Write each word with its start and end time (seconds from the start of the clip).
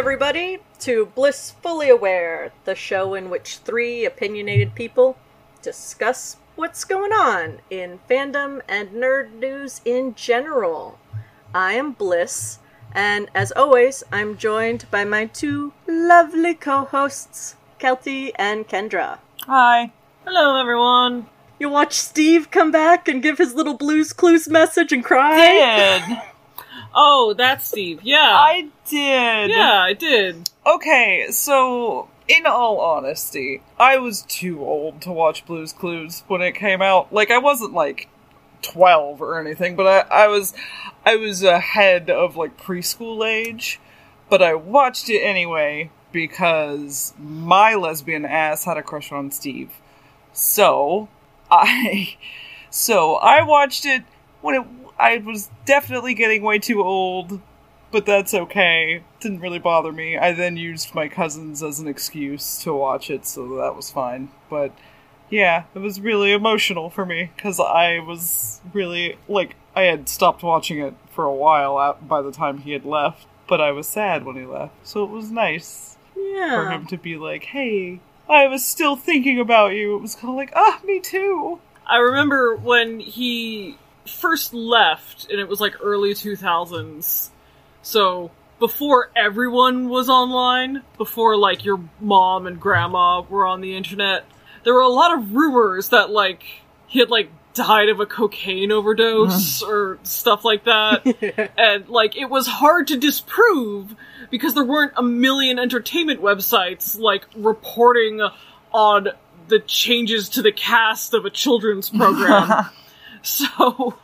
everybody, 0.00 0.56
to 0.78 1.04
Blissfully 1.14 1.90
Aware, 1.90 2.52
the 2.64 2.74
show 2.74 3.12
in 3.12 3.28
which 3.28 3.58
three 3.58 4.06
opinionated 4.06 4.74
people 4.74 5.18
discuss 5.60 6.38
what's 6.56 6.84
going 6.84 7.12
on 7.12 7.58
in 7.68 8.00
fandom 8.08 8.62
and 8.66 8.88
nerd 8.92 9.30
news 9.34 9.82
in 9.84 10.14
general. 10.14 10.98
I 11.54 11.74
am 11.74 11.92
Bliss, 11.92 12.60
and 12.92 13.28
as 13.34 13.52
always, 13.52 14.02
I'm 14.10 14.38
joined 14.38 14.86
by 14.90 15.04
my 15.04 15.26
two 15.26 15.74
lovely 15.86 16.54
co 16.54 16.86
hosts, 16.86 17.56
Kelty 17.78 18.32
and 18.36 18.66
Kendra. 18.66 19.18
Hi. 19.42 19.92
Hello, 20.24 20.58
everyone. 20.58 21.26
You 21.58 21.68
watch 21.68 21.92
Steve 21.92 22.50
come 22.50 22.70
back 22.70 23.06
and 23.06 23.22
give 23.22 23.36
his 23.36 23.52
little 23.52 23.74
Blues 23.74 24.14
Clues 24.14 24.48
message 24.48 24.92
and 24.92 25.04
cry? 25.04 26.00
Did. 26.06 26.18
Oh, 26.94 27.34
that's 27.36 27.68
Steve. 27.68 28.00
Yeah. 28.02 28.30
I 28.32 28.68
did. 28.90 29.50
yeah, 29.50 29.82
I 29.82 29.92
did. 29.92 30.50
Okay, 30.66 31.28
so 31.30 32.08
in 32.28 32.46
all 32.46 32.80
honesty, 32.80 33.62
I 33.78 33.98
was 33.98 34.22
too 34.22 34.64
old 34.64 35.00
to 35.02 35.12
watch 35.12 35.46
Blues 35.46 35.72
Clues 35.72 36.24
when 36.28 36.42
it 36.42 36.52
came 36.52 36.82
out. 36.82 37.12
Like 37.12 37.30
I 37.30 37.38
wasn't 37.38 37.72
like 37.72 38.08
12 38.62 39.20
or 39.20 39.40
anything, 39.40 39.76
but 39.76 39.86
I, 39.86 40.24
I 40.24 40.26
was 40.28 40.54
I 41.04 41.16
was 41.16 41.42
ahead 41.42 42.10
of 42.10 42.36
like 42.36 42.60
preschool 42.60 43.26
age, 43.26 43.80
but 44.28 44.42
I 44.42 44.54
watched 44.54 45.08
it 45.08 45.20
anyway 45.20 45.90
because 46.12 47.14
my 47.18 47.74
lesbian 47.74 48.24
ass 48.24 48.64
had 48.64 48.76
a 48.76 48.82
crush 48.82 49.12
on 49.12 49.30
Steve. 49.30 49.70
So, 50.32 51.08
I 51.50 52.16
so 52.70 53.14
I 53.16 53.42
watched 53.42 53.86
it 53.86 54.04
when 54.40 54.54
it 54.54 54.66
I 54.98 55.18
was 55.18 55.50
definitely 55.64 56.14
getting 56.14 56.42
way 56.42 56.58
too 56.58 56.82
old, 56.82 57.40
but 57.90 58.06
that's 58.06 58.34
okay. 58.34 59.02
Didn't 59.20 59.40
really 59.40 59.58
bother 59.58 59.92
me. 59.92 60.16
I 60.16 60.32
then 60.32 60.56
used 60.56 60.94
my 60.94 61.08
cousins 61.08 61.62
as 61.62 61.80
an 61.80 61.88
excuse 61.88 62.62
to 62.62 62.72
watch 62.72 63.10
it, 63.10 63.26
so 63.26 63.56
that 63.56 63.76
was 63.76 63.90
fine. 63.90 64.30
But 64.48 64.72
yeah, 65.30 65.64
it 65.74 65.78
was 65.78 66.00
really 66.00 66.32
emotional 66.32 66.90
for 66.90 67.06
me 67.06 67.30
because 67.34 67.60
I 67.60 68.00
was 68.00 68.60
really 68.72 69.16
like 69.28 69.56
I 69.74 69.82
had 69.82 70.08
stopped 70.08 70.42
watching 70.42 70.78
it 70.80 70.94
for 71.10 71.24
a 71.24 71.34
while 71.34 71.96
by 72.00 72.22
the 72.22 72.32
time 72.32 72.58
he 72.58 72.72
had 72.72 72.84
left, 72.84 73.26
but 73.48 73.60
I 73.60 73.70
was 73.72 73.86
sad 73.86 74.24
when 74.24 74.36
he 74.36 74.44
left. 74.44 74.74
So 74.86 75.04
it 75.04 75.10
was 75.10 75.30
nice 75.30 75.96
for 76.14 76.70
him 76.70 76.86
to 76.86 76.96
be 76.96 77.16
like, 77.16 77.44
"Hey, 77.44 78.00
I 78.28 78.46
was 78.46 78.64
still 78.64 78.96
thinking 78.96 79.38
about 79.40 79.72
you." 79.72 79.96
It 79.96 80.02
was 80.02 80.14
kind 80.14 80.30
of 80.30 80.36
like, 80.36 80.52
"Ah, 80.54 80.80
me 80.84 81.00
too." 81.00 81.60
I 81.86 81.98
remember 81.98 82.54
when 82.54 83.00
he 83.00 83.76
first 84.06 84.54
left, 84.54 85.28
and 85.30 85.40
it 85.40 85.48
was 85.48 85.60
like 85.60 85.74
early 85.80 86.14
2000s. 86.14 87.30
So, 87.82 88.30
before 88.58 89.10
everyone 89.16 89.88
was 89.88 90.08
online, 90.08 90.82
before 90.98 91.36
like 91.36 91.64
your 91.64 91.80
mom 92.00 92.46
and 92.46 92.60
grandma 92.60 93.22
were 93.22 93.46
on 93.46 93.60
the 93.60 93.74
internet, 93.74 94.26
there 94.64 94.74
were 94.74 94.80
a 94.80 94.88
lot 94.88 95.16
of 95.16 95.34
rumors 95.34 95.88
that 95.88 96.10
like 96.10 96.42
he 96.86 96.98
had 96.98 97.10
like 97.10 97.30
died 97.54 97.88
of 97.88 98.00
a 98.00 98.06
cocaine 98.06 98.70
overdose 98.70 99.62
mm. 99.62 99.68
or 99.68 99.98
stuff 100.02 100.44
like 100.44 100.64
that. 100.64 101.52
and 101.58 101.88
like 101.88 102.16
it 102.16 102.26
was 102.26 102.46
hard 102.46 102.88
to 102.88 102.96
disprove 102.96 103.94
because 104.30 104.54
there 104.54 104.64
weren't 104.64 104.92
a 104.96 105.02
million 105.02 105.58
entertainment 105.58 106.20
websites 106.20 106.98
like 106.98 107.26
reporting 107.34 108.20
on 108.72 109.08
the 109.48 109.58
changes 109.60 110.28
to 110.30 110.42
the 110.42 110.52
cast 110.52 111.14
of 111.14 111.24
a 111.24 111.30
children's 111.30 111.90
program. 111.90 112.66
so 113.22 113.98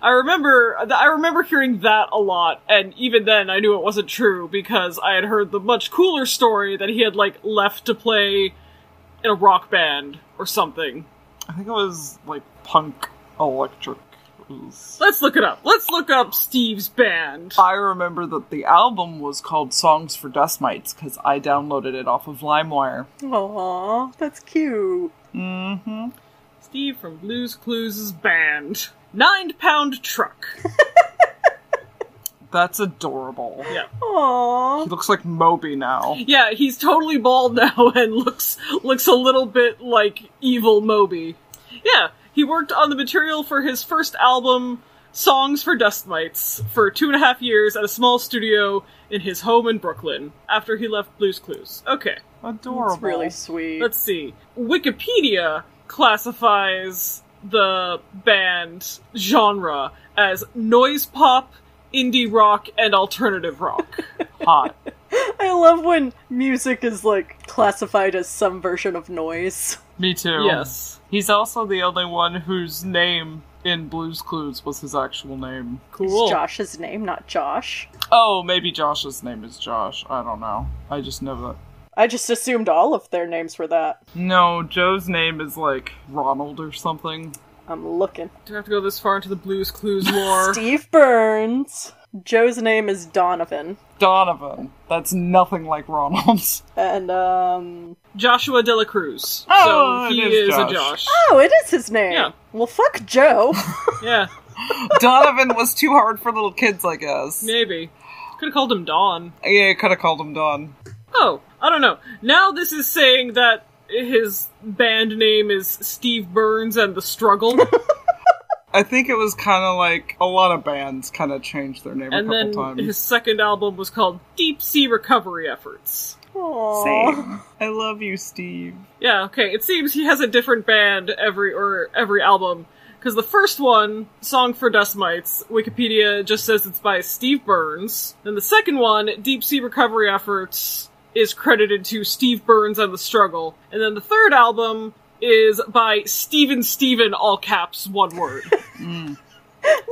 I 0.00 0.10
remember 0.10 0.76
I 0.92 1.06
remember 1.06 1.42
hearing 1.42 1.80
that 1.80 2.08
a 2.12 2.18
lot 2.18 2.62
and 2.68 2.94
even 2.96 3.24
then 3.24 3.50
I 3.50 3.58
knew 3.60 3.74
it 3.74 3.82
wasn't 3.82 4.08
true 4.08 4.48
because 4.48 4.98
I 4.98 5.14
had 5.14 5.24
heard 5.24 5.50
the 5.50 5.60
much 5.60 5.90
cooler 5.90 6.26
story 6.26 6.76
that 6.76 6.88
he 6.88 7.00
had 7.02 7.14
like 7.16 7.36
left 7.42 7.86
to 7.86 7.94
play 7.94 8.54
in 9.24 9.30
a 9.30 9.34
rock 9.34 9.70
band 9.70 10.18
or 10.38 10.46
something. 10.46 11.04
I 11.48 11.52
think 11.52 11.66
it 11.68 11.72
was 11.72 12.18
like 12.26 12.42
punk 12.64 13.08
electric. 13.38 13.98
Was- 14.48 14.98
Let's 15.00 15.22
look 15.22 15.36
it 15.36 15.44
up. 15.44 15.60
Let's 15.64 15.88
look 15.88 16.10
up 16.10 16.34
Steve's 16.34 16.88
band. 16.88 17.54
I 17.58 17.72
remember 17.72 18.26
that 18.26 18.50
the 18.50 18.64
album 18.64 19.18
was 19.20 19.40
called 19.40 19.72
Songs 19.72 20.14
for 20.16 20.28
Dust 20.28 20.60
Mites 20.60 20.92
because 20.92 21.16
I 21.24 21.40
downloaded 21.40 21.94
it 21.94 22.06
off 22.06 22.26
of 22.28 22.40
LimeWire. 22.40 23.06
Aw, 23.24 24.10
that's 24.18 24.40
cute. 24.40 25.12
Mm-hmm. 25.34 26.08
Steve 26.60 26.96
from 26.98 27.16
Blues 27.18 27.54
Clues' 27.54 28.12
band. 28.12 28.88
Nine 29.12 29.52
Pound 29.54 30.02
Truck. 30.02 30.46
That's 32.50 32.80
adorable. 32.80 33.64
Yeah. 33.72 33.86
Aw. 34.02 34.84
He 34.84 34.90
looks 34.90 35.08
like 35.08 35.24
Moby 35.24 35.74
now. 35.74 36.14
Yeah, 36.18 36.50
he's 36.50 36.76
totally 36.76 37.16
bald 37.16 37.54
now 37.56 37.92
and 37.94 38.14
looks 38.14 38.58
looks 38.82 39.06
a 39.06 39.14
little 39.14 39.46
bit 39.46 39.80
like 39.80 40.30
evil 40.42 40.82
Moby. 40.82 41.36
Yeah, 41.84 42.08
he 42.34 42.44
worked 42.44 42.70
on 42.70 42.90
the 42.90 42.96
material 42.96 43.42
for 43.42 43.62
his 43.62 43.82
first 43.82 44.14
album, 44.16 44.82
Songs 45.12 45.62
for 45.62 45.76
Dust 45.76 46.06
Mites, 46.06 46.62
for 46.72 46.90
two 46.90 47.06
and 47.06 47.16
a 47.16 47.18
half 47.18 47.40
years 47.40 47.74
at 47.74 47.84
a 47.84 47.88
small 47.88 48.18
studio 48.18 48.84
in 49.10 49.22
his 49.22 49.40
home 49.40 49.66
in 49.66 49.78
Brooklyn 49.78 50.32
after 50.48 50.76
he 50.76 50.88
left 50.88 51.16
Blues 51.16 51.38
Clues. 51.38 51.82
Okay, 51.86 52.18
Adorable. 52.44 52.92
It's 52.94 53.02
really 53.02 53.30
sweet. 53.30 53.80
let's 53.80 53.96
see. 53.98 54.34
Wikipedia 54.58 55.64
classifies 55.88 57.21
the 57.42 58.00
band 58.12 58.98
genre 59.16 59.92
as 60.16 60.44
noise 60.54 61.06
pop, 61.06 61.52
indie 61.92 62.30
rock, 62.30 62.68
and 62.78 62.94
alternative 62.94 63.60
rock. 63.60 64.00
hot. 64.42 64.74
I 65.38 65.52
love 65.52 65.84
when 65.84 66.12
music 66.30 66.84
is 66.84 67.04
like 67.04 67.46
classified 67.46 68.14
as 68.14 68.28
some 68.28 68.60
version 68.60 68.96
of 68.96 69.08
noise. 69.08 69.78
Me 69.98 70.14
too. 70.14 70.44
yes. 70.44 71.00
He's 71.10 71.28
also 71.28 71.66
the 71.66 71.82
only 71.82 72.06
one 72.06 72.34
whose 72.34 72.84
name 72.84 73.42
in 73.64 73.88
Blues 73.88 74.22
Clues 74.22 74.64
was 74.64 74.80
his 74.80 74.94
actual 74.94 75.36
name. 75.36 75.80
Cool. 75.92 76.24
Is 76.24 76.30
Josh's 76.30 76.78
name, 76.78 77.04
not 77.04 77.26
Josh. 77.26 77.88
Oh, 78.10 78.42
maybe 78.42 78.72
Josh's 78.72 79.22
name 79.22 79.44
is 79.44 79.58
Josh. 79.58 80.04
I 80.08 80.22
don't 80.22 80.40
know. 80.40 80.66
I 80.90 81.00
just 81.00 81.22
know 81.22 81.48
that. 81.48 81.56
I 81.96 82.06
just 82.06 82.30
assumed 82.30 82.68
all 82.68 82.94
of 82.94 83.08
their 83.10 83.26
names 83.26 83.58
were 83.58 83.66
that. 83.68 83.98
No, 84.14 84.62
Joe's 84.62 85.08
name 85.08 85.40
is 85.40 85.56
like 85.56 85.92
Ronald 86.08 86.58
or 86.60 86.72
something. 86.72 87.34
I'm 87.68 87.86
looking. 87.86 88.30
Do 88.44 88.54
I 88.54 88.56
have 88.56 88.64
to 88.64 88.70
go 88.70 88.80
this 88.80 88.98
far 88.98 89.16
into 89.16 89.28
the 89.28 89.36
Blues 89.36 89.70
Clues 89.70 90.10
lore? 90.10 90.52
Steve 90.54 90.90
Burns. 90.90 91.92
Joe's 92.24 92.58
name 92.60 92.88
is 92.88 93.06
Donovan. 93.06 93.78
Donovan. 93.98 94.70
That's 94.88 95.12
nothing 95.14 95.64
like 95.64 95.88
Ronald's. 95.88 96.62
And, 96.76 97.10
um. 97.10 97.96
Joshua 98.16 98.62
De 98.62 98.74
La 98.74 98.84
Cruz. 98.84 99.46
Oh, 99.48 100.08
so 100.08 100.14
he 100.14 100.22
it 100.22 100.32
is 100.32 100.48
is, 100.48 100.54
Josh. 100.54 100.70
a 100.70 100.74
Josh. 100.74 101.06
Oh, 101.30 101.38
it 101.38 101.50
is 101.64 101.70
his 101.70 101.90
name. 101.90 102.12
Yeah. 102.12 102.32
Well, 102.52 102.66
fuck 102.66 103.04
Joe. 103.06 103.54
Yeah, 104.02 104.26
Donovan 104.98 105.54
was 105.54 105.74
too 105.74 105.90
hard 105.90 106.18
for 106.20 106.32
little 106.32 106.52
kids, 106.52 106.84
I 106.84 106.96
guess. 106.96 107.42
maybe. 107.44 107.88
Could 108.38 108.46
have 108.46 108.52
called 108.52 108.72
him 108.72 108.84
Don. 108.84 109.32
Yeah, 109.44 109.72
could 109.74 109.90
have 109.92 110.00
called 110.00 110.20
him 110.20 110.34
Don. 110.34 110.74
Oh, 111.14 111.40
I 111.62 111.70
don't 111.70 111.80
know. 111.80 111.98
Now 112.20 112.50
this 112.50 112.72
is 112.72 112.86
saying 112.86 113.34
that 113.34 113.64
his 113.88 114.48
band 114.62 115.16
name 115.16 115.50
is 115.50 115.68
Steve 115.68 116.28
Burns 116.32 116.76
and 116.76 116.94
the 116.94 117.02
Struggle, 117.02 117.56
I 118.74 118.82
think 118.82 119.08
it 119.08 119.14
was 119.14 119.34
kind 119.34 119.62
of 119.62 119.76
like 119.76 120.16
a 120.20 120.26
lot 120.26 120.50
of 120.52 120.64
bands 120.64 121.10
kind 121.10 121.30
of 121.30 121.42
changed 121.42 121.84
their 121.84 121.94
name 121.94 122.12
and 122.12 122.26
a 122.26 122.30
then 122.30 122.46
couple 122.48 122.64
times. 122.64 122.80
his 122.86 122.98
second 122.98 123.40
album 123.40 123.76
was 123.76 123.90
called 123.90 124.18
Deep 124.36 124.62
Sea 124.62 124.86
Recovery 124.86 125.48
Efforts. 125.48 126.16
Aww. 126.34 126.84
Same. 126.84 127.40
I 127.60 127.68
love 127.68 128.00
you, 128.00 128.16
Steve. 128.16 128.74
Yeah, 128.98 129.24
okay. 129.24 129.52
It 129.52 129.62
seems 129.62 129.92
he 129.92 130.04
has 130.06 130.20
a 130.20 130.26
different 130.26 130.64
band 130.64 131.10
every 131.10 131.52
or 131.52 131.90
every 131.94 132.22
album. 132.22 132.66
Because 132.98 133.14
the 133.16 133.22
first 133.22 133.58
one, 133.58 134.08
Song 134.20 134.54
for 134.54 134.70
Dust 134.70 134.96
Mites, 134.96 135.44
Wikipedia 135.50 136.24
just 136.24 136.44
says 136.44 136.64
it's 136.66 136.78
by 136.78 137.00
Steve 137.00 137.44
Burns. 137.44 138.14
Then 138.22 138.36
the 138.36 138.40
second 138.40 138.78
one, 138.78 139.10
Deep 139.20 139.42
Sea 139.42 139.58
Recovery 139.58 140.08
Efforts, 140.08 140.88
is 141.14 141.34
credited 141.34 141.84
to 141.86 142.04
Steve 142.04 142.44
Burns 142.46 142.78
and 142.78 142.92
the 142.92 142.98
Struggle. 142.98 143.56
And 143.70 143.80
then 143.80 143.94
the 143.94 144.00
third 144.00 144.32
album 144.32 144.94
is 145.20 145.60
by 145.68 146.02
Steven 146.04 146.62
Steven, 146.62 147.14
all 147.14 147.36
caps, 147.38 147.86
one 147.86 148.16
word, 148.16 148.42
mm. 148.76 149.16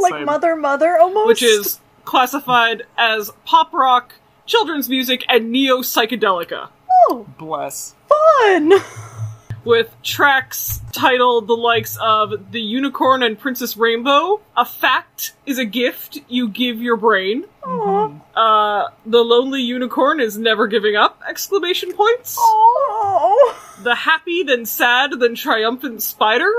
Like 0.00 0.12
Same. 0.14 0.24
Mother 0.24 0.56
Mother 0.56 0.98
almost? 0.98 1.28
which 1.28 1.42
is 1.42 1.78
classified 2.04 2.82
as 2.98 3.30
pop 3.44 3.72
rock, 3.72 4.14
children's 4.46 4.88
music, 4.88 5.24
and 5.28 5.52
neo 5.52 5.78
psychedelica. 5.78 6.68
Oh, 7.08 7.26
Bless. 7.38 7.94
fun! 8.08 8.72
with 9.64 9.94
tracks 10.02 10.80
titled 10.92 11.46
the 11.46 11.56
likes 11.56 11.96
of 12.00 12.50
The 12.52 12.60
Unicorn 12.60 13.22
and 13.22 13.38
Princess 13.38 13.76
Rainbow, 13.76 14.40
A 14.56 14.64
Fact 14.64 15.32
is 15.46 15.58
a 15.58 15.64
Gift 15.64 16.18
You 16.28 16.48
Give 16.48 16.80
Your 16.80 16.96
Brain, 16.96 17.44
Aw. 17.64 18.10
uh, 18.34 18.88
The 19.06 19.18
Lonely 19.22 19.62
Unicorn 19.62 20.20
is 20.20 20.38
Never 20.38 20.66
Giving 20.66 20.96
Up, 20.96 21.20
exclamation 21.28 21.92
points, 21.92 22.36
Oh. 22.38 23.56
The 23.82 23.94
Happy 23.94 24.42
Then 24.42 24.64
Sad 24.66 25.12
Then 25.18 25.34
Triumphant 25.34 26.02
Spider, 26.02 26.50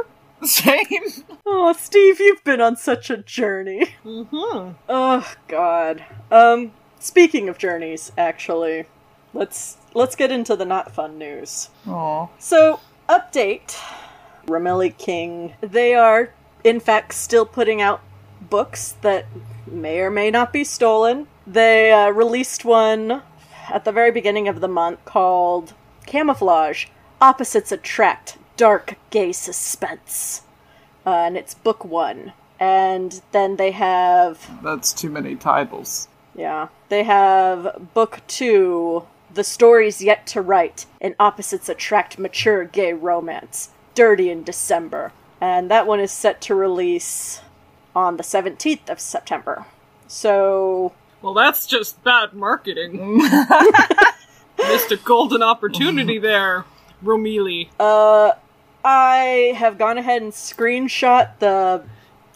Same. 0.44 0.86
Oh, 1.54 1.74
Steve, 1.74 2.20
you've 2.22 2.44
been 2.46 2.62
on 2.62 2.78
such 2.78 3.10
a 3.10 3.18
journey. 3.18 3.96
mm-hmm. 4.06 4.72
Oh, 4.88 5.34
God. 5.50 6.04
Um, 6.32 6.72
Speaking 7.00 7.50
of 7.50 7.58
journeys, 7.58 8.12
actually, 8.18 8.86
let's 9.34 9.76
let's 9.96 10.16
get 10.16 10.32
into 10.32 10.56
the 10.56 10.64
not 10.66 10.94
fun 10.94 11.18
news. 11.18 11.70
Aw. 11.88 12.28
So, 12.40 12.80
update 13.12 13.78
Ramelli 14.48 14.98
King. 14.98 15.54
They 15.60 15.94
are, 15.94 16.34
in 16.64 16.80
fact, 16.80 17.14
still 17.14 17.46
putting 17.46 17.82
out 17.82 18.02
books 18.50 18.96
that 19.02 19.26
may 19.68 20.00
or 20.00 20.10
may 20.10 20.32
not 20.32 20.54
be 20.54 20.64
stolen. 20.64 21.28
They 21.46 21.92
uh, 21.92 22.10
released 22.12 22.64
one 22.64 23.22
at 23.70 23.84
the 23.86 23.92
very 23.92 24.12
beginning 24.12 24.48
of 24.48 24.62
the 24.62 24.68
month 24.68 25.04
called 25.06 25.74
Camouflage 26.06 26.88
Opposites 27.20 27.72
Attract 27.72 28.38
Dark 28.58 28.96
Gay 29.10 29.32
Suspense. 29.34 30.44
Uh, 31.06 31.10
and 31.10 31.38
it's 31.38 31.54
book 31.54 31.84
one. 31.84 32.34
And 32.60 33.22
then 33.32 33.58
they 33.58 33.72
have 33.72 34.64
That's 34.64 34.94
too 34.94 35.10
many 35.10 35.36
titles. 35.36 36.08
yeah. 36.36 36.68
They 36.90 37.04
have 37.04 37.90
book 37.94 38.22
two, 38.28 39.08
The 39.34 39.44
Stories 39.44 40.02
Yet 40.02 40.28
to 40.28 40.42
Write, 40.42 40.86
and 41.00 41.16
Opposites 41.20 41.70
Attract 41.70 42.20
Mature 42.20 42.66
Gay 42.66 42.94
Romance, 42.94 43.70
Dirty 43.96 44.30
in 44.30 44.44
December. 44.44 45.14
And 45.40 45.72
that 45.72 45.88
one 45.88 46.00
is 46.00 46.12
set 46.12 46.42
to 46.42 46.56
release 46.56 47.42
on 47.96 48.18
the 48.18 48.24
17th 48.24 48.90
of 48.90 49.00
September. 49.00 49.66
So, 50.08 50.94
Well, 51.22 51.34
that's 51.34 51.66
just 51.66 52.04
bad 52.04 52.34
marketing. 52.34 53.18
Missed 54.58 54.92
a 54.92 54.98
golden 55.04 55.42
opportunity 55.42 56.20
there, 56.20 56.66
Romili. 57.04 57.70
uh, 57.80 58.32
I 58.84 59.54
have 59.58 59.78
gone 59.78 59.98
ahead 59.98 60.22
and 60.22 60.32
screenshot 60.32 61.38
the 61.40 61.84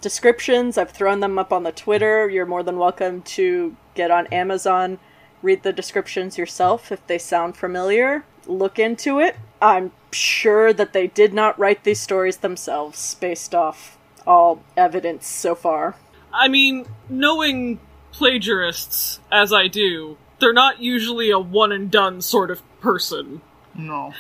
descriptions. 0.02 0.78
I've 0.78 0.92
thrown 0.92 1.20
them 1.20 1.38
up 1.40 1.52
on 1.52 1.64
the 1.64 1.72
Twitter. 1.72 2.30
You're 2.30 2.46
more 2.46 2.64
than 2.64 2.78
welcome 2.78 3.22
to 3.24 3.76
get 3.96 4.12
on 4.12 4.28
Amazon, 4.28 5.00
read 5.46 5.64
the 5.64 5.72
descriptions 5.72 6.38
yourself 6.38 6.92
if 6.92 7.06
they 7.08 7.18
sound 7.18 7.56
familiar. 7.56 8.26
Look 8.48 8.80
into 8.80 9.20
it. 9.20 9.38
I'm 9.62 9.92
sure 10.12 10.74
that 10.74 10.92
they 10.92 11.08
did 11.08 11.34
not 11.34 11.58
write 11.58 11.84
these 11.84 12.00
stories 12.00 12.38
themselves 12.38 13.16
based 13.16 13.56
off 13.56 13.98
all 14.26 14.64
evidence 14.76 15.28
so 15.28 15.56
far. 15.56 15.96
I 16.34 16.48
mean, 16.48 16.86
knowing 17.08 17.80
plagiarists 18.12 19.20
as 19.32 19.54
I 19.54 19.68
do, 19.68 20.18
they're 20.40 20.54
not 20.54 20.82
usually 20.82 21.30
a 21.30 21.40
one 21.40 21.72
and 21.72 21.90
done 21.90 22.22
sort 22.22 22.52
of 22.52 22.62
person. 22.82 23.42
No. 23.74 24.14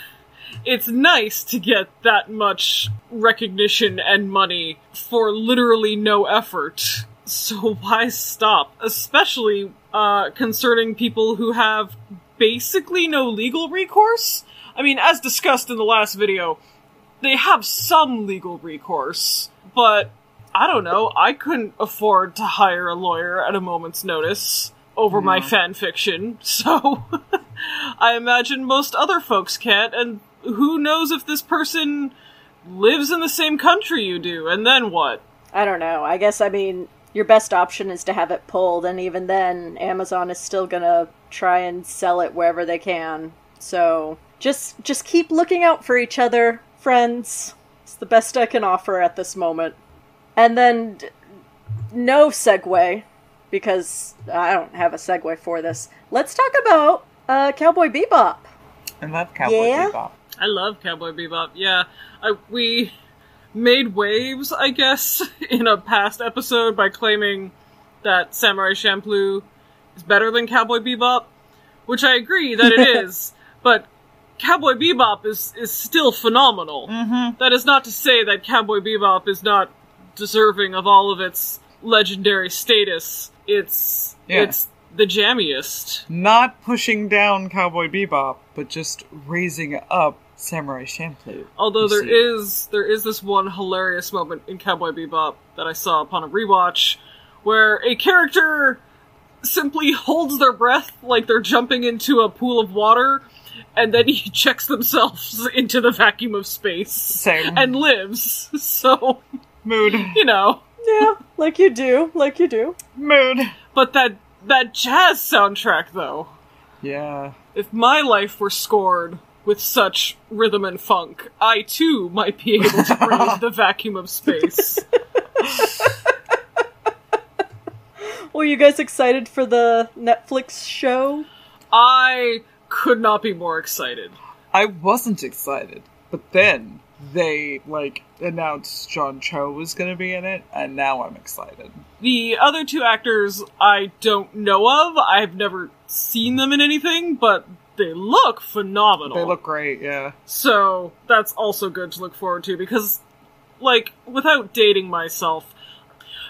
It's 0.64 0.88
nice 0.88 1.44
to 1.46 1.60
get 1.60 1.90
that 2.04 2.30
much 2.30 2.88
recognition 3.12 4.00
and 4.00 4.32
money 4.32 4.80
for 4.94 5.32
literally 5.32 5.96
no 5.96 6.26
effort. 6.26 7.06
So 7.26 7.74
why 7.76 8.10
stop? 8.10 8.76
Especially 8.80 9.72
uh, 9.94 10.30
concerning 10.32 10.96
people 10.96 11.36
who 11.36 11.54
have 11.54 11.96
basically 12.38 13.08
no 13.08 13.30
legal 13.30 13.70
recourse. 13.70 14.44
I 14.76 14.84
mean, 14.84 15.00
as 15.00 15.20
discussed 15.20 15.70
in 15.70 15.78
the 15.78 15.84
last 15.84 16.16
video, 16.16 16.60
they 17.22 17.36
have 17.36 17.66
some 17.66 18.28
legal 18.28 18.58
recourse, 18.60 19.50
but 19.74 20.12
I 20.54 20.68
don't 20.68 20.84
know, 20.84 21.12
I 21.16 21.34
couldn't 21.34 21.74
afford 21.80 22.36
to 22.36 22.44
hire 22.44 22.88
a 22.88 22.94
lawyer 22.94 23.44
at 23.46 23.56
a 23.56 23.62
moment's 23.62 24.04
notice 24.04 24.72
over 24.96 25.20
my 25.22 25.42
fan 25.42 25.74
fiction, 25.74 26.38
so 26.42 27.06
I 28.00 28.16
imagine 28.16 28.64
most 28.64 28.96
other 28.96 29.20
folks 29.20 29.58
can't, 29.58 29.94
and 29.94 30.20
who 30.44 30.78
knows 30.78 31.12
if 31.12 31.26
this 31.26 31.42
person 31.42 32.14
lives 32.70 33.12
in 33.12 33.20
the 33.20 33.30
same 33.30 33.58
country 33.58 34.04
you 34.04 34.20
do, 34.20 34.48
and 34.48 34.66
then 34.66 34.92
what? 34.92 35.22
I 35.54 35.66
don't 35.66 35.80
know. 35.80 36.04
I 36.04 36.18
guess, 36.18 36.42
I 36.42 36.50
mean, 36.50 36.88
your 37.16 37.26
best 37.26 37.54
option 37.54 37.90
is 37.90 38.04
to 38.04 38.14
have 38.14 38.30
it 38.30 38.46
pulled, 38.46 38.84
and 38.86 39.00
even 39.00 39.28
then, 39.28 39.78
Amazon 39.78 40.30
is 40.30 40.38
still 40.38 40.68
gonna 40.68 41.08
try 41.30 41.60
and 41.60 41.88
sell 41.88 42.20
it 42.20 42.36
wherever 42.36 42.66
they 42.66 42.78
can. 42.78 43.32
So, 43.58 44.18
just 44.38 44.76
just 44.84 45.06
keep 45.06 45.32
looking 45.32 45.64
out 45.64 45.86
for 45.86 45.98
each 45.98 46.20
other, 46.20 46.62
friends. 46.78 47.56
It's 47.84 47.96
the 47.96 48.06
best 48.06 48.36
I 48.36 48.46
can 48.46 48.66
offer 48.66 49.02
at 49.02 49.16
this 49.16 49.34
moment. 49.36 49.76
And 50.36 50.58
then, 50.58 51.00
no 51.94 52.28
segue, 52.28 53.04
because 53.50 54.14
I 54.32 54.54
don't 54.54 54.76
have 54.76 54.94
a 54.94 54.98
segue 54.98 55.40
for 55.40 55.62
this. 55.62 55.88
Let's 56.12 56.34
talk 56.34 56.52
about 56.62 57.06
uh, 57.30 57.54
Cowboy 57.54 57.88
Bebop. 57.88 58.40
And 59.02 59.14
that's 59.14 59.32
Cowboy 59.34 59.68
Yeah? 59.68 59.90
Bebop. 59.90 60.12
I 60.38 60.48
love 60.48 60.82
Cowboy 60.84 61.12
Bebop. 61.12 61.52
Yeah, 61.54 61.84
I, 62.22 62.34
we 62.50 62.92
made 63.56 63.96
waves, 63.96 64.52
I 64.52 64.70
guess, 64.70 65.22
in 65.50 65.66
a 65.66 65.78
past 65.78 66.22
episode 66.22 66.76
by 66.76 66.90
claiming 66.90 67.52
that 68.04 68.36
Samurai 68.36 68.74
Champloo 68.74 69.42
is 69.96 70.04
better 70.04 70.30
than 70.30 70.46
Cowboy 70.46 70.80
Bebop, 70.80 71.24
which 71.88 72.04
I 72.04 72.16
agree 72.16 72.54
that 72.56 72.72
it 72.72 72.88
is, 73.06 73.34
but 73.64 73.88
Cowboy 74.38 74.74
Bebop 74.74 75.26
is 75.26 75.54
is 75.58 75.72
still 75.72 76.12
phenomenal. 76.12 76.88
Mm-hmm. 76.88 77.42
is 77.54 77.66
not 77.66 77.86
to 77.86 77.92
say 77.92 78.24
that 78.26 78.44
Cowboy 78.44 78.80
Bebop 78.80 79.28
is 79.28 79.42
not 79.42 79.72
deserving 80.16 80.76
of 80.76 80.86
all 80.86 81.12
of 81.12 81.20
its 81.20 81.60
legendary 81.82 82.50
status. 82.50 83.32
It's 83.48 84.16
Yeah. 84.28 84.44
it's 84.44 84.68
the 84.96 85.06
jammiest. 85.06 86.10
Not 86.10 86.62
pushing 86.64 87.08
down 87.10 87.50
Cowboy 87.50 87.88
Bebop, 87.88 88.38
but 88.56 88.70
just 88.70 89.04
raising 89.12 89.80
up 89.90 90.20
Samurai 90.36 90.84
Champloo. 90.86 91.46
Although 91.58 91.84
You 91.84 91.90
there 91.90 92.04
see. 92.04 92.10
is 92.12 92.68
there 92.68 92.84
is 92.86 93.04
this 93.04 93.24
one 93.24 93.50
hilarious 93.52 94.12
moment 94.12 94.44
in 94.48 94.58
Cowboy 94.58 94.92
Bebop 94.92 95.36
that 95.56 95.66
I 95.68 95.74
saw 95.74 96.02
upon 96.02 96.24
a 96.24 96.28
rewatch 96.28 96.98
where 97.44 97.82
a 97.86 97.96
character 97.96 98.80
simply 99.44 99.92
holds 99.92 100.40
their 100.40 100.52
breath 100.54 100.92
like 101.04 101.28
they're 101.28 101.40
jumping 101.40 101.84
into 101.84 102.22
a 102.22 102.30
pool 102.30 102.60
of 102.60 102.74
water 102.74 103.22
and 103.76 103.94
then 103.94 104.08
he 104.08 104.30
checks 104.32 104.68
themselves 104.68 105.48
into 105.54 105.80
the 105.80 105.92
vacuum 105.92 106.36
of 106.36 106.46
space 106.48 106.92
Same. 106.92 107.58
and 107.58 107.76
lives. 107.76 108.50
So, 108.60 109.22
Mood. 109.64 109.94
you 110.16 110.26
know, 110.26 110.62
Yeah, 110.86 111.14
like 111.38 111.60
you 111.60 111.70
do, 111.70 112.12
like 112.14 112.40
you 112.40 112.48
do. 112.48 112.76
Mood. 112.96 113.40
but 113.74 113.94
that 113.94 114.16
that 114.46 114.74
jazz 114.74 115.20
soundtrack 115.20 115.92
though. 115.94 116.28
Yeah. 116.82 117.34
If 117.56 117.72
my 117.72 118.02
life 118.02 118.40
were 118.40 118.50
scored 118.50 119.18
with 119.46 119.60
such 119.60 120.18
rhythm 120.30 120.66
and 120.66 120.80
funk, 120.80 121.30
I 121.40 121.62
too 121.62 122.10
might 122.10 122.44
be 122.44 122.56
able 122.56 122.84
to 122.84 122.96
breathe 122.96 123.40
the 123.42 123.52
vacuum 123.52 123.96
of 123.96 124.10
space. 124.10 124.80
Well, 128.36 128.44
you 128.44 128.58
guys 128.58 128.80
excited 128.80 129.30
for 129.30 129.46
the 129.46 129.90
Netflix 129.98 130.68
show? 130.68 131.24
I 131.72 132.42
could 132.68 133.00
not 133.00 133.22
be 133.22 133.34
more 133.34 133.60
excited. 133.60 134.12
I 134.54 134.66
wasn't 134.66 135.24
excited, 135.24 135.84
but 136.12 136.20
then 136.34 136.82
they 137.14 137.62
like 137.66 138.02
announced 138.20 138.90
John 138.90 139.22
Cho 139.22 139.52
was 139.52 139.74
gonna 139.74 139.96
be 139.96 140.14
in 140.14 140.26
it, 140.26 140.44
and 140.54 140.76
now 140.76 141.04
I'm 141.04 141.16
excited. 141.16 141.72
The 142.02 142.38
other 142.38 142.66
two 142.66 142.84
actors 142.84 143.42
I 143.60 143.92
don't 144.02 144.36
know 144.36 144.68
of. 144.68 144.98
I've 144.98 145.36
never 145.36 145.70
seen 145.88 146.36
them 146.36 146.52
in 146.52 146.60
anything, 146.60 147.16
but 147.16 147.48
they 147.78 147.94
look 147.94 148.42
phenomenal. 148.42 149.16
They 149.16 149.26
look 149.26 149.44
great, 149.44 149.82
yeah. 149.82 150.12
So 150.26 150.92
that's 151.08 151.34
also 151.34 151.70
good 151.70 151.92
to 151.94 152.02
look 152.02 152.16
forward 152.16 152.44
to 152.46 152.58
because, 152.58 153.02
like, 153.60 153.94
without 154.06 154.54
dating 154.54 154.90
myself, 154.90 155.54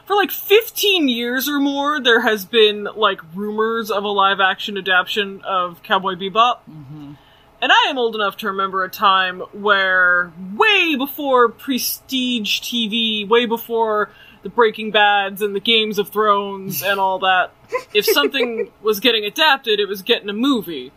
for 0.05 0.15
like 0.15 0.31
15 0.31 1.09
years 1.09 1.49
or 1.49 1.59
more, 1.59 1.99
there 1.99 2.21
has 2.21 2.45
been 2.45 2.83
like 2.95 3.21
rumors 3.33 3.89
of 3.89 4.03
a 4.03 4.09
live 4.09 4.39
action 4.39 4.77
adaptation 4.77 5.41
of 5.41 5.81
Cowboy 5.83 6.13
Bebop. 6.13 6.59
Mm-hmm. 6.69 7.13
And 7.61 7.71
I 7.71 7.87
am 7.89 7.97
old 7.97 8.15
enough 8.15 8.37
to 8.37 8.47
remember 8.47 8.83
a 8.83 8.89
time 8.89 9.39
where, 9.53 10.31
way 10.53 10.95
before 10.95 11.49
prestige 11.49 12.59
TV, 12.61 13.27
way 13.27 13.45
before 13.47 14.11
the 14.43 14.49
Breaking 14.49 14.91
Bads 14.91 15.41
and 15.41 15.55
the 15.55 15.59
Games 15.59 15.97
of 15.97 16.09
Thrones 16.09 16.83
and 16.83 16.99
all 16.99 17.19
that, 17.19 17.51
if 17.93 18.05
something 18.13 18.69
was 18.83 18.99
getting 18.99 19.25
adapted, 19.25 19.79
it 19.79 19.87
was 19.87 20.03
getting 20.03 20.29
a 20.29 20.33
movie. 20.33 20.91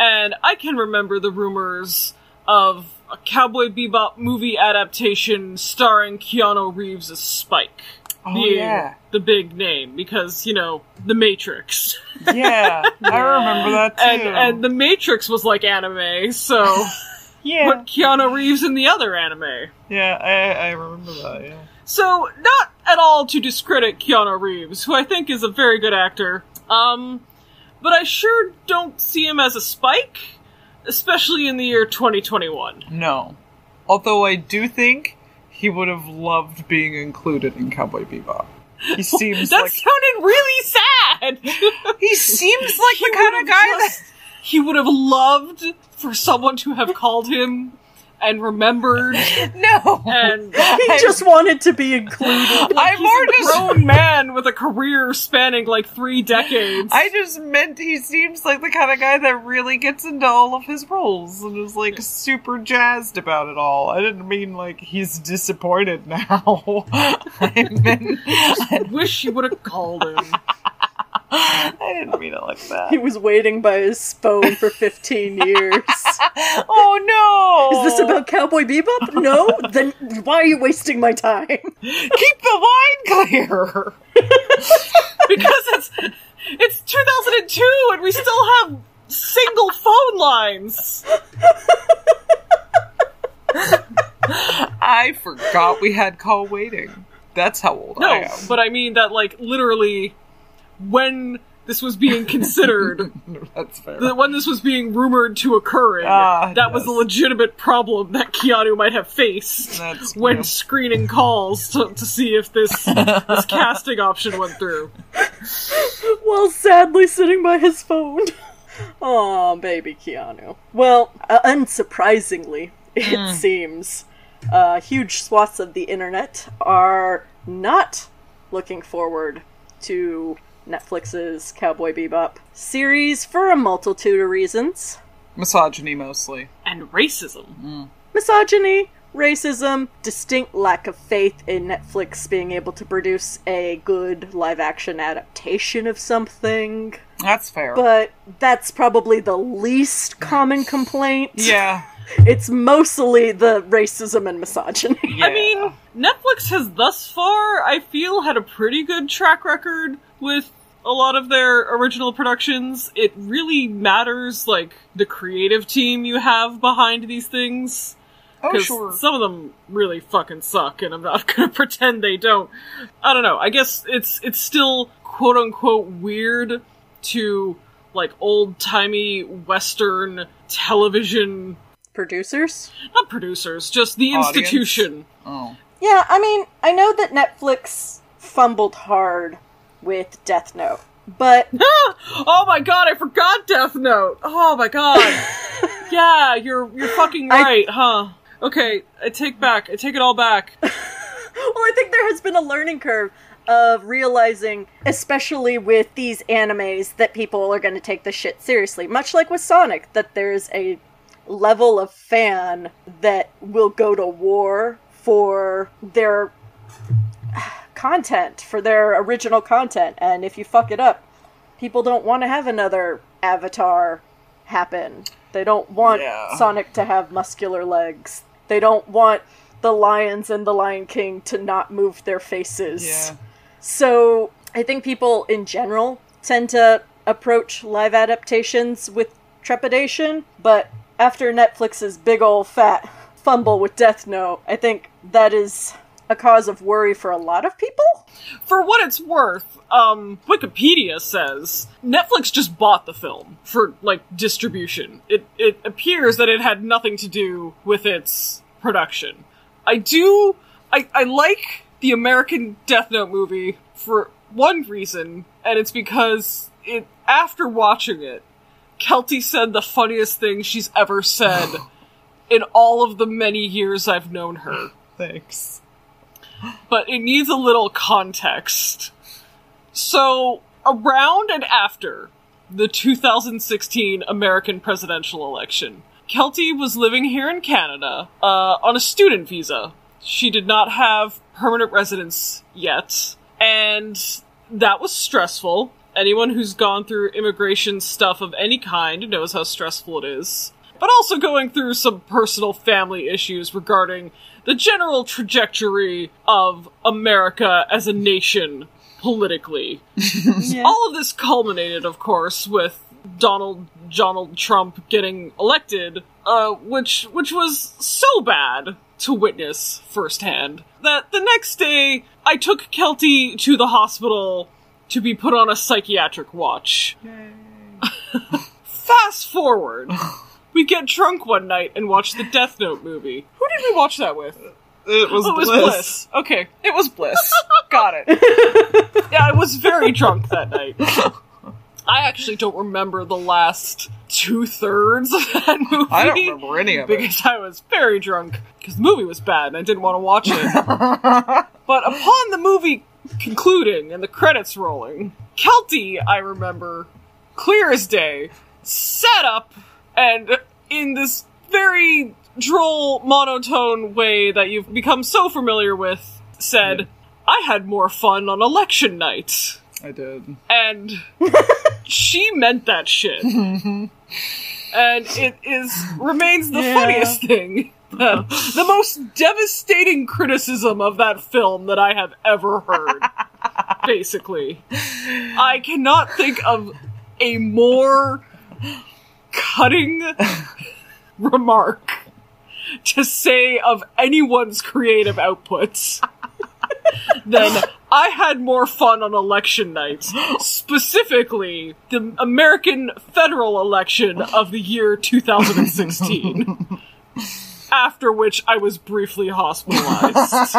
And 0.00 0.34
I 0.42 0.54
can 0.54 0.76
remember 0.76 1.20
the 1.20 1.30
rumors 1.30 2.14
of 2.48 2.86
a 3.12 3.18
Cowboy 3.18 3.66
Bebop 3.68 4.16
movie 4.16 4.56
adaptation 4.56 5.58
starring 5.58 6.18
Keanu 6.18 6.74
Reeves 6.74 7.10
as 7.10 7.18
Spike. 7.20 7.82
Oh, 8.24 8.34
being 8.34 8.58
yeah. 8.58 8.94
the 9.12 9.20
big 9.20 9.54
name 9.56 9.96
because, 9.96 10.44
you 10.46 10.52
know, 10.54 10.82
The 11.06 11.14
Matrix. 11.14 11.98
Yeah, 12.34 12.82
I 13.02 13.18
remember 13.18 13.70
that 13.70 13.96
too. 13.96 14.04
and 14.04 14.22
and 14.22 14.64
The 14.64 14.68
Matrix 14.68 15.26
was 15.26 15.42
like 15.42 15.64
anime, 15.64 16.32
so 16.32 16.84
yeah, 17.42 17.72
put 17.72 17.86
Keanu 17.86 18.30
Reeves 18.34 18.62
in 18.62 18.74
the 18.74 18.88
other 18.88 19.16
anime. 19.16 19.70
yeah, 19.88 20.18
I, 20.20 20.68
I 20.68 20.70
remember 20.72 21.12
that. 21.22 21.42
Yeah. 21.42 21.58
So, 21.86 22.28
not 22.38 22.72
at 22.86 22.98
all 22.98 23.24
to 23.24 23.40
discredit 23.40 23.98
Keanu 24.00 24.38
Reeves, 24.38 24.84
who 24.84 24.94
I 24.94 25.02
think 25.02 25.30
is 25.30 25.42
a 25.42 25.48
very 25.48 25.78
good 25.80 25.94
actor. 25.94 26.44
Um, 26.68 27.22
but 27.82 27.92
I 27.92 28.02
sure 28.04 28.52
don't 28.66 29.00
see 29.00 29.26
him 29.26 29.40
as 29.40 29.56
a 29.56 29.60
Spike, 29.60 30.18
especially 30.86 31.46
in 31.48 31.56
the 31.56 31.64
year 31.66 31.86
2021. 31.86 32.84
No, 32.90 33.36
although 33.88 34.24
I 34.24 34.36
do 34.36 34.68
think 34.68 35.16
he 35.48 35.68
would 35.68 35.88
have 35.88 36.06
loved 36.06 36.66
being 36.68 36.94
included 36.94 37.56
in 37.56 37.70
Cowboy 37.70 38.04
Bebop. 38.04 38.46
He 38.96 39.02
seems 39.02 39.50
That 39.50 39.62
like 39.62 39.72
sounded 39.72 40.24
really 40.24 40.64
sad! 40.64 40.78
sad. 41.20 41.38
He 42.00 42.14
seems 42.14 42.78
like 42.78 42.98
the 42.98 43.10
kind 43.14 43.42
of 43.42 43.48
guy 43.48 43.52
that. 43.78 43.96
he 44.42 44.58
would 44.60 44.76
have 44.76 44.86
loved 44.88 45.62
for 45.90 46.14
someone 46.14 46.56
to 46.58 46.72
have 46.74 46.94
called 46.94 47.28
him 47.28 47.72
and 48.22 48.42
remembered 48.42 49.14
No. 49.56 50.02
and 50.06 50.54
He 50.80 50.98
just 50.98 51.24
wanted 51.26 51.60
to 51.62 51.72
be 51.72 51.94
included. 51.94 52.72
I'm 52.76 52.96
he's 52.98 53.00
more 53.00 53.22
a 53.24 53.26
just. 53.26 53.54
grown 53.58 53.86
man 53.86 54.34
with 54.34 54.46
a 54.46 54.52
career 54.52 55.12
spanning 55.14 55.66
like 55.66 55.86
three 55.88 56.22
decades. 56.22 56.88
I 56.92 57.08
just 57.10 57.40
meant 57.40 57.78
he 57.78 57.98
seems 57.98 58.44
like 58.44 58.60
the 58.60 58.70
kind 58.70 58.90
of 58.90 58.98
guy 59.00 59.18
that 59.18 59.44
really 59.44 59.78
gets 59.78 60.04
into 60.04 60.26
all 60.26 60.54
of 60.54 60.64
his 60.64 60.88
roles 60.88 61.42
and 61.42 61.56
is 61.58 61.76
like 61.76 62.00
super 62.00 62.58
jazzed 62.58 63.18
about 63.18 63.48
it 63.48 63.58
all. 63.58 63.90
I 63.90 64.00
didn't 64.00 64.26
mean 64.26 64.54
like 64.54 64.80
he's 64.80 65.18
disappointed 65.18 66.06
now. 66.06 66.84
I 66.92 67.68
meant 67.82 68.18
I, 68.26 68.82
wish 68.90 69.24
you 69.24 69.32
would 69.32 69.44
have 69.44 69.62
called 69.62 70.04
him. 70.04 70.24
I 71.80 71.92
didn't 71.94 72.18
mean 72.20 72.34
it 72.34 72.42
like 72.42 72.60
that. 72.68 72.90
He 72.90 72.98
was 72.98 73.16
waiting 73.16 73.62
by 73.62 73.78
his 73.78 74.12
phone 74.14 74.54
for 74.56 74.70
15 74.70 75.38
years. 75.46 75.82
Oh 76.68 77.70
no! 77.72 77.78
Is 77.78 77.92
this 77.92 78.00
about 78.00 78.26
Cowboy 78.26 78.64
Bebop? 78.64 79.14
No? 79.14 79.48
Then 79.70 79.92
why 80.24 80.36
are 80.36 80.46
you 80.46 80.58
wasting 80.58 81.00
my 81.00 81.12
time? 81.12 81.46
keep 81.46 81.72
the 81.80 82.68
line 83.08 83.26
clear? 83.28 83.92
Because 85.28 85.64
it's 85.68 85.90
it's 86.48 86.80
2002 86.80 87.88
and 87.92 88.02
we 88.02 88.10
still 88.10 88.46
have 88.62 88.78
single 89.06 89.70
phone 89.70 90.16
lines. 90.18 91.04
I 94.82 95.16
forgot 95.22 95.80
we 95.80 95.92
had 95.92 96.18
call 96.18 96.46
waiting. 96.46 97.04
That's 97.34 97.60
how 97.60 97.74
old 97.74 97.98
I 98.00 98.16
am. 98.16 98.20
No, 98.22 98.26
am. 98.26 98.46
but 98.48 98.58
I 98.58 98.70
mean 98.70 98.94
that 98.94 99.12
like 99.12 99.36
literally 99.38 100.14
when 100.88 101.38
this 101.66 101.82
was 101.82 101.94
being 101.94 102.26
considered 102.26 103.12
That's 103.54 103.78
fair. 103.80 104.00
the, 104.00 104.14
when 104.14 104.32
this 104.32 104.46
was 104.46 104.60
being 104.60 104.92
rumored 104.92 105.36
to 105.38 105.54
occurring, 105.54 106.06
Ah, 106.08 106.52
that 106.54 106.72
was 106.72 106.84
a 106.86 106.90
legitimate 106.90 107.56
problem 107.56 108.12
that 108.12 108.32
Keanu 108.32 108.76
might 108.76 108.92
have 108.92 109.06
faced 109.06 109.78
That's 109.78 110.16
when 110.16 110.36
true. 110.36 110.44
screening 110.44 111.06
calls 111.06 111.68
to, 111.70 111.92
to 111.94 112.06
see 112.06 112.34
if 112.34 112.52
this 112.52 112.84
this 112.84 113.44
casting 113.48 114.00
option 114.00 114.36
went 114.38 114.54
through. 114.58 114.90
While 116.24 116.50
sadly 116.50 117.06
sitting 117.06 117.42
by 117.42 117.58
his 117.58 117.82
phone. 117.82 118.22
Aw, 119.00 119.56
baby 119.56 119.94
Keanu. 119.94 120.56
Well, 120.72 121.12
uh, 121.28 121.38
unsurprisingly, 121.44 122.70
it 122.96 123.34
seems, 123.34 124.06
uh, 124.50 124.80
huge 124.80 125.22
swaths 125.22 125.60
of 125.60 125.74
the 125.74 125.82
internet 125.84 126.48
are 126.60 127.26
not 127.46 128.08
looking 128.50 128.80
forward 128.82 129.42
to 129.82 130.36
Netflix's 130.70 131.52
Cowboy 131.52 131.92
Bebop 131.92 132.36
series 132.52 133.24
for 133.24 133.50
a 133.50 133.56
multitude 133.56 134.20
of 134.20 134.28
reasons. 134.30 134.98
Misogyny 135.36 135.94
mostly. 135.94 136.48
And 136.64 136.90
racism. 136.92 137.46
Mm. 137.62 137.88
misogyny, 138.14 138.90
racism, 139.14 139.88
distinct 140.02 140.54
lack 140.54 140.86
of 140.86 140.96
faith 140.96 141.42
in 141.46 141.64
Netflix 141.66 142.28
being 142.28 142.52
able 142.52 142.72
to 142.72 142.84
produce 142.84 143.38
a 143.46 143.80
good 143.84 144.34
live 144.34 144.60
action 144.60 145.00
adaptation 145.00 145.86
of 145.86 145.98
something. 145.98 146.94
That's 147.18 147.50
fair. 147.50 147.74
But 147.74 148.12
that's 148.38 148.70
probably 148.70 149.20
the 149.20 149.36
least 149.38 150.20
common 150.20 150.64
complaint. 150.64 151.32
yeah. 151.34 151.82
It's 152.26 152.50
mostly 152.50 153.30
the 153.30 153.62
racism 153.68 154.28
and 154.28 154.40
misogyny. 154.40 154.98
yeah. 155.04 155.26
I 155.26 155.32
mean, 155.32 155.72
Netflix 155.96 156.50
has 156.50 156.68
thus 156.70 157.06
far, 157.08 157.62
I 157.62 157.78
feel, 157.78 158.22
had 158.22 158.36
a 158.36 158.40
pretty 158.42 158.82
good 158.82 159.08
track 159.08 159.44
record 159.44 159.96
with 160.18 160.50
a 160.84 160.90
lot 160.90 161.14
of 161.16 161.28
their 161.28 161.60
original 161.76 162.12
productions. 162.12 162.90
It 162.94 163.12
really 163.16 163.68
matters, 163.68 164.46
like, 164.48 164.72
the 164.96 165.04
creative 165.06 165.66
team 165.66 166.04
you 166.04 166.18
have 166.18 166.60
behind 166.60 167.06
these 167.08 167.26
things. 167.28 167.96
oh 168.42 168.50
'Cause 168.50 168.64
sure. 168.64 168.92
some 168.96 169.14
of 169.14 169.20
them 169.20 169.52
really 169.68 170.00
fucking 170.00 170.40
suck, 170.40 170.80
and 170.82 170.94
I'm 170.94 171.02
not 171.02 171.26
gonna 171.36 171.48
pretend 171.48 172.02
they 172.02 172.16
don't. 172.16 172.48
I 173.02 173.12
don't 173.12 173.22
know. 173.22 173.38
I 173.38 173.50
guess 173.50 173.84
it's 173.86 174.18
it's 174.22 174.40
still 174.40 174.88
quote 175.04 175.36
unquote 175.36 175.86
weird 175.86 176.62
to 177.02 177.56
like 177.92 178.12
old 178.20 178.58
timey 178.58 179.20
Western 179.22 180.26
television, 180.48 181.56
Producers? 181.92 182.70
not 182.94 183.10
producers, 183.10 183.68
just 183.68 183.96
the 183.98 184.14
Audience. 184.14 184.36
institution. 184.36 185.04
oh. 185.26 185.56
Yeah, 185.82 186.04
I 186.08 186.18
mean, 186.20 186.46
I 186.62 186.72
know 186.72 186.92
that 186.94 187.10
Netflix 187.10 187.98
fumbled 188.18 188.74
hard 188.74 189.36
with 189.82 190.18
Death 190.24 190.54
Note, 190.54 190.80
but 191.18 191.48
oh 191.54 192.44
my 192.46 192.60
god, 192.60 192.88
I 192.88 192.94
forgot 192.94 193.46
Death 193.46 193.74
Note. 193.74 194.18
Oh 194.22 194.56
my 194.56 194.68
god. 194.68 194.98
yeah, 195.92 196.34
you're 196.36 196.70
you're 196.76 196.88
fucking 196.88 197.30
I- 197.30 197.42
right, 197.42 197.68
huh? 197.70 198.08
Okay, 198.42 198.82
I 199.04 199.10
take 199.10 199.38
back. 199.38 199.68
I 199.70 199.76
take 199.76 199.94
it 199.94 200.00
all 200.00 200.14
back. 200.14 200.52
Well, 201.32 201.64
I 201.64 201.72
think 201.74 201.90
there 201.90 202.10
has 202.10 202.20
been 202.20 202.36
a 202.36 202.40
learning 202.40 202.80
curve 202.80 203.12
of 203.48 203.84
realizing, 203.86 204.66
especially 204.84 205.56
with 205.58 205.86
these 205.94 206.22
animes, 206.28 206.94
that 206.96 207.14
people 207.14 207.54
are 207.54 207.58
going 207.58 207.74
to 207.74 207.80
take 207.80 208.02
the 208.02 208.12
shit 208.12 208.42
seriously. 208.42 208.86
Much 208.86 209.14
like 209.14 209.30
with 209.30 209.40
Sonic, 209.40 209.90
that 209.94 210.14
there's 210.14 210.50
a 210.52 210.78
level 211.26 211.78
of 211.80 211.92
fan 211.92 212.70
that 213.00 213.30
will 213.40 213.70
go 213.70 213.94
to 213.94 214.06
war 214.06 214.78
for 214.90 215.70
their 215.82 216.30
content, 217.80 218.42
for 218.42 218.60
their 218.60 219.00
original 219.00 219.40
content. 219.40 219.96
And 219.98 220.22
if 220.22 220.36
you 220.36 220.44
fuck 220.44 220.70
it 220.70 220.78
up, 220.78 221.02
people 221.58 221.82
don't 221.82 222.04
want 222.04 222.22
to 222.22 222.28
have 222.28 222.46
another 222.46 223.00
Avatar 223.22 224.02
happen. 224.44 225.04
They 225.32 225.44
don't 225.44 225.70
want 225.70 226.02
Yeah. 226.02 226.36
Sonic 226.36 226.74
to 226.74 226.84
have 226.84 227.10
muscular 227.10 227.64
legs. 227.64 228.24
They 228.48 228.60
don't 228.60 228.86
want 228.86 229.22
the 229.62 229.72
lions 229.72 230.28
and 230.28 230.46
the 230.46 230.52
Lion 230.52 230.84
King 230.86 231.22
to 231.22 231.38
not 231.38 231.70
move 231.70 232.04
their 232.04 232.20
faces. 232.20 232.86
Yeah. 232.86 233.16
So 233.60 234.30
I 234.54 234.62
think 234.62 234.84
people 234.84 235.24
in 235.24 235.46
general 235.46 236.00
tend 236.22 236.50
to 236.50 236.82
approach 237.06 237.64
live 237.64 237.94
adaptations 237.94 238.90
with 238.90 239.14
trepidation, 239.42 240.24
but 240.42 240.68
after 240.98 241.32
Netflix's 241.32 241.96
big 241.96 242.20
old 242.20 242.46
fat 242.46 242.86
fumble 243.16 243.58
with 243.58 243.74
Death 243.74 244.06
Note, 244.06 244.40
I 244.46 244.56
think 244.56 244.90
that 245.12 245.32
is 245.32 245.72
a 246.10 246.16
cause 246.16 246.48
of 246.48 246.60
worry 246.60 246.92
for 246.92 247.10
a 247.10 247.16
lot 247.16 247.44
of 247.44 247.56
people. 247.56 247.84
For 248.42 248.62
what 248.62 248.86
it's 248.86 249.00
worth, 249.00 249.58
um, 249.70 250.18
Wikipedia 250.28 251.00
says 251.00 251.68
Netflix 251.84 252.32
just 252.32 252.58
bought 252.58 252.84
the 252.84 252.92
film 252.92 253.38
for 253.44 253.74
like 253.80 254.02
distribution. 254.14 255.02
It 255.08 255.24
it 255.38 255.58
appears 255.64 256.16
that 256.18 256.28
it 256.28 256.40
had 256.40 256.62
nothing 256.62 256.96
to 256.98 257.08
do 257.08 257.54
with 257.64 257.86
its 257.86 258.42
production. 258.60 259.24
I 259.66 259.76
do 259.76 260.36
I 260.72 260.88
I 260.92 261.04
like 261.04 261.62
the 261.78 261.92
American 261.92 262.56
Death 262.66 262.90
Note 262.90 263.10
movie 263.10 263.58
for 263.74 264.10
one 264.32 264.62
reason, 264.62 265.24
and 265.44 265.58
it's 265.58 265.72
because 265.72 266.50
it 266.64 266.86
after 267.06 267.46
watching 267.46 268.02
it, 268.02 268.22
Kelty 268.80 269.22
said 269.22 269.52
the 269.52 269.62
funniest 269.62 270.18
thing 270.18 270.42
she's 270.42 270.70
ever 270.76 271.02
said 271.02 271.48
in 272.30 272.42
all 272.52 272.82
of 272.82 272.98
the 272.98 273.06
many 273.06 273.46
years 273.46 273.86
I've 273.86 274.12
known 274.12 274.36
her 274.36 274.70
Thanks. 275.00 275.59
But 276.68 276.88
it 276.88 276.98
needs 276.98 277.28
a 277.28 277.36
little 277.36 277.70
context. 277.70 278.92
So, 279.72 280.42
around 280.66 281.30
and 281.30 281.44
after 281.44 282.10
the 282.50 282.68
2016 282.68 284.02
American 284.08 284.60
presidential 284.60 285.24
election, 285.26 285.82
Kelty 286.08 286.56
was 286.58 286.76
living 286.76 287.04
here 287.04 287.30
in 287.30 287.40
Canada 287.40 288.08
uh, 288.22 288.56
on 288.62 288.74
a 288.74 288.80
student 288.80 289.28
visa. 289.28 289.72
She 290.00 290.30
did 290.30 290.46
not 290.46 290.72
have 290.72 291.20
permanent 291.36 291.72
residence 291.72 292.42
yet, 292.54 293.14
and 293.38 293.96
that 294.50 294.80
was 294.80 294.92
stressful. 294.92 295.72
Anyone 295.94 296.30
who's 296.30 296.54
gone 296.54 296.84
through 296.84 297.10
immigration 297.10 297.80
stuff 297.80 298.20
of 298.20 298.34
any 298.38 298.58
kind 298.58 299.08
knows 299.08 299.32
how 299.32 299.44
stressful 299.44 300.04
it 300.04 300.08
is. 300.08 300.52
But 300.80 300.90
also 300.90 301.18
going 301.18 301.50
through 301.50 301.74
some 301.74 302.00
personal 302.00 302.52
family 302.52 303.08
issues 303.08 303.54
regarding 303.54 304.12
the 304.44 304.54
general 304.54 305.04
trajectory 305.04 306.10
of 306.26 306.68
America 306.84 307.66
as 307.70 307.86
a 307.86 307.92
nation 307.92 308.68
politically. 309.00 309.80
All 310.64 310.88
of 310.88 310.94
this 310.94 311.12
culminated, 311.12 311.84
of 311.84 311.98
course, 311.98 312.46
with 312.46 312.82
Donald 313.18 313.66
Donald 313.90 314.36
Trump 314.36 314.88
getting 314.88 315.32
elected, 315.38 316.02
uh, 316.26 316.50
which 316.50 317.04
which 317.12 317.32
was 317.32 317.74
so 317.78 318.20
bad 318.20 318.76
to 318.98 319.14
witness 319.14 319.80
firsthand 319.88 320.62
that 320.82 321.10
the 321.10 321.20
next 321.20 321.58
day 321.58 322.04
I 322.24 322.36
took 322.36 322.70
Kelty 322.70 323.36
to 323.38 323.56
the 323.56 323.68
hospital 323.68 324.48
to 324.90 325.00
be 325.00 325.14
put 325.14 325.32
on 325.32 325.48
a 325.48 325.56
psychiatric 325.56 326.34
watch. 326.34 326.96
Fast 328.64 329.28
forward. 329.30 329.90
We 330.60 330.66
get 330.66 330.84
drunk 330.84 331.24
one 331.24 331.46
night 331.46 331.72
and 331.74 331.88
watch 331.88 332.12
the 332.12 332.22
Death 332.22 332.60
Note 332.60 332.84
movie. 332.84 333.24
Who 333.38 333.46
did 333.48 333.64
we 333.70 333.74
watch 333.74 333.96
that 333.96 334.14
with? 334.14 334.36
It 334.86 335.10
was 335.10 335.24
Oh, 335.24 335.30
it 335.30 335.36
was 335.38 335.48
bliss. 335.48 335.58
Bliss. 335.64 336.08
Okay, 336.16 336.48
it 336.62 336.74
was 336.74 336.88
Bliss. 336.90 337.32
Got 337.70 337.94
it. 337.96 338.86
Yeah, 339.10 339.26
I 339.26 339.32
was 339.32 339.56
very 339.56 339.90
drunk 339.90 340.28
that 340.28 340.50
night. 340.50 340.76
I 341.88 342.02
actually 342.06 342.36
don't 342.36 342.54
remember 342.54 343.06
the 343.06 343.16
last 343.16 343.90
two 344.10 344.44
thirds 344.46 345.14
of 345.14 345.22
that 345.32 345.58
movie. 345.70 345.90
I 345.90 346.04
don't 346.04 346.14
remember 346.16 346.58
any 346.60 346.76
of 346.76 346.90
it. 346.90 346.98
because 346.98 347.22
I 347.24 347.38
was 347.38 347.62
very 347.70 347.98
drunk 347.98 348.38
because 348.58 348.76
the 348.76 348.82
movie 348.82 349.04
was 349.04 349.18
bad 349.18 349.46
and 349.48 349.56
I 349.56 349.62
didn't 349.62 349.82
want 349.82 349.94
to 349.94 349.98
watch 350.00 350.28
it. 350.30 350.52
but 351.66 351.88
upon 351.88 352.30
the 352.30 352.38
movie 352.38 352.84
concluding 353.18 353.94
and 353.94 354.02
the 354.02 354.08
credits 354.08 354.58
rolling, 354.58 355.12
Kelty, 355.38 355.96
I 356.06 356.18
remember, 356.18 356.86
clear 357.34 357.72
as 357.72 357.86
day, 357.86 358.28
sat 358.62 359.24
up 359.24 359.54
and 359.96 360.38
in 360.70 360.94
this 360.94 361.24
very 361.50 362.14
droll, 362.38 363.00
monotone 363.00 363.94
way 363.94 364.32
that 364.32 364.48
you've 364.50 364.72
become 364.72 365.02
so 365.02 365.28
familiar 365.28 365.74
with, 365.76 366.20
said, 366.38 366.88
I 367.28 367.42
had 367.46 367.66
more 367.66 367.88
fun 367.88 368.28
on 368.28 368.40
election 368.40 368.96
night. 368.98 369.58
I 369.82 369.92
did. 369.92 370.36
And 370.48 370.90
she 371.84 372.30
meant 372.32 372.66
that 372.66 372.88
shit. 372.88 373.22
and 373.24 373.90
it 374.74 375.36
is 375.42 375.72
remains 375.98 376.50
the 376.50 376.60
Yeah. 376.60 376.74
funniest 376.74 377.20
thing. 377.22 377.72
The 377.90 378.64
most 378.68 379.14
devastating 379.16 380.06
criticism 380.06 380.80
of 380.80 380.96
that 380.98 381.20
film 381.20 381.66
that 381.66 381.78
I 381.78 381.92
have 381.94 382.12
ever 382.24 382.60
heard. 382.60 383.02
basically. 383.86 384.62
I 384.70 385.60
cannot 385.64 386.12
think 386.12 386.38
of 386.46 386.70
a 387.20 387.38
more 387.38 388.24
cutting 389.32 390.02
remark 391.20 391.92
to 392.84 393.04
say 393.04 393.58
of 393.58 393.82
anyone's 393.98 394.62
creative 394.62 395.16
outputs 395.16 396.06
than 397.26 397.62
I 397.92 398.08
had 398.08 398.40
more 398.40 398.66
fun 398.66 399.02
on 399.02 399.14
election 399.14 399.72
night. 399.72 400.04
Specifically, 400.38 401.74
the 401.90 402.14
American 402.18 402.90
federal 403.12 403.60
election 403.60 404.22
of 404.22 404.50
the 404.50 404.60
year 404.60 404.96
2016. 404.96 406.80
After 407.72 408.10
which 408.10 408.42
I 408.48 408.56
was 408.56 408.78
briefly 408.78 409.28
hospitalized. 409.28 410.54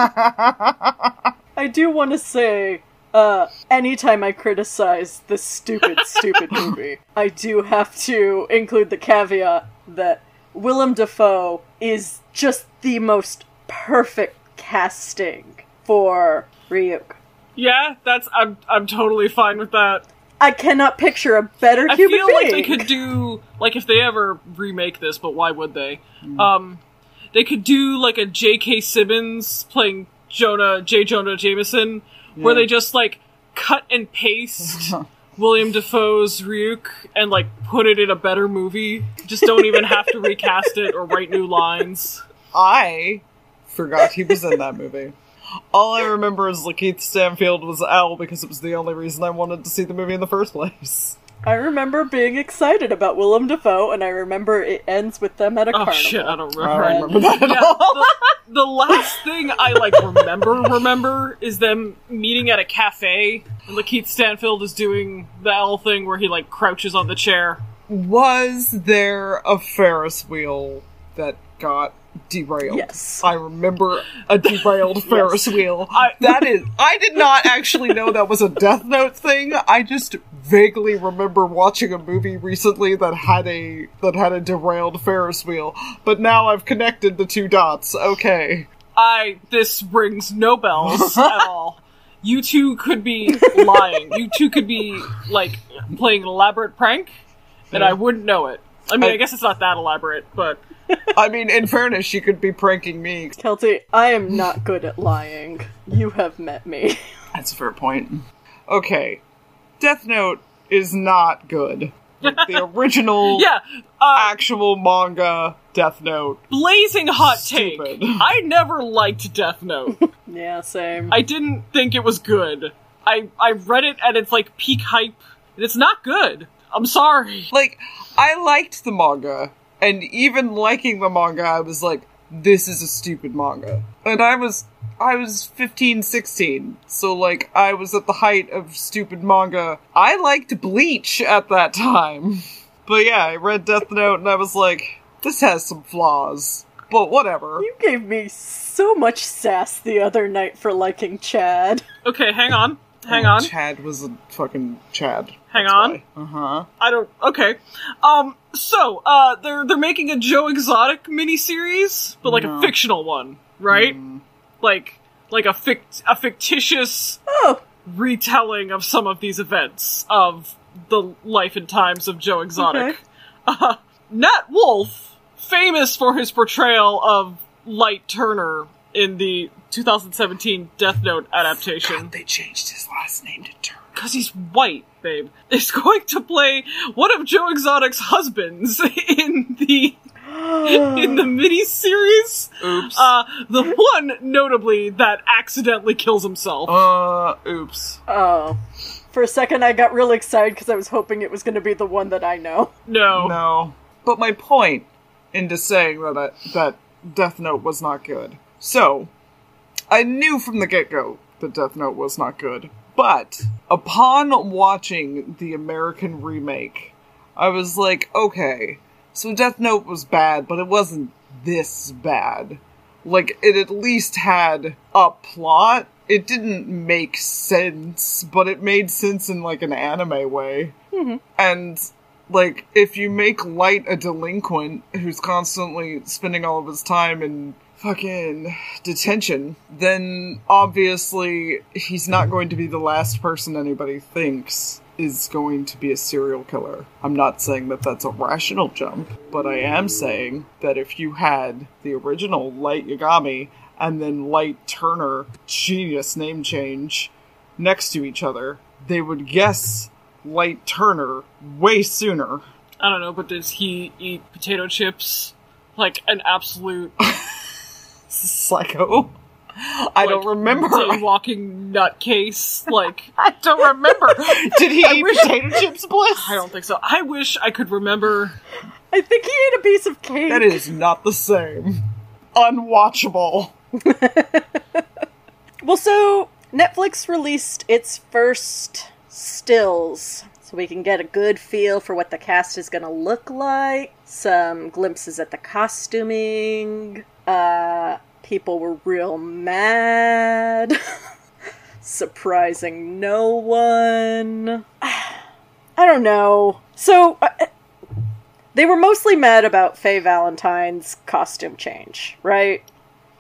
I 1.58 1.68
do 1.72 1.90
want 1.90 2.12
to 2.12 2.18
say, 2.18 2.84
uh, 3.14 3.48
anytime 3.70 4.24
I 4.24 4.32
criticize 4.32 5.22
this 5.28 5.44
stupid, 5.44 6.00
stupid 6.06 6.52
movie, 6.52 7.00
I 7.16 7.28
do 7.28 7.64
have 7.64 7.96
to 8.04 8.48
include 8.50 8.90
the 8.90 8.98
caveat 8.98 9.68
that 9.90 10.24
Willem 10.54 10.94
Dafoe 10.94 11.62
is 11.80 12.20
just 12.34 12.66
the 12.82 13.00
most 13.00 13.46
perfect 13.68 14.36
casting 14.58 15.56
for 15.84 16.46
Ryuk. 16.70 17.16
yeah, 17.56 17.96
that's 18.06 18.28
I'm 18.34 18.58
I'm 18.70 18.88
totally 18.88 19.28
fine 19.28 19.58
with 19.58 19.72
that. 19.72 20.06
I 20.40 20.52
cannot 20.52 20.98
picture 20.98 21.36
a 21.36 21.44
better 21.44 21.88
I 21.90 21.96
human 21.96 22.18
feel 22.18 22.28
being. 22.28 22.42
like 22.42 22.52
they 22.52 22.64
could 22.64 22.88
do 22.88 23.42
like 23.60 23.76
if 23.76 23.86
they 23.86 24.02
ever 24.02 24.40
remake 24.56 25.00
this, 25.00 25.18
but 25.18 25.36
why 25.36 25.52
would 25.52 25.74
they? 25.74 26.00
Um, 26.40 26.80
they 27.34 27.44
could 27.44 27.64
do 27.64 27.98
like 27.98 28.18
a 28.18 28.26
J.K. 28.26 28.82
Simmons 28.82 29.64
playing 29.70 30.08
Jonah 30.30 30.82
J. 30.82 31.04
Jonah 31.04 31.38
Jameson, 31.38 32.02
where 32.36 32.56
they 32.56 32.66
just 32.66 32.94
like 32.96 33.20
cut 33.54 33.84
and 33.92 34.12
paste 34.12 34.94
Willem 35.42 35.72
Dafoe's 35.72 36.42
Ryuk 36.42 36.88
and 37.16 37.32
like 37.32 37.48
put 37.66 37.88
it 37.88 37.98
in 37.98 38.12
a 38.12 38.16
better 38.16 38.48
movie. 38.48 39.04
Just 39.26 39.42
don't 39.44 39.66
even 39.66 39.84
have 39.84 40.06
to 40.08 40.20
recast 40.20 40.78
it 40.78 40.94
or 40.94 41.06
write 41.06 41.32
new 41.32 41.48
lines. 41.48 42.22
I 42.54 43.22
forgot 43.66 44.12
he 44.12 44.24
was 44.24 44.44
in 44.44 44.60
that 44.60 44.76
movie. 44.78 45.14
All 45.74 45.94
I 45.94 46.04
remember 46.04 46.48
is 46.48 46.60
Lakeith 46.60 47.02
Stanfield 47.02 47.64
was 47.64 47.82
L 47.82 48.16
because 48.16 48.44
it 48.44 48.50
was 48.50 48.62
the 48.62 48.76
only 48.76 48.94
reason 48.94 49.24
I 49.24 49.32
wanted 49.32 49.64
to 49.64 49.70
see 49.70 49.84
the 49.84 49.96
movie 49.96 50.14
in 50.14 50.20
the 50.20 50.28
first 50.28 50.54
place. 50.54 51.18
I 51.44 51.54
remember 51.54 52.06
being 52.06 52.38
excited 52.38 52.92
about 52.92 53.18
Willem 53.18 53.48
Dafoe, 53.48 53.92
and 53.92 54.04
I 54.04 54.10
remember 54.10 54.62
it 54.62 54.84
ends 54.88 55.20
with 55.20 55.38
them 55.38 55.58
at 55.58 55.68
a 55.68 55.72
Oh 55.72 55.86
carnival. 55.86 55.94
shit, 55.94 56.24
I 56.26 56.36
don't 56.36 56.56
I 56.58 56.60
remember. 56.78 56.84
don't 57.00 57.02
remember 57.02 57.20
that 57.22 57.42
at 57.44 57.50
Yeah, 57.50 57.62
all. 57.64 57.94
the, 57.96 58.08
the 58.54 58.66
last 58.66 59.24
thing 59.24 59.52
I 59.58 59.72
like 59.74 59.94
remember 60.04 60.52
remember 60.52 61.38
is 61.42 61.58
them 61.58 61.98
meeting 62.10 62.52
at 62.52 62.60
a 62.60 62.66
cafe 62.66 63.44
and 63.68 63.76
Lakeith 63.76 64.06
Stanfield 64.08 64.62
is 64.62 64.74
doing 64.74 65.28
the 65.42 65.52
L 65.52 65.80
thing 65.80 66.06
where 66.06 66.18
he 66.20 66.28
like 66.28 66.50
crouches 66.52 66.94
on 66.94 67.08
the 67.08 67.16
chair. 67.16 67.58
Was 67.90 68.70
there 68.72 69.38
a 69.38 69.58
Ferris 69.58 70.30
wheel 70.30 70.84
that 71.16 71.38
got 71.60 71.94
derailed? 72.30 72.78
Yes. 72.78 73.22
I 73.24 73.34
remember 73.34 74.02
a 74.30 74.38
derailed 74.38 75.04
Ferris 75.10 75.48
wheel. 75.48 75.88
I- 75.90 76.14
that 76.22 76.46
is, 76.46 76.62
I 76.80 76.98
did 76.98 77.16
not 77.16 77.46
actually 77.46 77.94
know 77.94 78.12
that 78.12 78.28
was 78.30 78.42
a 78.42 78.50
Death 78.50 78.84
Note 78.86 79.16
thing. 79.16 79.54
I 79.68 79.84
just 79.84 80.16
vaguely 80.44 80.96
remember 80.96 81.46
watching 81.46 81.94
a 81.94 81.98
movie 81.98 82.36
recently 82.38 82.96
that 82.96 83.14
had 83.14 83.48
a 83.48 83.88
that 84.02 84.16
had 84.16 84.32
a 84.34 84.42
derailed 84.42 85.02
Ferris 85.02 85.46
wheel. 85.46 85.76
But 86.04 86.20
now 86.20 86.48
I've 86.48 86.66
connected 86.66 87.18
the 87.18 87.26
two 87.26 87.48
dots. 87.48 87.96
Okay. 87.96 88.68
I 88.98 89.40
this 89.50 89.82
rings 89.84 90.32
no 90.32 90.58
bells 90.58 91.18
at 91.18 91.48
all. 91.48 91.80
You 92.24 92.42
two 92.42 92.76
could 92.76 93.04
be 93.04 93.36
lying. 93.56 94.12
You 94.14 94.30
two 94.38 94.50
could 94.50 94.68
be 94.68 95.02
like 95.30 95.58
playing 95.98 96.22
an 96.24 96.28
elaborate 96.28 96.78
prank, 96.78 97.10
and 97.72 97.84
I 97.84 97.94
wouldn't 97.94 98.26
know 98.26 98.48
it. 98.48 98.60
I 98.92 98.98
mean, 98.98 99.10
I, 99.12 99.14
I- 99.14 99.18
guess 99.18 99.34
it's 99.34 99.42
not 99.44 99.60
that 99.60 99.78
elaborate, 99.78 100.26
but 100.36 100.60
I 101.18 101.30
mean, 101.30 101.50
in 101.50 101.68
fairness, 101.68 102.06
she 102.06 102.20
could 102.22 102.42
be 102.42 102.52
pranking 102.52 103.02
me. 103.02 103.30
Kelty, 103.30 103.82
I 103.94 104.12
am 104.14 104.36
not 104.36 104.64
good 104.64 104.84
at 104.86 105.00
lying. 105.00 105.62
You 105.88 106.10
have 106.12 106.38
met 106.40 106.66
me. 106.66 106.98
That's 107.34 107.52
a 107.54 107.56
fair 107.56 107.72
point. 107.72 108.12
Okay. 108.68 109.22
Death 109.80 110.06
Note 110.06 110.42
is 110.70 110.94
not 110.94 111.48
good. 111.48 111.92
Like 112.22 112.36
the 112.48 112.66
original 112.76 113.40
yeah. 113.42 113.60
Uh, 114.00 114.16
actual 114.32 114.76
manga 114.76 115.56
Death 115.74 116.02
Note. 116.02 116.40
blazing 116.50 117.08
hot 117.08 117.40
Stupid. 117.40 118.02
take. 118.02 118.04
I 118.22 118.42
never 118.44 118.84
liked 118.84 119.34
Death 119.34 119.64
Note. 119.64 119.98
yeah, 120.28 120.62
same. 120.62 121.12
I 121.12 121.22
didn't 121.22 121.64
think 121.74 121.96
it 121.96 122.04
was 122.04 122.20
good. 122.20 122.74
I 123.08 123.30
I 123.40 123.52
read 123.54 123.86
it 123.86 123.98
at 124.06 124.16
its 124.18 124.32
like 124.32 124.56
peak 124.58 124.82
hype, 124.82 125.16
and 125.56 125.66
it's 125.66 125.76
not 125.78 126.04
good. 126.04 126.48
I'm 126.74 126.86
sorry. 126.86 127.48
Like, 127.52 127.78
I 128.18 128.42
liked 128.42 128.84
the 128.84 128.92
manga, 128.92 129.52
and 129.82 130.04
even 130.04 130.54
liking 130.54 131.00
the 131.00 131.10
manga, 131.10 131.44
I 131.44 131.62
was 131.62 131.82
like, 131.82 132.02
this 132.32 132.68
is 132.68 132.82
a 132.82 132.88
stupid 132.88 133.36
manga. 133.36 133.84
And 134.06 134.22
I 134.22 134.36
was 134.36 134.66
I 135.00 135.16
was 135.16 135.48
15, 135.48 136.04
16, 136.04 136.78
so 136.88 137.14
like 137.14 137.50
I 137.56 137.74
was 137.74 137.94
at 137.96 138.06
the 138.06 138.14
height 138.14 138.50
of 138.52 138.76
stupid 138.76 139.24
manga. 139.24 139.80
I 139.96 140.16
liked 140.18 140.62
Bleach 140.62 141.22
at 141.22 141.50
that 141.50 141.74
time. 141.74 142.40
But 142.88 143.06
yeah, 143.06 143.26
I 143.26 143.36
read 143.36 143.66
Death 143.66 143.92
Note 143.92 144.20
and 144.20 144.30
I 144.30 144.36
was 144.36 144.56
like, 144.56 145.02
this 145.24 145.42
has 145.42 145.66
some 145.66 145.84
flaws. 145.84 146.66
But 146.90 147.10
whatever. 147.10 147.62
You 147.62 147.74
gave 147.80 148.04
me 148.04 148.28
so 148.28 148.94
much 148.96 149.24
sass 149.24 149.80
the 149.80 150.02
other 150.02 150.28
night 150.28 150.58
for 150.58 150.74
liking 150.74 151.20
Chad. 151.20 151.84
Okay, 152.06 152.34
hang 152.34 152.52
on, 152.52 152.78
hang 153.06 153.26
oh, 153.26 153.30
on, 153.30 153.44
Chad 153.44 153.84
was 153.84 154.04
a 154.04 154.16
fucking 154.30 154.80
Chad. 154.92 155.32
Hang 155.52 155.68
on. 155.68 156.02
Uh 156.16 156.26
huh. 156.26 156.66
I 156.80 156.92
don't. 156.92 157.10
Okay. 157.22 157.56
Um. 158.04 158.36
So, 158.54 159.02
uh, 159.06 159.36
they're 159.36 159.66
they're 159.66 159.78
making 159.78 160.10
a 160.12 160.18
Joe 160.18 160.48
Exotic 160.48 161.04
miniseries, 161.06 162.18
but 162.24 162.32
like 162.32 162.44
No. 162.44 162.58
a 162.58 162.62
fictional 162.62 163.04
one, 163.04 163.38
right? 163.60 163.96
Like 164.62 165.00
like 165.30 165.46
a 165.46 165.54
fict 165.54 166.04
a 166.08 166.16
fictitious 166.16 167.20
Oh, 167.28 167.62
retelling 167.86 168.72
of 168.72 168.84
some 168.84 169.08
of 169.08 169.20
these 169.20 169.40
events 169.40 170.06
of 170.10 170.56
the 170.90 171.14
life 171.26 171.56
and 171.56 171.68
times 171.68 172.08
of 172.08 172.18
Joe 172.18 172.42
Exotic. 172.42 172.82
Okay. 172.82 172.98
Uh, 173.48 173.76
Nat 174.12 174.44
Wolff, 174.52 175.16
famous 175.36 175.96
for 175.96 176.14
his 176.16 176.32
portrayal 176.32 177.02
of 177.04 177.44
Light 177.66 178.08
Turner 178.08 178.68
in 178.94 179.18
the 179.18 179.50
2017 179.72 180.70
Death 180.78 181.02
Note 181.04 181.28
adaptation, 181.34 182.10
They 182.12 182.24
changed 182.24 182.70
his 182.70 182.88
last 182.90 183.24
name 183.24 183.44
to 183.44 183.52
Turner. 183.62 183.80
because 183.94 184.14
he's 184.14 184.30
white, 184.30 184.86
babe, 185.02 185.30
is 185.50 185.72
going 185.72 186.02
to 186.08 186.22
play 186.22 186.64
one 186.96 187.12
of 187.20 187.26
Joe 187.26 187.50
Exotic's 187.50 188.00
husbands 188.00 188.80
in 189.18 189.56
the 189.60 189.96
in 190.32 191.16
the 191.16 191.24
miniseries. 191.24 192.50
Oops. 192.64 192.96
Uh, 192.98 193.24
the 193.50 193.64
one 193.94 194.14
notably 194.22 194.90
that 194.90 195.22
accidentally 195.28 195.94
kills 195.96 196.24
himself. 196.24 196.70
Uh, 196.70 197.36
oops. 197.48 198.00
oh. 198.08 198.58
For 199.12 199.22
a 199.24 199.28
second, 199.28 199.66
I 199.66 199.74
got 199.74 199.94
real 199.94 200.12
excited 200.12 200.54
because 200.54 200.70
I 200.70 200.76
was 200.76 200.88
hoping 200.88 201.22
it 201.22 201.30
was 201.30 201.44
going 201.44 201.56
to 201.56 201.62
be 201.62 201.74
the 201.74 201.86
one 201.86 202.10
that 202.10 202.24
I 202.24 202.38
know. 202.38 202.72
no. 202.88 203.28
No. 203.28 203.74
But 204.06 204.20
my 204.20 204.32
point 204.32 204.86
into 205.34 205.58
saying 205.58 206.00
that 206.02 206.18
I, 206.18 206.30
that 206.54 206.76
Death 207.14 207.38
Note 207.40 207.62
was 207.62 207.82
not 207.82 208.04
good. 208.06 208.38
So, 208.62 209.08
I 209.90 210.04
knew 210.04 210.38
from 210.38 210.60
the 210.60 210.68
get-go 210.68 211.18
that 211.40 211.54
Death 211.54 211.76
Note 211.76 211.96
was 211.96 212.20
not 212.20 212.38
good. 212.38 212.70
But 212.96 213.42
upon 213.72 214.52
watching 214.52 215.36
the 215.40 215.56
American 215.56 216.22
remake, 216.22 216.94
I 217.36 217.48
was 217.48 217.76
like, 217.76 218.12
okay, 218.14 218.78
so 219.14 219.34
Death 219.34 219.60
Note 219.60 219.88
was 219.88 220.06
bad, 220.06 220.48
but 220.48 220.60
it 220.60 220.68
wasn't 220.68 221.12
this 221.44 221.92
bad. 221.92 222.60
Like, 223.04 223.40
it 223.42 223.56
at 223.56 223.72
least 223.72 224.16
had 224.18 224.76
a 224.94 225.10
plot. 225.10 225.88
it 226.08 226.28
didn't 226.28 226.68
make 226.68 227.16
sense, 227.16 228.26
but 228.26 228.46
it 228.46 228.62
made 228.62 228.92
sense 228.92 229.30
in 229.30 229.42
like 229.42 229.62
an 229.62 229.72
anime 229.72 230.30
way. 230.30 230.74
Mhm. 230.92 231.22
And 231.38 231.80
like, 232.30 232.66
if 232.76 232.98
you 232.98 233.10
make 233.10 233.46
Light 233.46 233.86
a 233.88 233.96
delinquent 233.96 234.84
who's 234.92 235.22
constantly 235.22 236.02
spending 236.04 236.44
all 236.44 236.60
of 236.60 236.68
his 236.68 236.84
time 236.84 237.24
in 237.24 237.54
fucking 237.82 238.56
detention, 238.84 239.56
then 239.72 240.40
obviously 240.48 241.62
he's 241.74 242.08
not 242.08 242.30
going 242.30 242.50
to 242.50 242.56
be 242.56 242.68
the 242.68 242.78
last 242.78 243.22
person 243.24 243.58
anybody 243.58 244.00
thinks 244.00 244.82
is 245.00 245.28
going 245.34 245.66
to 245.66 245.80
be 245.80 245.92
a 245.92 245.98
serial 245.98 246.44
killer. 246.44 246.86
I'm 247.02 247.16
not 247.16 247.42
saying 247.42 247.70
that 247.70 247.82
that's 247.82 248.06
a 248.06 248.10
rational 248.10 248.68
jump, 248.68 249.10
but 249.32 249.48
I 249.48 249.60
am 249.62 249.90
saying 249.90 250.46
that 250.62 250.78
if 250.78 251.00
you 251.00 251.14
had 251.14 251.66
the 251.82 251.96
original 251.96 252.52
Light 252.52 252.86
Yagami 252.86 253.48
and 253.80 254.00
then 254.00 254.30
Light 254.30 254.68
Turner, 254.68 255.26
genius 255.48 256.16
name 256.16 256.44
change, 256.44 257.10
next 257.58 257.92
to 257.94 258.06
each 258.06 258.22
other, 258.22 258.60
they 258.86 259.02
would 259.02 259.26
guess 259.26 259.90
Light 260.24 260.68
Turner 260.68 261.24
way 261.58 261.82
sooner. 261.82 262.42
I 262.80 262.90
don't 262.90 263.02
know, 263.02 263.14
but 263.14 263.28
does 263.28 263.50
he 263.50 263.92
eat 263.98 264.22
potato 264.34 264.68
chips 264.68 265.34
like 265.78 266.04
an 266.08 266.22
absolute 266.26 266.92
Psycho. 268.12 269.10
I 269.96 270.06
don't 270.08 270.26
like, 270.26 270.36
remember. 270.38 270.70
walking 271.02 271.72
nutcase? 271.74 272.70
Like 272.70 273.12
I 273.18 273.36
don't 273.42 273.76
remember. 273.76 274.08
Did 274.58 274.72
he 274.72 274.82
eat 274.82 275.04
wish- 275.04 275.18
potato 275.20 275.50
chips, 275.60 275.86
Bliss? 275.86 276.20
I 276.30 276.36
don't 276.36 276.52
think 276.52 276.66
so. 276.66 276.80
I 276.82 277.02
wish 277.02 277.38
I 277.38 277.52
could 277.52 277.70
remember. 277.72 278.32
I 278.94 279.02
think 279.02 279.26
he 279.26 279.32
ate 279.32 279.60
a 279.60 279.62
piece 279.64 279.86
of 279.86 280.02
cake. 280.02 280.30
That 280.30 280.42
is 280.42 280.70
not 280.70 281.04
the 281.04 281.14
same. 281.14 281.84
Unwatchable. 282.36 283.52
Well, 285.64 285.78
so 285.78 286.30
Netflix 286.52 287.08
released 287.08 287.66
its 287.68 288.00
first 288.10 288.90
stills, 289.12 290.24
so 290.42 290.56
we 290.58 290.66
can 290.66 290.84
get 290.84 291.00
a 291.00 291.04
good 291.04 291.38
feel 291.38 291.80
for 291.80 291.94
what 291.94 292.10
the 292.12 292.18
cast 292.18 292.58
is 292.58 292.70
going 292.70 292.84
to 292.84 292.90
look 292.90 293.30
like. 293.30 293.94
Some 294.06 294.70
glimpses 294.70 295.20
at 295.20 295.32
the 295.32 295.38
costuming. 295.38 297.04
Uh, 297.28 297.98
people 298.24 298.60
were 298.60 298.78
real 298.86 299.18
mad, 299.18 300.74
surprising 301.82 303.00
no 303.00 303.36
one. 303.36 304.66
I 304.82 305.86
don't 305.86 306.04
know. 306.04 306.62
So. 306.76 307.18
Uh, 307.22 307.30
they 308.54 308.66
were 308.66 308.76
mostly 308.76 309.16
mad 309.16 309.46
about 309.46 309.78
Faye 309.78 310.00
Valentine's 310.00 310.98
costume 311.06 311.56
change, 311.56 312.18
right? 312.22 312.62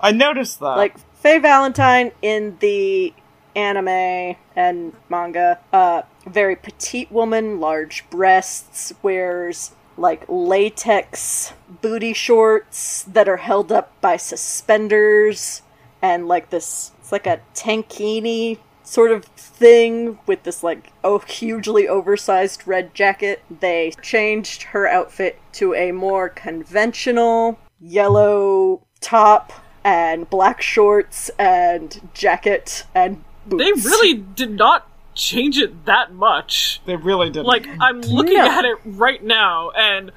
I 0.01 0.11
noticed 0.11 0.59
that. 0.59 0.75
like 0.75 0.97
Faye 1.15 1.39
Valentine 1.39 2.11
in 2.21 2.57
the 2.59 3.13
anime 3.55 4.35
and 4.55 4.93
manga, 5.09 5.59
uh, 5.73 6.03
very 6.25 6.55
petite 6.55 7.11
woman, 7.11 7.59
large 7.59 8.09
breasts, 8.09 8.93
wears 9.01 9.71
like 9.97 10.23
latex 10.27 11.53
booty 11.81 12.13
shorts 12.13 13.03
that 13.03 13.27
are 13.27 13.37
held 13.37 13.71
up 13.71 13.99
by 14.01 14.17
suspenders, 14.17 15.61
and 16.01 16.27
like 16.27 16.49
this, 16.49 16.91
it's 16.99 17.11
like 17.11 17.27
a 17.27 17.41
tankini 17.53 18.57
sort 18.83 19.11
of 19.11 19.23
thing 19.23 20.19
with 20.25 20.43
this 20.43 20.63
like 20.63 20.91
oh 21.03 21.19
hugely 21.19 21.87
oversized 21.87 22.67
red 22.67 22.93
jacket. 22.93 23.41
They 23.59 23.93
changed 24.01 24.63
her 24.63 24.87
outfit 24.87 25.39
to 25.53 25.73
a 25.73 25.91
more 25.91 26.29
conventional 26.29 27.59
yellow 27.79 28.85
top 28.99 29.53
and 29.83 30.29
black 30.29 30.61
shorts 30.61 31.29
and 31.37 32.09
jacket 32.13 32.85
and. 32.93 33.23
They 33.47 33.71
really 33.71 34.13
did 34.13 34.51
not 34.51 34.87
change 35.15 35.57
it 35.57 35.85
that 35.85 36.13
much. 36.13 36.81
they 36.85 36.95
really 36.95 37.29
did. 37.29 37.43
Like 37.45 37.67
I'm 37.79 38.01
looking 38.01 38.37
No. 38.37 38.45
at 38.47 38.65
it 38.65 38.77
right 38.85 39.21
now, 39.23 39.71
and 39.71 40.11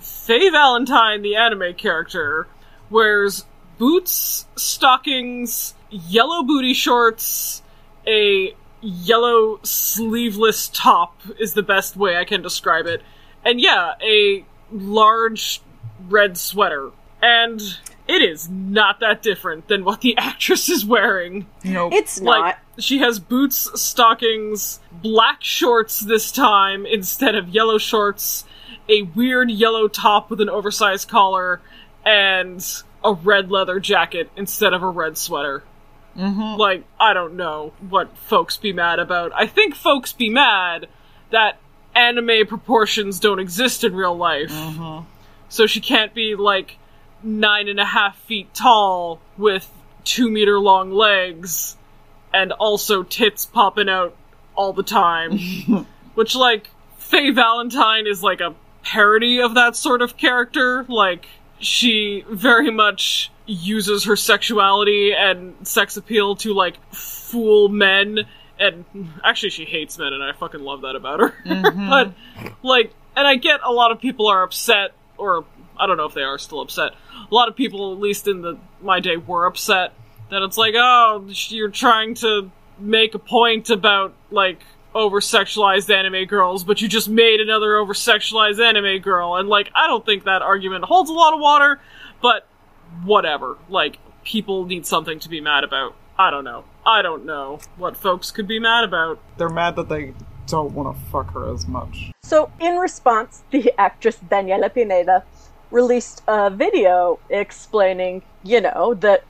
Faye 0.00 0.50
Valentine, 0.50 1.22
the 1.22 1.36
anime 1.36 1.74
character, 1.74 2.46
wears 2.90 3.44
boots, 3.78 4.46
stockings, 4.56 5.74
yellow 5.90 6.42
booty 6.42 6.74
shorts, 6.74 7.62
a 8.06 8.54
yellow 8.82 9.58
sleeveless 9.62 10.68
top 10.72 11.18
is 11.38 11.54
the 11.54 11.62
best 11.62 11.96
way 11.96 12.16
I 12.16 12.24
can 12.24 12.42
describe 12.42 12.86
it, 12.86 13.02
and 13.44 13.60
yeah, 13.60 13.92
a 14.02 14.44
large 14.70 15.60
red 16.08 16.36
sweater. 16.36 16.90
And 17.22 17.60
it 18.08 18.22
is 18.22 18.48
not 18.48 19.00
that 19.00 19.22
different 19.22 19.68
than 19.68 19.84
what 19.84 20.00
the 20.00 20.16
actress 20.18 20.68
is 20.68 20.84
wearing. 20.84 21.46
nope. 21.64 21.92
It's 21.92 22.20
not. 22.20 22.40
Like 22.40 22.56
she 22.78 22.98
has 22.98 23.18
boots, 23.18 23.68
stockings, 23.80 24.80
black 24.92 25.42
shorts 25.42 26.00
this 26.00 26.30
time 26.30 26.86
instead 26.86 27.34
of 27.34 27.48
yellow 27.48 27.78
shorts, 27.78 28.44
a 28.88 29.02
weird 29.02 29.50
yellow 29.50 29.88
top 29.88 30.30
with 30.30 30.40
an 30.40 30.48
oversized 30.48 31.08
collar, 31.08 31.60
and 32.04 32.82
a 33.02 33.12
red 33.12 33.50
leather 33.50 33.80
jacket 33.80 34.30
instead 34.36 34.72
of 34.74 34.82
a 34.82 34.88
red 34.88 35.16
sweater. 35.16 35.62
Mm-hmm. 36.16 36.58
Like 36.58 36.84
I 36.98 37.12
don't 37.12 37.34
know 37.36 37.72
what 37.88 38.16
folks 38.16 38.56
be 38.56 38.72
mad 38.72 38.98
about. 38.98 39.32
I 39.34 39.46
think 39.46 39.74
folks 39.74 40.12
be 40.12 40.30
mad 40.30 40.88
that 41.30 41.58
anime 41.94 42.46
proportions 42.46 43.20
don't 43.20 43.38
exist 43.38 43.82
in 43.84 43.94
real 43.94 44.16
life. 44.16 44.52
So 45.48 45.66
she 45.66 45.80
can't 45.80 46.12
be 46.14 46.34
like 46.34 46.78
nine 47.22 47.68
and 47.68 47.80
a 47.80 47.84
half 47.84 48.16
feet 48.20 48.52
tall 48.54 49.20
with 49.36 49.70
two 50.04 50.30
meter 50.30 50.58
long 50.58 50.90
legs 50.92 51.76
and 52.32 52.52
also 52.52 53.02
tits 53.02 53.46
popping 53.46 53.88
out 53.88 54.14
all 54.54 54.72
the 54.72 54.82
time. 54.82 55.38
Which, 56.14 56.34
like, 56.34 56.70
Faye 56.98 57.30
Valentine 57.30 58.06
is 58.06 58.22
like 58.22 58.40
a 58.40 58.54
parody 58.82 59.40
of 59.40 59.54
that 59.54 59.76
sort 59.76 60.02
of 60.02 60.16
character. 60.16 60.84
Like, 60.88 61.26
she 61.58 62.24
very 62.28 62.70
much 62.70 63.30
uses 63.46 64.04
her 64.04 64.16
sexuality 64.16 65.12
and 65.12 65.54
sex 65.66 65.96
appeal 65.96 66.36
to, 66.36 66.52
like, 66.54 66.76
fool 66.92 67.68
men. 67.68 68.20
And 68.58 68.84
actually, 69.22 69.50
she 69.50 69.64
hates 69.64 69.98
men, 69.98 70.12
and 70.12 70.22
I 70.22 70.32
fucking 70.32 70.60
love 70.60 70.82
that 70.82 70.96
about 70.96 71.20
her. 71.20 71.34
Mm-hmm. 71.46 71.90
but, 71.90 72.12
like, 72.62 72.92
and 73.14 73.26
I 73.26 73.36
get 73.36 73.60
a 73.62 73.72
lot 73.72 73.92
of 73.92 74.00
people 74.00 74.26
are 74.26 74.42
upset, 74.42 74.92
or 75.16 75.44
I 75.78 75.86
don't 75.86 75.96
know 75.96 76.06
if 76.06 76.14
they 76.14 76.22
are 76.22 76.38
still 76.38 76.60
upset. 76.60 76.92
A 77.30 77.34
lot 77.34 77.48
of 77.48 77.56
people, 77.56 77.92
at 77.92 77.98
least 77.98 78.28
in 78.28 78.42
the 78.42 78.58
my 78.80 79.00
day, 79.00 79.16
were 79.16 79.46
upset 79.46 79.92
that 80.30 80.42
it's 80.42 80.58
like, 80.58 80.74
oh, 80.76 81.26
you're 81.48 81.70
trying 81.70 82.14
to 82.16 82.50
make 82.78 83.14
a 83.14 83.18
point 83.18 83.70
about 83.70 84.14
like 84.30 84.60
over 84.94 85.20
sexualized 85.20 85.94
anime 85.94 86.26
girls, 86.26 86.64
but 86.64 86.80
you 86.80 86.88
just 86.88 87.08
made 87.08 87.40
another 87.40 87.76
over 87.76 87.92
sexualized 87.92 88.64
anime 88.64 89.00
girl, 89.02 89.36
and 89.36 89.48
like 89.48 89.70
I 89.74 89.86
don't 89.86 90.04
think 90.04 90.24
that 90.24 90.42
argument 90.42 90.84
holds 90.84 91.10
a 91.10 91.12
lot 91.12 91.34
of 91.34 91.40
water, 91.40 91.80
but 92.22 92.46
whatever. 93.04 93.58
Like 93.68 93.98
people 94.24 94.64
need 94.64 94.86
something 94.86 95.18
to 95.20 95.28
be 95.28 95.40
mad 95.40 95.64
about. 95.64 95.94
I 96.18 96.30
don't 96.30 96.44
know. 96.44 96.64
I 96.84 97.02
don't 97.02 97.26
know 97.26 97.60
what 97.76 97.96
folks 97.96 98.30
could 98.30 98.48
be 98.48 98.58
mad 98.58 98.84
about. 98.84 99.18
They're 99.36 99.50
mad 99.50 99.76
that 99.76 99.88
they 99.88 100.14
don't 100.46 100.72
want 100.72 100.96
to 100.96 101.04
fuck 101.10 101.32
her 101.32 101.52
as 101.52 101.66
much. 101.66 102.12
So, 102.22 102.50
in 102.60 102.76
response, 102.76 103.42
the 103.50 103.72
actress 103.78 104.18
Daniela 104.30 104.72
Pineda 104.72 105.24
released 105.70 106.22
a 106.28 106.50
video 106.50 107.18
explaining, 107.28 108.22
you 108.42 108.60
know, 108.60 108.94
that 109.00 109.24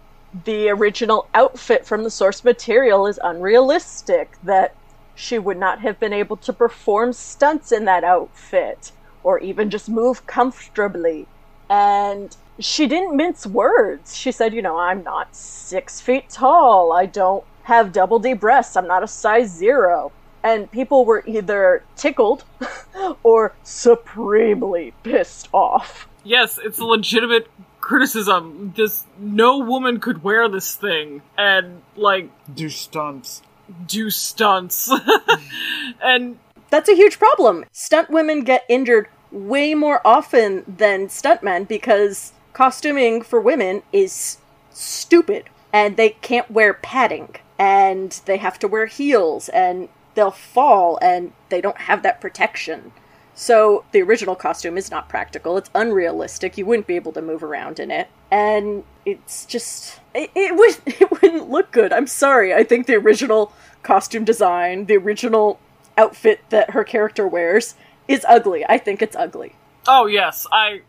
the 0.44 0.68
original 0.68 1.28
outfit 1.34 1.86
from 1.86 2.04
the 2.04 2.10
source 2.10 2.44
material 2.44 3.06
is 3.06 3.18
unrealistic, 3.22 4.36
that 4.42 4.74
she 5.14 5.38
would 5.38 5.56
not 5.56 5.80
have 5.80 5.98
been 5.98 6.12
able 6.12 6.36
to 6.36 6.52
perform 6.52 7.12
stunts 7.12 7.72
in 7.72 7.84
that 7.86 8.04
outfit, 8.04 8.92
or 9.22 9.38
even 9.38 9.70
just 9.70 9.88
move 9.88 10.26
comfortably. 10.26 11.26
And 11.70 12.36
she 12.58 12.86
didn't 12.86 13.16
mince 13.16 13.46
words. 13.46 14.16
She 14.16 14.30
said, 14.30 14.52
you 14.52 14.62
know, 14.62 14.78
I'm 14.78 15.02
not 15.02 15.34
six 15.34 16.00
feet 16.00 16.28
tall, 16.28 16.92
I 16.92 17.06
don't 17.06 17.44
have 17.62 17.92
double 17.92 18.18
D 18.18 18.34
breasts, 18.34 18.76
I'm 18.76 18.86
not 18.86 19.02
a 19.02 19.08
size 19.08 19.50
zero 19.50 20.12
and 20.46 20.70
people 20.70 21.04
were 21.04 21.24
either 21.26 21.82
tickled 21.96 22.44
or 23.24 23.52
supremely 23.64 24.94
pissed 25.02 25.48
off. 25.52 26.06
Yes, 26.26 26.58
it's 26.62 26.78
a 26.78 26.84
legitimate 26.84 27.48
criticism. 27.80 28.72
This 28.76 29.04
no 29.18 29.58
woman 29.58 30.00
could 30.00 30.24
wear 30.24 30.48
this 30.48 30.74
thing 30.74 31.22
and 31.38 31.82
like 31.94 32.30
Do 32.52 32.68
stunts. 32.68 33.42
do 33.86 34.10
stunts. 34.10 34.90
and 36.02 36.38
That's 36.70 36.88
a 36.88 36.96
huge 36.96 37.18
problem. 37.18 37.64
Stunt 37.70 38.10
women 38.10 38.42
get 38.42 38.64
injured 38.68 39.06
way 39.30 39.74
more 39.74 40.00
often 40.04 40.64
than 40.66 41.06
stuntmen 41.06 41.68
because 41.68 42.32
costuming 42.52 43.22
for 43.22 43.40
women 43.40 43.82
is 43.92 44.38
stupid 44.70 45.44
and 45.72 45.96
they 45.96 46.10
can't 46.10 46.50
wear 46.50 46.74
padding 46.74 47.36
and 47.58 48.20
they 48.26 48.38
have 48.38 48.58
to 48.58 48.68
wear 48.68 48.86
heels 48.86 49.48
and 49.50 49.88
they'll 50.14 50.30
fall 50.30 50.98
and 51.00 51.32
they 51.50 51.60
don't 51.60 51.78
have 51.82 52.02
that 52.02 52.20
protection. 52.20 52.92
So 53.36 53.84
the 53.92 54.00
original 54.00 54.34
costume 54.34 54.78
is 54.78 54.90
not 54.90 55.10
practical. 55.10 55.58
It's 55.58 55.70
unrealistic. 55.74 56.56
You 56.56 56.64
wouldn't 56.64 56.86
be 56.86 56.96
able 56.96 57.12
to 57.12 57.20
move 57.20 57.44
around 57.44 57.78
in 57.78 57.90
it. 57.90 58.08
And 58.30 58.82
it's 59.04 59.44
just 59.44 60.00
it, 60.14 60.30
it 60.34 60.56
would 60.56 60.76
it 61.00 61.10
wouldn't 61.10 61.50
look 61.50 61.70
good. 61.70 61.92
I'm 61.92 62.06
sorry. 62.06 62.54
I 62.54 62.64
think 62.64 62.86
the 62.86 62.94
original 62.94 63.52
costume 63.82 64.24
design, 64.24 64.86
the 64.86 64.96
original 64.96 65.60
outfit 65.98 66.40
that 66.48 66.70
her 66.70 66.82
character 66.82 67.28
wears, 67.28 67.74
is 68.08 68.24
ugly. 68.26 68.64
I 68.66 68.78
think 68.78 69.02
it's 69.02 69.14
ugly. 69.14 69.54
Oh 69.86 70.06
yes, 70.06 70.46
I 70.50 70.80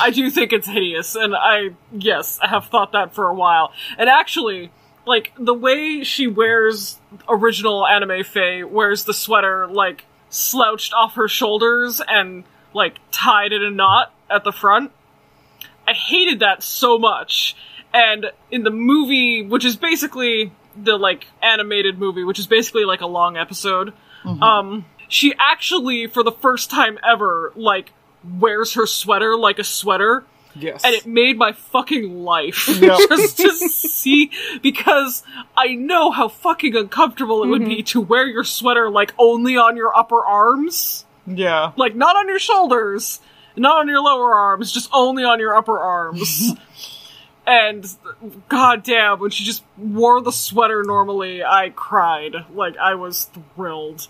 I 0.00 0.10
do 0.10 0.30
think 0.30 0.54
it's 0.54 0.66
hideous, 0.66 1.14
and 1.14 1.34
I 1.36 1.74
yes, 1.92 2.38
I 2.42 2.48
have 2.48 2.66
thought 2.66 2.92
that 2.92 3.14
for 3.14 3.28
a 3.28 3.34
while. 3.34 3.72
And 3.98 4.08
actually, 4.08 4.72
like 5.06 5.32
the 5.38 5.54
way 5.54 6.02
she 6.02 6.26
wears 6.26 6.98
original 7.28 7.86
anime 7.86 8.24
Faye 8.24 8.64
wears 8.64 9.04
the 9.04 9.14
sweater 9.14 9.66
like 9.66 10.06
slouched 10.30 10.94
off 10.94 11.14
her 11.16 11.28
shoulders 11.28 12.00
and 12.06 12.44
like 12.72 12.98
tied 13.10 13.52
in 13.52 13.62
a 13.62 13.70
knot 13.70 14.12
at 14.30 14.44
the 14.44 14.52
front. 14.52 14.92
I 15.86 15.92
hated 15.92 16.40
that 16.40 16.62
so 16.62 16.98
much. 16.98 17.56
And 17.92 18.26
in 18.50 18.62
the 18.62 18.70
movie, 18.70 19.42
which 19.42 19.64
is 19.64 19.76
basically 19.76 20.52
the 20.76 20.96
like 20.96 21.26
animated 21.42 21.98
movie, 21.98 22.22
which 22.24 22.38
is 22.38 22.46
basically 22.46 22.84
like 22.84 23.00
a 23.00 23.06
long 23.06 23.36
episode, 23.36 23.92
um, 24.42 24.84
she 25.08 25.34
actually, 25.38 26.06
for 26.06 26.22
the 26.22 26.30
first 26.30 26.70
time 26.70 26.98
ever, 27.06 27.52
like 27.56 27.90
wears 28.38 28.74
her 28.74 28.86
sweater 28.86 29.36
like 29.36 29.58
a 29.58 29.64
sweater. 29.64 30.24
Yes. 30.54 30.84
And 30.84 30.94
it 30.94 31.06
made 31.06 31.38
my 31.38 31.52
fucking 31.52 32.22
life 32.24 32.68
Yep. 32.80 32.98
just 33.08 33.36
to 33.38 33.50
see 33.52 34.30
because 34.62 35.22
I 35.56 35.74
know 35.74 36.10
how 36.10 36.28
fucking 36.28 36.76
uncomfortable 36.76 37.42
it 37.44 37.48
would 37.48 37.64
be 37.64 37.76
mm-hmm. 37.76 37.84
to 37.84 38.00
wear 38.00 38.26
your 38.26 38.44
sweater 38.44 38.90
like 38.90 39.14
only 39.18 39.56
on 39.56 39.76
your 39.76 39.96
upper 39.96 40.24
arms, 40.24 41.04
yeah. 41.26 41.72
like 41.76 41.94
not 41.94 42.16
on 42.16 42.28
your 42.28 42.38
shoulders, 42.38 43.20
not 43.56 43.78
on 43.78 43.88
your 43.88 44.00
lower 44.00 44.34
arms, 44.34 44.72
just 44.72 44.90
only 44.92 45.24
on 45.24 45.38
your 45.38 45.54
upper 45.54 45.78
arms. 45.78 46.52
and 47.46 47.86
goddamn, 48.48 49.20
when 49.20 49.30
she 49.30 49.44
just 49.44 49.64
wore 49.76 50.20
the 50.20 50.32
sweater 50.32 50.82
normally, 50.84 51.44
I 51.44 51.70
cried. 51.70 52.34
Like 52.52 52.76
I 52.76 52.94
was 52.94 53.30
thrilled. 53.54 54.08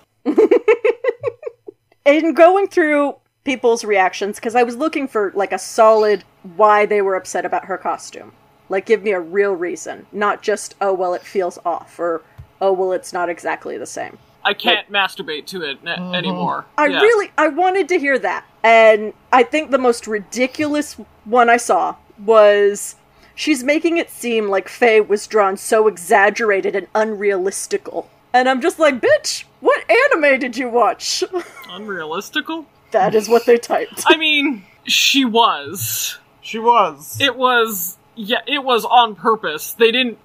and 2.07 2.37
going 2.37 2.69
through 2.69 3.17
people's 3.45 3.85
reactions 3.85 4.37
because 4.37 4.55
I 4.55 4.63
was 4.63 4.77
looking 4.77 5.09
for 5.09 5.33
like 5.35 5.53
a 5.53 5.59
solid 5.59 6.25
why 6.57 6.87
they 6.87 7.03
were 7.03 7.15
upset 7.15 7.45
about 7.45 7.65
her 7.67 7.79
costume. 7.79 8.33
Like 8.69 8.87
give 8.87 9.03
me 9.03 9.11
a 9.13 9.21
real 9.21 9.53
reason, 9.53 10.07
not 10.13 10.43
just 10.43 10.75
oh 10.81 10.93
well 10.95 11.15
it 11.15 11.23
feels 11.23 11.59
off 11.65 11.99
or 11.99 12.23
oh 12.61 12.73
well 12.73 12.93
it's 12.93 13.13
not 13.13 13.29
exactly 13.29 13.79
the 13.79 13.87
same. 13.87 14.19
I 14.43 14.55
can't 14.55 14.91
masturbate 14.91 15.47
to 15.47 15.63
it 15.63 15.79
n- 15.87 16.15
anymore. 16.15 16.65
I 16.79 16.87
Yeah. 16.87 17.01
really 17.01 17.31
I 17.37 17.49
wanted 17.49 17.89
to 17.89 17.99
hear 17.99 18.19
that. 18.19 18.45
And 18.63 19.13
I 19.33 19.43
think 19.43 19.71
the 19.71 19.79
most 19.79 20.07
ridiculous 20.07 20.95
one 21.25 21.49
I 21.51 21.57
saw 21.57 21.97
was 22.25 22.97
she's 23.35 23.65
making 23.65 23.97
it 23.97 24.11
seem 24.11 24.49
like 24.49 24.69
Faye 24.69 25.01
was 25.01 25.27
drawn 25.27 25.57
so 25.57 25.89
exaggerated 25.89 26.77
and 26.77 26.93
unrealistical. 26.93 28.07
And 28.33 28.49
I'm 28.49 28.61
just 28.61 28.79
like, 28.79 29.01
bitch, 29.01 29.45
what 29.61 29.85
anime 29.91 30.39
did 30.39 30.57
you 30.57 30.69
watch? 30.69 31.25
unrealistical. 31.67 32.67
That 32.93 33.15
is 33.15 33.29
what 33.29 33.47
they 33.47 33.57
typed. 33.57 34.05
I 34.07 34.17
mean, 34.17 34.65
she 34.85 35.25
was. 35.25 36.19
She 36.41 36.59
was. 36.59 37.21
It 37.21 37.37
was. 37.37 37.97
Yeah, 38.15 38.41
it 38.47 38.65
was 38.65 38.85
on 38.85 39.15
purpose. 39.15 39.73
They 39.73 39.93
didn't 39.93 40.19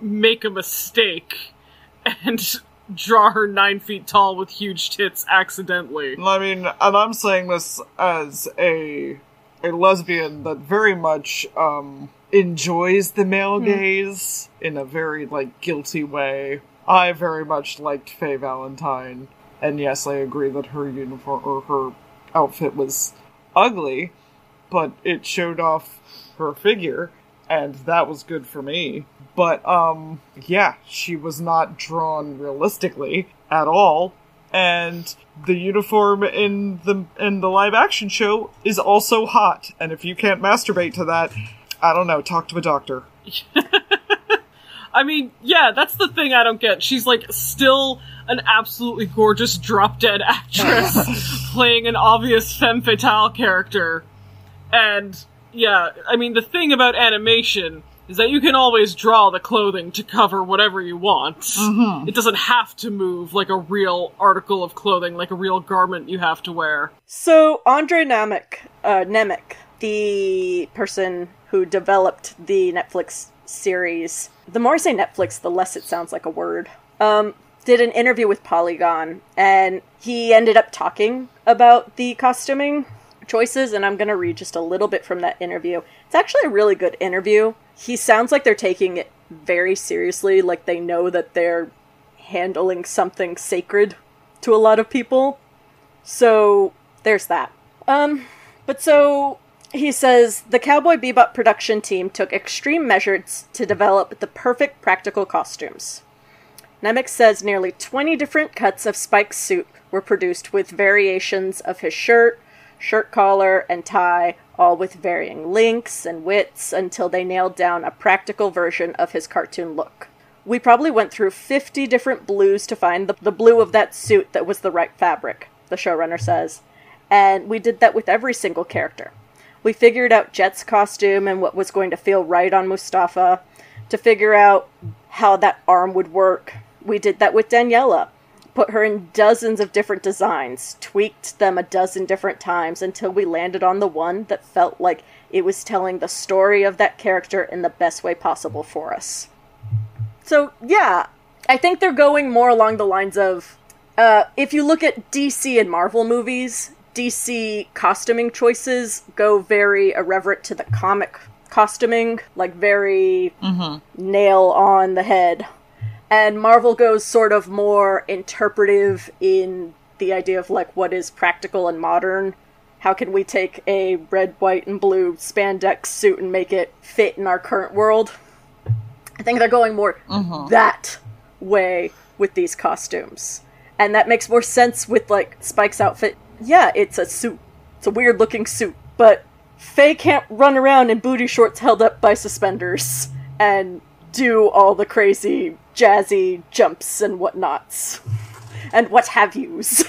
make 0.00 0.44
a 0.44 0.50
mistake 0.50 1.52
and 2.24 2.60
draw 2.94 3.30
her 3.30 3.46
nine 3.46 3.80
feet 3.80 4.06
tall 4.06 4.36
with 4.36 4.50
huge 4.50 4.96
tits 4.96 5.24
accidentally. 5.30 6.16
I 6.20 6.38
mean, 6.38 6.66
and 6.66 6.96
I'm 6.96 7.12
saying 7.12 7.48
this 7.48 7.80
as 7.98 8.48
a 8.58 9.18
a 9.62 9.70
lesbian 9.72 10.42
that 10.44 10.56
very 10.58 10.94
much 10.94 11.46
um 11.56 12.08
enjoys 12.32 13.12
the 13.12 13.24
male 13.24 13.60
gaze 13.60 14.48
in 14.60 14.76
a 14.76 14.84
very 14.84 15.26
like 15.26 15.60
guilty 15.60 16.04
way. 16.04 16.60
I 16.86 17.12
very 17.12 17.44
much 17.44 17.78
liked 17.78 18.10
Faye 18.10 18.36
Valentine, 18.36 19.28
and 19.60 19.78
yes, 19.78 20.06
I 20.06 20.14
agree 20.14 20.50
that 20.50 20.66
her 20.66 20.88
uniform 20.88 21.42
or 21.44 21.60
her 21.62 21.94
outfit 22.34 22.76
was 22.76 23.12
ugly, 23.54 24.12
but 24.70 24.92
it 25.04 25.26
showed 25.26 25.60
off 25.60 26.00
her 26.38 26.54
figure, 26.54 27.10
and 27.48 27.74
that 27.86 28.08
was 28.08 28.22
good 28.22 28.46
for 28.46 28.62
me. 28.62 29.06
But 29.36 29.66
um, 29.66 30.20
yeah, 30.46 30.74
she 30.86 31.16
was 31.16 31.40
not 31.40 31.78
drawn 31.78 32.38
realistically 32.38 33.28
at 33.50 33.68
all, 33.68 34.14
and 34.52 35.14
the 35.46 35.54
uniform 35.54 36.22
in 36.22 36.80
the 36.84 37.04
in 37.18 37.40
the 37.40 37.50
live 37.50 37.74
action 37.74 38.08
show 38.08 38.50
is 38.64 38.78
also 38.78 39.26
hot. 39.26 39.72
And 39.78 39.92
if 39.92 40.04
you 40.04 40.14
can't 40.14 40.42
masturbate 40.42 40.94
to 40.94 41.04
that, 41.06 41.32
I 41.82 41.94
don't 41.94 42.06
know. 42.06 42.22
Talk 42.22 42.48
to 42.48 42.56
a 42.56 42.60
doctor. 42.60 43.04
I 44.92 45.04
mean, 45.04 45.30
yeah, 45.42 45.72
that's 45.74 45.94
the 45.96 46.08
thing 46.08 46.32
I 46.32 46.42
don't 46.42 46.60
get. 46.60 46.82
She's 46.82 47.06
like 47.06 47.26
still 47.30 48.00
an 48.28 48.40
absolutely 48.46 49.06
gorgeous 49.06 49.56
drop 49.56 49.98
dead 49.98 50.20
actress 50.22 51.50
playing 51.52 51.86
an 51.86 51.96
obvious 51.96 52.56
femme 52.56 52.82
fatale 52.82 53.30
character. 53.30 54.04
And 54.72 55.22
yeah, 55.52 55.90
I 56.08 56.16
mean, 56.16 56.34
the 56.34 56.42
thing 56.42 56.72
about 56.72 56.94
animation 56.94 57.82
is 58.08 58.16
that 58.16 58.28
you 58.28 58.40
can 58.40 58.56
always 58.56 58.96
draw 58.96 59.30
the 59.30 59.38
clothing 59.38 59.92
to 59.92 60.02
cover 60.02 60.42
whatever 60.42 60.80
you 60.80 60.96
want. 60.96 61.54
It 62.08 62.14
doesn't 62.14 62.36
have 62.36 62.74
to 62.78 62.90
move 62.90 63.34
like 63.34 63.50
a 63.50 63.56
real 63.56 64.12
article 64.18 64.64
of 64.64 64.74
clothing, 64.74 65.14
like 65.14 65.30
a 65.30 65.36
real 65.36 65.60
garment 65.60 66.08
you 66.08 66.18
have 66.18 66.42
to 66.42 66.52
wear. 66.52 66.90
So 67.06 67.62
Andre 67.64 68.04
Nemec, 68.04 68.66
uh, 68.82 69.04
Nemec, 69.06 69.54
the 69.78 70.68
person 70.74 71.28
who 71.50 71.64
developed 71.64 72.34
the 72.44 72.72
Netflix 72.72 73.28
series, 73.44 74.30
the 74.52 74.60
more 74.60 74.74
I 74.74 74.78
say 74.78 74.94
Netflix, 74.94 75.40
the 75.40 75.50
less 75.50 75.76
it 75.76 75.84
sounds 75.84 76.12
like 76.12 76.26
a 76.26 76.30
word. 76.30 76.68
Um, 76.98 77.34
did 77.64 77.80
an 77.80 77.92
interview 77.92 78.26
with 78.26 78.42
Polygon, 78.42 79.20
and 79.36 79.82
he 80.00 80.32
ended 80.32 80.56
up 80.56 80.72
talking 80.72 81.28
about 81.46 81.96
the 81.96 82.14
costuming 82.14 82.86
choices, 83.26 83.72
and 83.72 83.84
I'm 83.84 83.96
gonna 83.96 84.16
read 84.16 84.36
just 84.36 84.56
a 84.56 84.60
little 84.60 84.88
bit 84.88 85.04
from 85.04 85.20
that 85.20 85.36
interview. 85.40 85.82
It's 86.06 86.14
actually 86.14 86.42
a 86.46 86.50
really 86.50 86.74
good 86.74 86.96
interview. 87.00 87.54
He 87.76 87.96
sounds 87.96 88.32
like 88.32 88.44
they're 88.44 88.54
taking 88.54 88.96
it 88.96 89.10
very 89.30 89.76
seriously, 89.76 90.42
like 90.42 90.64
they 90.64 90.80
know 90.80 91.10
that 91.10 91.34
they're 91.34 91.70
handling 92.18 92.84
something 92.84 93.36
sacred 93.36 93.96
to 94.40 94.54
a 94.54 94.56
lot 94.56 94.78
of 94.78 94.90
people. 94.90 95.38
So 96.02 96.72
there's 97.02 97.26
that. 97.26 97.52
Um, 97.86 98.24
but 98.66 98.80
so 98.82 99.38
he 99.72 99.92
says 99.92 100.42
the 100.42 100.58
Cowboy 100.58 100.96
Bebop 100.96 101.32
production 101.32 101.80
team 101.80 102.10
took 102.10 102.32
extreme 102.32 102.86
measures 102.86 103.44
to 103.52 103.64
develop 103.64 104.18
the 104.18 104.26
perfect 104.26 104.82
practical 104.82 105.24
costumes. 105.24 106.02
Nemec 106.82 107.08
says 107.08 107.42
nearly 107.42 107.72
20 107.72 108.16
different 108.16 108.56
cuts 108.56 108.86
of 108.86 108.96
Spike's 108.96 109.36
suit 109.36 109.68
were 109.90 110.00
produced 110.00 110.52
with 110.52 110.70
variations 110.70 111.60
of 111.60 111.80
his 111.80 111.92
shirt, 111.92 112.40
shirt 112.78 113.12
collar, 113.12 113.66
and 113.68 113.84
tie, 113.84 114.36
all 114.58 114.76
with 114.76 114.94
varying 114.94 115.52
lengths 115.52 116.06
and 116.06 116.24
widths 116.24 116.72
until 116.72 117.08
they 117.08 117.22
nailed 117.22 117.54
down 117.54 117.84
a 117.84 117.90
practical 117.90 118.50
version 118.50 118.94
of 118.94 119.12
his 119.12 119.26
cartoon 119.26 119.76
look. 119.76 120.08
We 120.44 120.58
probably 120.58 120.90
went 120.90 121.12
through 121.12 121.30
50 121.30 121.86
different 121.86 122.26
blues 122.26 122.66
to 122.66 122.76
find 122.76 123.08
the, 123.08 123.14
the 123.20 123.30
blue 123.30 123.60
of 123.60 123.72
that 123.72 123.94
suit 123.94 124.32
that 124.32 124.46
was 124.46 124.60
the 124.60 124.70
right 124.70 124.90
fabric, 124.96 125.48
the 125.68 125.76
showrunner 125.76 126.20
says. 126.20 126.62
And 127.10 127.48
we 127.48 127.58
did 127.58 127.80
that 127.80 127.94
with 127.94 128.08
every 128.08 128.32
single 128.32 128.64
character. 128.64 129.12
We 129.62 129.72
figured 129.72 130.12
out 130.12 130.32
Jet's 130.32 130.64
costume 130.64 131.28
and 131.28 131.40
what 131.40 131.54
was 131.54 131.70
going 131.70 131.90
to 131.90 131.96
feel 131.96 132.24
right 132.24 132.52
on 132.52 132.68
Mustafa, 132.68 133.40
to 133.90 133.98
figure 133.98 134.34
out 134.34 134.68
how 135.10 135.36
that 135.36 135.60
arm 135.68 135.92
would 135.94 136.12
work. 136.12 136.54
We 136.82 136.98
did 136.98 137.18
that 137.18 137.34
with 137.34 137.48
Daniela. 137.48 138.08
Put 138.54 138.70
her 138.70 138.82
in 138.82 139.10
dozens 139.12 139.60
of 139.60 139.72
different 139.72 140.02
designs, 140.02 140.76
tweaked 140.80 141.38
them 141.38 141.56
a 141.56 141.62
dozen 141.62 142.04
different 142.04 142.40
times 142.40 142.82
until 142.82 143.10
we 143.10 143.24
landed 143.24 143.62
on 143.62 143.78
the 143.78 143.86
one 143.86 144.24
that 144.24 144.44
felt 144.44 144.80
like 144.80 145.02
it 145.30 145.44
was 145.44 145.62
telling 145.62 145.98
the 145.98 146.08
story 146.08 146.62
of 146.62 146.76
that 146.76 146.98
character 146.98 147.42
in 147.44 147.62
the 147.62 147.68
best 147.68 148.02
way 148.02 148.14
possible 148.14 148.62
for 148.62 148.92
us. 148.92 149.28
So, 150.24 150.52
yeah, 150.64 151.06
I 151.48 151.56
think 151.56 151.80
they're 151.80 151.92
going 151.92 152.30
more 152.30 152.48
along 152.48 152.76
the 152.76 152.86
lines 152.86 153.16
of 153.16 153.56
uh, 153.96 154.24
if 154.36 154.52
you 154.52 154.64
look 154.64 154.82
at 154.82 155.10
DC 155.10 155.60
and 155.60 155.70
Marvel 155.70 156.04
movies, 156.04 156.72
DC 157.00 157.66
costuming 157.72 158.30
choices 158.30 159.04
go 159.16 159.38
very 159.38 159.92
irreverent 159.92 160.44
to 160.44 160.54
the 160.54 160.64
comic 160.64 161.18
costuming, 161.48 162.20
like 162.36 162.54
very 162.54 163.32
mm-hmm. 163.42 163.78
nail 163.96 164.52
on 164.54 164.94
the 164.94 165.02
head. 165.02 165.46
And 166.10 166.38
Marvel 166.38 166.74
goes 166.74 167.02
sort 167.02 167.32
of 167.32 167.48
more 167.48 168.04
interpretive 168.06 169.10
in 169.18 169.72
the 169.96 170.12
idea 170.12 170.38
of 170.38 170.50
like 170.50 170.76
what 170.76 170.92
is 170.92 171.08
practical 171.08 171.68
and 171.68 171.80
modern. 171.80 172.34
How 172.80 172.92
can 172.92 173.12
we 173.12 173.24
take 173.24 173.62
a 173.66 173.96
red, 173.96 174.34
white, 174.38 174.66
and 174.66 174.78
blue 174.78 175.14
spandex 175.14 175.86
suit 175.86 176.18
and 176.18 176.30
make 176.30 176.52
it 176.52 176.74
fit 176.82 177.16
in 177.16 177.26
our 177.26 177.38
current 177.38 177.72
world? 177.72 178.12
I 179.18 179.22
think 179.22 179.38
they're 179.38 179.48
going 179.48 179.74
more 179.74 179.98
mm-hmm. 180.06 180.50
that 180.50 180.98
way 181.40 181.92
with 182.18 182.34
these 182.34 182.54
costumes. 182.54 183.40
And 183.78 183.94
that 183.94 184.06
makes 184.06 184.28
more 184.28 184.42
sense 184.42 184.86
with 184.86 185.08
like 185.08 185.38
Spike's 185.40 185.80
outfit. 185.80 186.18
Yeah, 186.40 186.72
it's 186.74 186.98
a 186.98 187.06
suit. 187.06 187.38
It's 187.78 187.86
a 187.86 187.90
weird 187.90 188.18
looking 188.18 188.46
suit, 188.46 188.74
but 188.96 189.24
Faye 189.56 189.94
can't 189.94 190.24
run 190.28 190.56
around 190.56 190.90
in 190.90 190.98
booty 190.98 191.26
shorts 191.26 191.60
held 191.60 191.82
up 191.82 192.00
by 192.00 192.14
suspenders. 192.14 193.08
And 193.38 193.80
do 194.12 194.48
all 194.48 194.74
the 194.74 194.84
crazy 194.84 195.56
jazzy 195.74 196.42
jumps 196.50 197.00
and 197.00 197.18
whatnots 197.18 198.00
and 198.72 198.90
what 198.90 199.08
have 199.08 199.34
yous. 199.36 199.84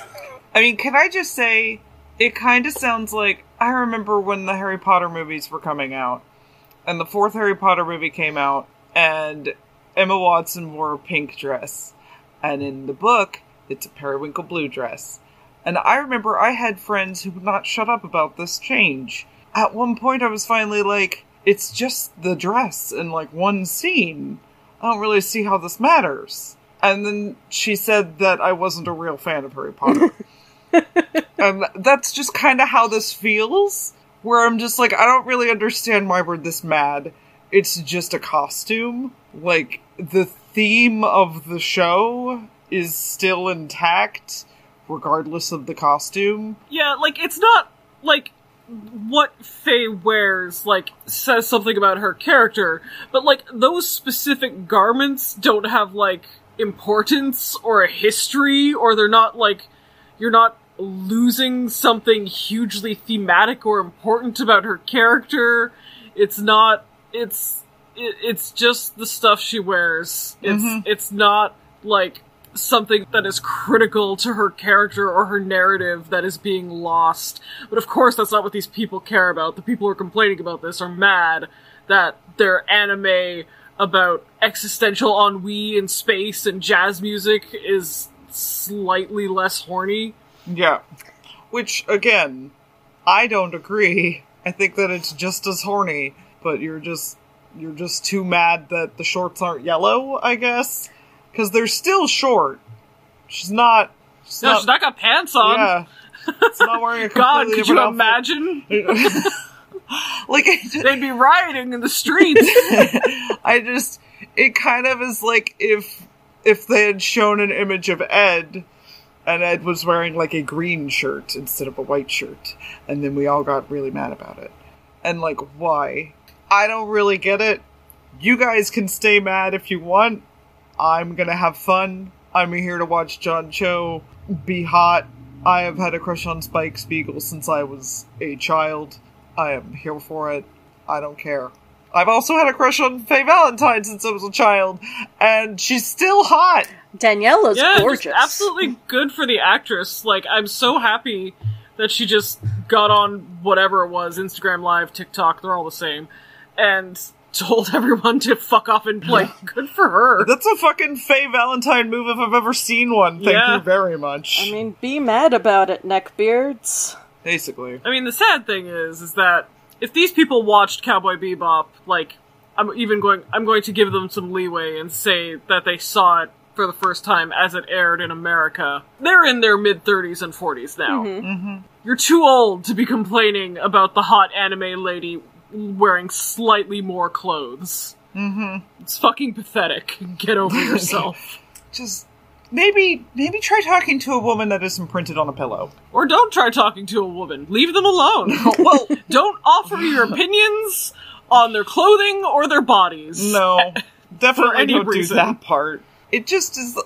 I 0.54 0.62
mean, 0.62 0.78
can 0.78 0.96
I 0.96 1.10
just 1.10 1.34
say, 1.34 1.82
it 2.20 2.36
kind 2.36 2.66
of 2.66 2.74
sounds 2.74 3.14
like 3.14 3.44
I 3.60 3.70
remember 3.70 4.20
when 4.20 4.46
the 4.46 4.56
Harry 4.56 4.78
Potter 4.78 5.10
movies 5.10 5.50
were 5.50 5.60
coming 5.60 5.94
out, 5.94 6.24
and 6.86 7.00
the 7.00 7.06
fourth 7.06 7.34
Harry 7.34 7.56
Potter 7.56 7.86
movie 7.86 8.10
came 8.10 8.38
out, 8.38 8.68
and 8.94 9.54
Emma 9.96 10.18
Watson 10.18 10.74
wore 10.74 10.94
a 10.94 11.00
pink 11.00 11.38
dress, 11.38 11.94
and 12.44 12.62
in 12.62 12.86
the 12.86 12.94
book, 12.94 13.42
it's 13.70 13.86
a 13.86 13.90
periwinkle 13.90 14.44
blue 14.44 14.68
dress. 14.68 15.20
And 15.65 15.78
I 15.78 15.97
remember 15.97 16.39
I 16.39 16.52
had 16.52 16.80
friends 16.80 17.24
who 17.24 17.32
would 17.32 17.43
not 17.43 17.65
shut 17.65 17.89
up 17.89 18.04
about 18.04 18.38
this 18.38 18.58
change. 18.60 19.28
At 19.54 19.76
one 19.76 19.95
point, 19.95 20.24
I 20.24 20.28
was 20.28 20.45
finally 20.45 20.82
like, 20.82 21.26
it's 21.45 21.71
just 21.71 22.19
the 22.21 22.36
dress 22.36 22.91
in 22.91 23.12
like 23.12 23.32
one 23.34 23.65
scene. 23.65 24.39
I 24.82 24.89
don't 24.89 25.00
really 25.00 25.21
see 25.21 25.43
how 25.43 25.58
this 25.58 25.80
matters. 25.80 26.56
And 26.82 27.06
then 27.06 27.36
she 27.50 27.76
said 27.76 28.17
that 28.19 28.41
I 28.41 28.54
wasn't 28.54 28.88
a 28.88 28.91
real 28.91 29.17
fan 29.17 29.45
of 29.45 29.54
Harry 29.54 29.74
Potter. 29.74 30.10
and 31.38 31.65
that's 31.76 32.12
just 32.12 32.34
kind 32.34 32.60
of 32.60 32.69
how 32.69 32.88
this 32.88 33.13
feels. 33.13 33.93
Where 34.24 34.45
I'm 34.45 34.60
just 34.60 34.80
like, 34.80 34.93
I 34.93 35.06
don't 35.06 35.26
really 35.26 35.50
understand 35.50 36.10
why 36.10 36.21
we're 36.21 36.38
this 36.38 36.63
mad. 36.63 37.13
It's 37.52 37.78
just 37.78 38.13
a 38.13 38.19
costume. 38.19 39.13
Like, 39.34 39.82
the 39.97 40.26
theme 40.26 41.04
of 41.04 41.47
the 41.47 41.60
show 41.60 42.47
is 42.69 42.95
still 42.95 43.50
intact, 43.50 44.45
regardless 44.91 45.51
of 45.51 45.65
the 45.65 45.73
costume. 45.73 46.56
Yeah, 46.69 46.95
like 46.95 47.19
it's 47.19 47.39
not 47.39 47.71
like 48.04 48.32
what 49.08 49.34
Faye 49.43 49.88
wears 49.88 50.65
like 50.65 50.91
says 51.06 51.47
something 51.47 51.75
about 51.77 51.97
her 51.97 52.13
character, 52.13 52.82
but 53.12 53.23
like 53.25 53.43
those 53.54 53.88
specific 53.89 54.67
garments 54.67 55.34
don't 55.34 55.65
have 55.65 55.93
like 55.93 56.23
importance 56.58 57.56
or 57.63 57.84
a 57.84 57.89
history 57.91 58.73
or 58.73 58.95
they're 58.95 59.08
not 59.08 59.38
like 59.38 59.67
you're 60.19 60.32
not 60.32 60.58
losing 60.77 61.69
something 61.69 62.25
hugely 62.25 62.95
thematic 62.95 63.65
or 63.65 63.80
important 63.80 64.39
about 64.39 64.63
her 64.63 64.77
character. 64.77 65.71
It's 66.15 66.39
not 66.39 66.86
it's 67.13 67.63
it, 67.95 68.15
it's 68.23 68.51
just 68.51 68.97
the 68.97 69.06
stuff 69.06 69.39
she 69.39 69.60
wears. 69.60 70.38
It's 70.41 70.63
Mhm. 70.63 70.84
it's 70.86 71.12
not 71.12 71.56
like 71.84 72.21
something 72.54 73.06
that 73.12 73.26
is 73.26 73.40
critical 73.40 74.16
to 74.18 74.34
her 74.34 74.50
character 74.50 75.12
or 75.12 75.26
her 75.26 75.40
narrative 75.40 76.10
that 76.10 76.26
is 76.26 76.38
being 76.38 76.70
lost. 76.70 77.42
But 77.70 77.78
of 77.78 77.88
course, 77.88 78.16
that's 78.16 78.32
not 78.32 78.44
what 78.44 78.54
these 78.54 78.68
people 78.68 79.00
care 79.00 79.30
about. 79.30 79.56
The 79.56 79.62
people 79.62 79.88
who 79.88 79.92
are 79.92 79.96
complaining 79.96 80.40
about 80.40 80.62
this 80.62 80.82
are 80.82 80.90
mad 80.90 81.48
that 81.88 82.18
their 82.38 82.70
anime 82.72 83.46
about 83.80 84.26
existential 84.42 85.28
ennui 85.28 85.78
in 85.78 85.88
space 85.88 86.46
and 86.46 86.62
jazz 86.62 87.02
music 87.02 87.48
is 87.54 88.10
slightly 88.30 89.28
less 89.28 89.62
horny. 89.62 90.14
Yeah. 90.46 90.80
Which, 91.50 91.86
again, 91.88 92.52
I 93.06 93.28
don't 93.28 93.56
agree. 93.56 94.24
I 94.46 94.52
think 94.52 94.76
that 94.76 94.90
it's 94.90 95.12
just 95.14 95.48
as 95.48 95.62
horny, 95.62 96.16
but 96.44 96.60
you're 96.60 96.80
just 96.80 97.18
you're 97.58 97.74
just 97.74 98.06
too 98.06 98.24
mad 98.24 98.70
that 98.70 98.98
the 98.98 99.04
shorts 99.04 99.42
aren't 99.42 99.66
yellow, 99.66 100.20
I 100.22 100.36
guess. 100.36 100.90
Because 101.32 101.52
they're 101.52 101.67
still 101.67 102.08
short. 102.08 102.60
She's 103.28 103.52
not. 103.52 103.91
She's 104.26 104.41
No, 104.44 104.50
not 104.52 104.58
she's 104.60 104.67
not 104.67 104.82
got 104.82 104.98
pants 104.98 105.36
on. 105.36 105.56
Yeah. 105.60 105.86
It's 106.44 106.60
not 106.60 106.82
wearing 106.82 107.04
a 107.04 107.10
God, 107.10 107.48
could 107.48 107.67
you 107.67 107.80
outfit. 107.80 107.94
imagine? 107.96 108.63
like, 110.30 110.46
just, 110.46 110.74
They'd 110.84 111.00
be 111.02 111.12
rioting 111.12 111.74
in 111.74 111.80
the 111.80 111.89
streets. 111.89 112.41
I 113.44 113.62
just 113.65 114.00
it 114.36 114.56
kind 114.56 114.86
of 114.88 115.02
is 115.02 115.24
like 115.24 115.56
if 115.60 116.06
if 116.44 116.67
they 116.67 116.86
had 116.88 117.02
shown 117.02 117.39
an 117.39 117.52
image 117.52 117.89
of 117.89 118.02
Ed 118.02 118.63
and 119.26 119.44
Ed 119.44 119.63
was 119.63 119.86
wearing 119.86 120.15
like 120.15 120.34
a 120.34 120.41
green 120.41 120.89
shirt 120.89 121.36
instead 121.36 121.67
of 121.67 121.78
a 121.78 121.82
white 121.82 122.10
shirt 122.10 122.56
and 122.88 123.04
then 123.04 123.15
we 123.15 123.28
all 123.28 123.44
got 123.44 123.70
really 123.70 123.91
mad 123.91 124.12
about 124.12 124.38
it. 124.39 124.52
And 125.04 125.22
like 125.22 125.39
why? 125.60 126.13
I 126.50 126.67
don't 126.67 126.89
really 126.89 127.17
get 127.17 127.41
it. 127.41 127.62
You 128.20 128.38
guys 128.38 128.70
can 128.70 128.88
stay 128.88 129.20
mad 129.20 129.54
if 129.54 129.72
you 129.72 129.80
want. 129.80 130.24
I'm 130.82 131.15
going 131.15 131.30
to 131.30 131.36
have 131.36 131.58
fun. 131.58 132.12
I'm 132.34 132.52
here 132.54 132.80
to 132.80 132.86
watch 132.86 133.20
John 133.20 133.52
Cho 133.52 134.04
be 134.46 134.63
hot. 134.63 135.06
I 135.46 135.62
have 135.62 135.78
had 135.78 135.94
a 135.94 136.00
crush 136.00 136.26
on 136.26 136.41
Spike 136.41 136.78
Spiegel 136.78 137.20
since 137.20 137.48
I 137.48 137.63
was 137.63 138.06
a 138.20 138.36
child. 138.36 138.98
I 139.38 139.54
am 139.54 139.74
here 139.74 140.00
for 140.00 140.34
it. 140.34 140.44
I 140.89 141.00
don't 141.00 141.17
care. 141.17 141.52
I've 141.94 142.08
also 142.08 142.36
had 142.36 142.48
a 142.48 142.54
crush 142.54 142.80
on 142.80 143.02
Faye 143.02 143.24
Valentine 143.24 143.84
since 143.84 144.06
I 144.06 144.12
was 144.12 144.24
a 144.24 144.32
child, 144.32 144.80
and 145.20 145.60
she's 145.60 145.86
still 145.86 146.24
hot. 146.24 146.67
Daniella's 146.98 147.58
yeah, 147.58 147.80
gorgeous. 147.80 148.13
absolutely 148.15 148.78
good 148.88 149.12
for 149.12 149.28
the 149.28 149.39
actress. 149.39 150.04
Like, 150.04 150.26
I'm 150.30 150.48
so 150.48 150.80
happy 150.80 151.36
that 151.78 151.91
she 151.91 152.06
just 152.06 152.39
got 152.67 152.91
on 152.91 153.20
whatever 153.41 153.84
it 153.84 153.89
was 153.89 154.17
Instagram 154.17 154.62
Live, 154.62 154.94
TikTok, 154.94 155.41
they're 155.41 155.54
all 155.54 155.65
the 155.65 155.72
same, 155.72 156.08
and 156.58 157.00
told 157.34 157.70
everyone 157.74 158.20
to 158.22 158.36
fuck 158.36 158.67
off 158.70 158.86
and 158.86 159.06
like, 159.08 159.30
good 159.46 159.70
for 159.70 159.89
her. 159.89 160.26
That's 160.26 160.46
a 160.46 160.56
fucking 160.58 160.98
Faye 160.98 161.28
Valentine 161.32 161.89
move 161.89 162.08
if 162.10 162.17
I've 162.17 162.34
ever 162.34 162.54
seen 162.54 162.94
one. 162.96 163.17
Thank 163.17 163.32
Yeah. 163.32 163.56
you 163.56 163.62
very 163.62 163.98
much. 163.98 164.39
I 164.41 164.52
mean, 164.52 164.76
be 164.82 165.00
mad 165.00 165.34
about 165.34 165.70
it, 165.70 165.84
neckbeards. 165.88 166.96
Basically. 167.24 167.80
I 167.86 167.89
mean, 167.89 168.06
the 168.06 168.12
sad 168.12 168.46
thing 168.46 168.67
is, 168.67 169.02
is 169.02 169.13
that 169.13 169.48
if 169.80 169.94
these 169.94 170.12
people 170.12 170.44
watched 170.44 170.82
Cowboy 170.84 171.15
Bebop, 171.15 171.67
like, 171.86 172.15
I'm 172.58 172.76
even 172.78 173.00
going, 173.00 173.24
I'm 173.32 173.46
going 173.46 173.62
to 173.63 173.72
give 173.72 173.91
them 173.91 174.10
some 174.10 174.32
leeway 174.32 174.80
and 174.80 174.91
say 174.91 175.36
that 175.48 175.63
they 175.65 175.78
saw 175.78 176.24
it 176.24 176.32
for 176.56 176.67
the 176.67 176.74
first 176.74 177.06
time 177.06 177.32
as 177.32 177.56
it 177.56 177.63
aired 177.70 178.02
in 178.02 178.12
America. 178.12 178.84
They're 179.00 179.24
in 179.26 179.39
their 179.39 179.58
mid 179.58 179.86
30s 179.86 180.22
and 180.22 180.34
40s 180.34 180.78
now. 180.78 181.04
Mm-hmm. 181.04 181.58
You're 181.86 181.96
too 181.96 182.24
old 182.24 182.65
to 182.65 182.74
be 182.74 182.86
complaining 182.86 183.58
about 183.58 183.94
the 183.96 184.02
hot 184.02 184.32
anime 184.36 184.84
lady 184.84 185.22
wearing 185.54 186.10
slightly 186.10 186.82
more 186.82 187.10
clothes. 187.10 187.96
Mm-hmm. 188.16 188.66
It's 188.82 188.98
fucking 188.98 189.34
pathetic. 189.34 189.98
Get 190.18 190.38
over 190.38 190.56
yourself. 190.64 191.40
Just 191.72 192.08
maybe 192.52 193.06
maybe 193.16 193.40
try 193.40 193.62
talking 193.64 194.00
to 194.00 194.12
a 194.12 194.20
woman 194.20 194.50
that 194.50 194.62
isn't 194.64 194.88
printed 194.88 195.18
on 195.18 195.30
a 195.30 195.34
pillow. 195.34 195.72
or 195.94 196.06
don't 196.06 196.32
try 196.34 196.50
talking 196.50 196.86
to 196.88 197.00
a 197.00 197.08
woman. 197.08 197.48
Leave 197.50 197.74
them 197.74 197.86
alone. 197.86 198.32
well, 198.60 198.88
don't 199.10 199.40
offer 199.46 199.78
your 199.78 200.04
opinions 200.06 200.94
on 201.30 201.54
their 201.54 201.64
clothing 201.64 202.24
or 202.26 202.48
their 202.48 202.62
bodies. 202.62 203.32
no, 203.32 203.74
definitely 204.18 204.58
any 204.64 204.74
don't 204.74 204.86
reason. 204.86 205.16
do 205.16 205.24
that 205.24 205.40
part. 205.42 205.82
It 206.12 206.28
just 206.28 206.58
is 206.58 206.78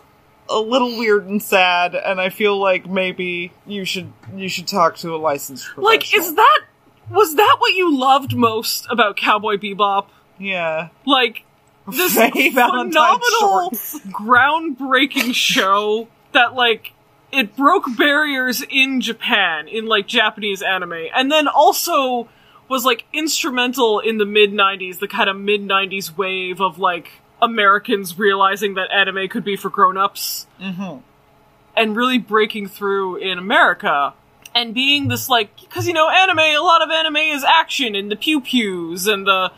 a 0.48 0.60
little 0.60 0.96
weird 1.00 1.26
and 1.26 1.42
sad, 1.42 1.96
and 1.96 2.22
I 2.22 2.30
feel 2.30 2.60
like 2.60 2.88
maybe 2.88 3.52
you 3.66 3.86
should 3.86 4.14
you 4.36 4.48
should 4.48 4.68
talk 4.68 4.98
to 4.98 5.16
a 5.16 5.18
licensed 5.18 5.66
professional. 5.66 5.86
Like, 5.92 6.14
is 6.16 6.36
that 6.36 6.62
was 7.10 7.36
that 7.36 7.56
what 7.60 7.74
you 7.74 7.96
loved 7.98 8.36
most 8.36 8.88
about 8.90 9.18
Cowboy 9.18 9.58
Bebop? 9.58 10.08
yeah. 10.40 10.90
Like 11.06 11.44
this 11.88 12.14
phenomenal, 12.34 13.72
groundbreaking 14.10 15.34
show 15.34 16.08
that 16.32 16.54
like 16.56 16.94
it 17.32 17.56
broke 17.56 17.86
barriers 17.98 18.64
in 18.70 19.02
Japan 19.02 19.68
in 19.68 19.86
like 19.86 20.08
Japanese 20.08 20.62
anime, 20.62 21.08
and 21.16 21.32
then 21.32 21.48
also 21.48 22.28
was 22.70 22.86
like 22.86 23.06
instrumental 23.14 24.00
in 24.00 24.18
the 24.18 24.26
mid 24.26 24.52
'90s, 24.52 25.00
the 25.00 25.08
kind 25.08 25.30
of 25.30 25.38
mid 25.38 25.62
'90s 25.62 26.16
wave 26.18 26.60
of 26.62 26.80
like 26.80 27.08
Americans 27.42 28.18
realizing 28.18 28.74
that 28.76 28.92
anime 28.92 29.28
could 29.28 29.44
be 29.44 29.56
for 29.56 29.70
grown-ups 29.70 30.48
Mm-hmm. 30.60 30.98
and 31.76 31.96
really 31.96 32.18
breaking 32.18 32.68
through 32.68 33.18
in 33.18 33.38
America 33.38 34.14
and 34.56 34.74
being 34.74 35.10
this 35.10 35.30
like 35.30 35.60
because 35.60 35.86
you 35.86 35.94
know 35.94 36.10
anime 36.10 36.40
a 36.40 36.58
lot 36.58 36.82
of 36.82 36.90
anime 36.90 37.18
is 37.18 37.44
action 37.44 37.94
and 37.94 38.10
the 38.10 38.16
pew 38.16 38.42
pews 38.42 39.06
and 39.06 39.28
the 39.28 39.52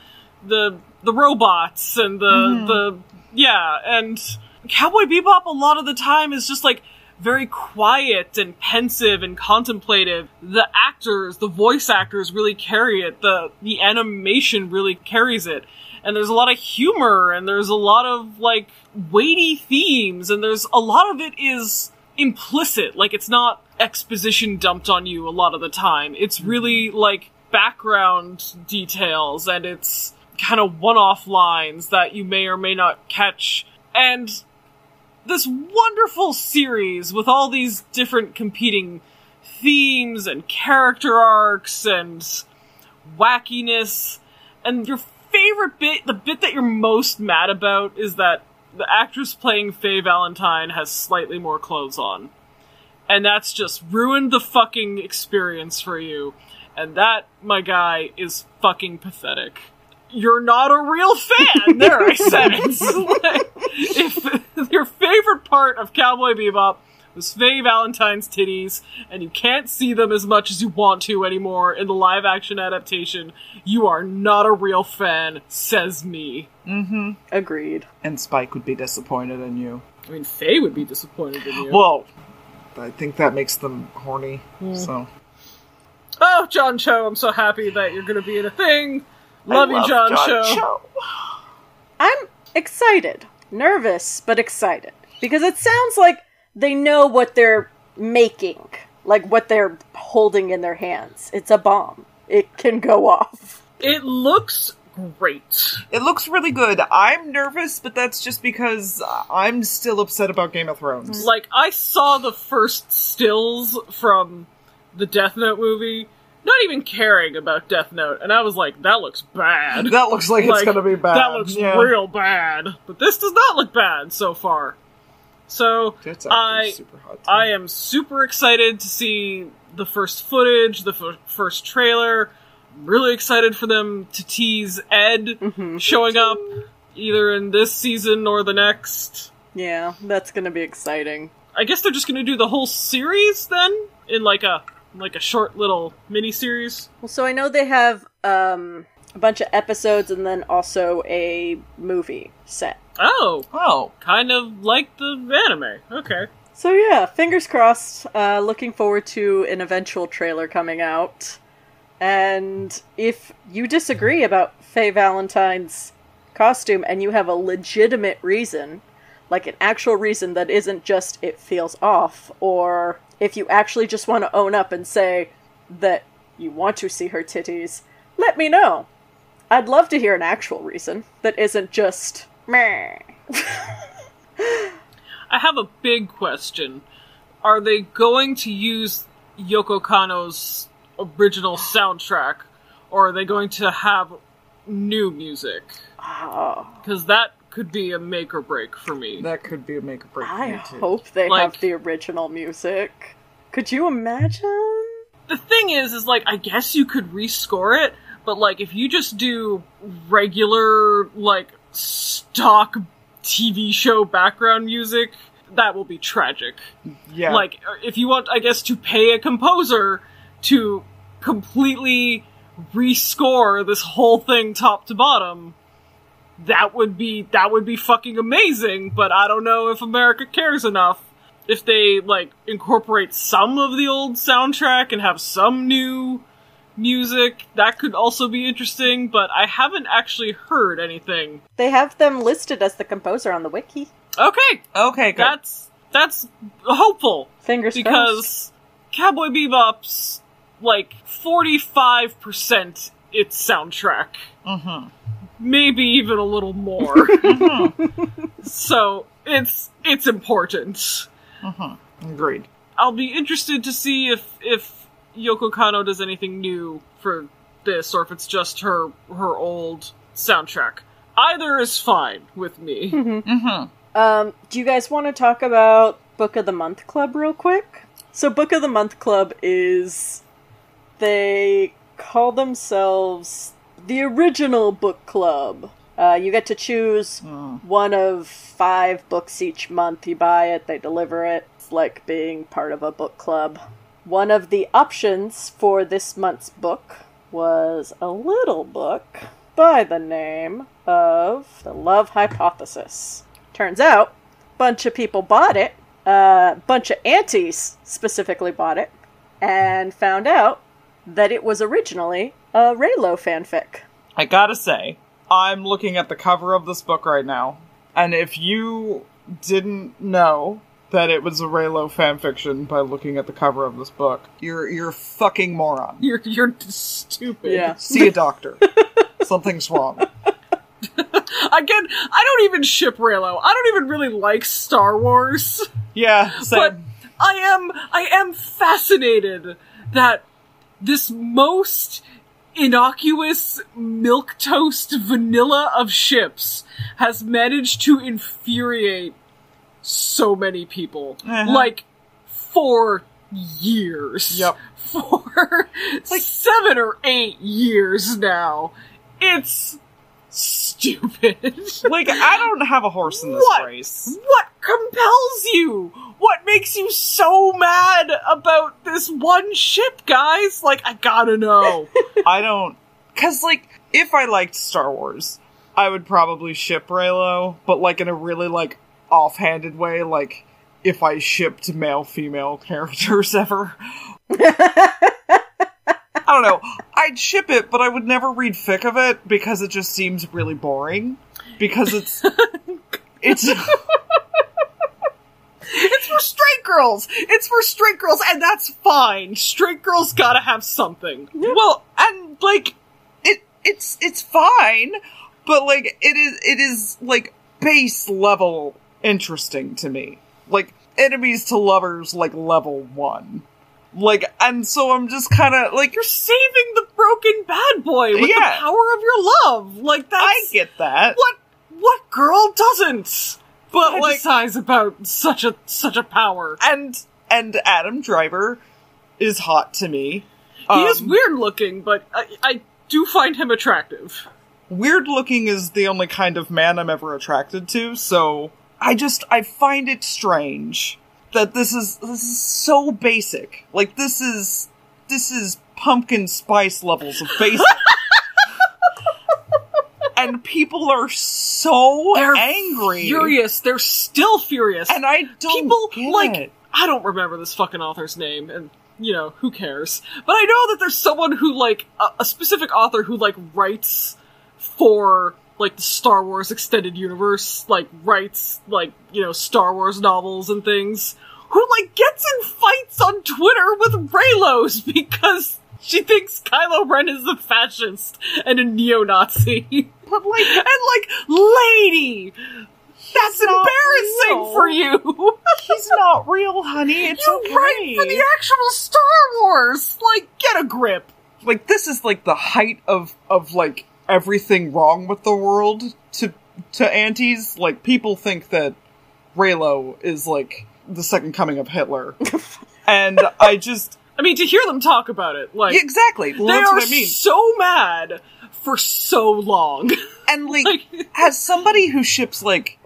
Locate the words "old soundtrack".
233.88-234.92, 269.36-270.80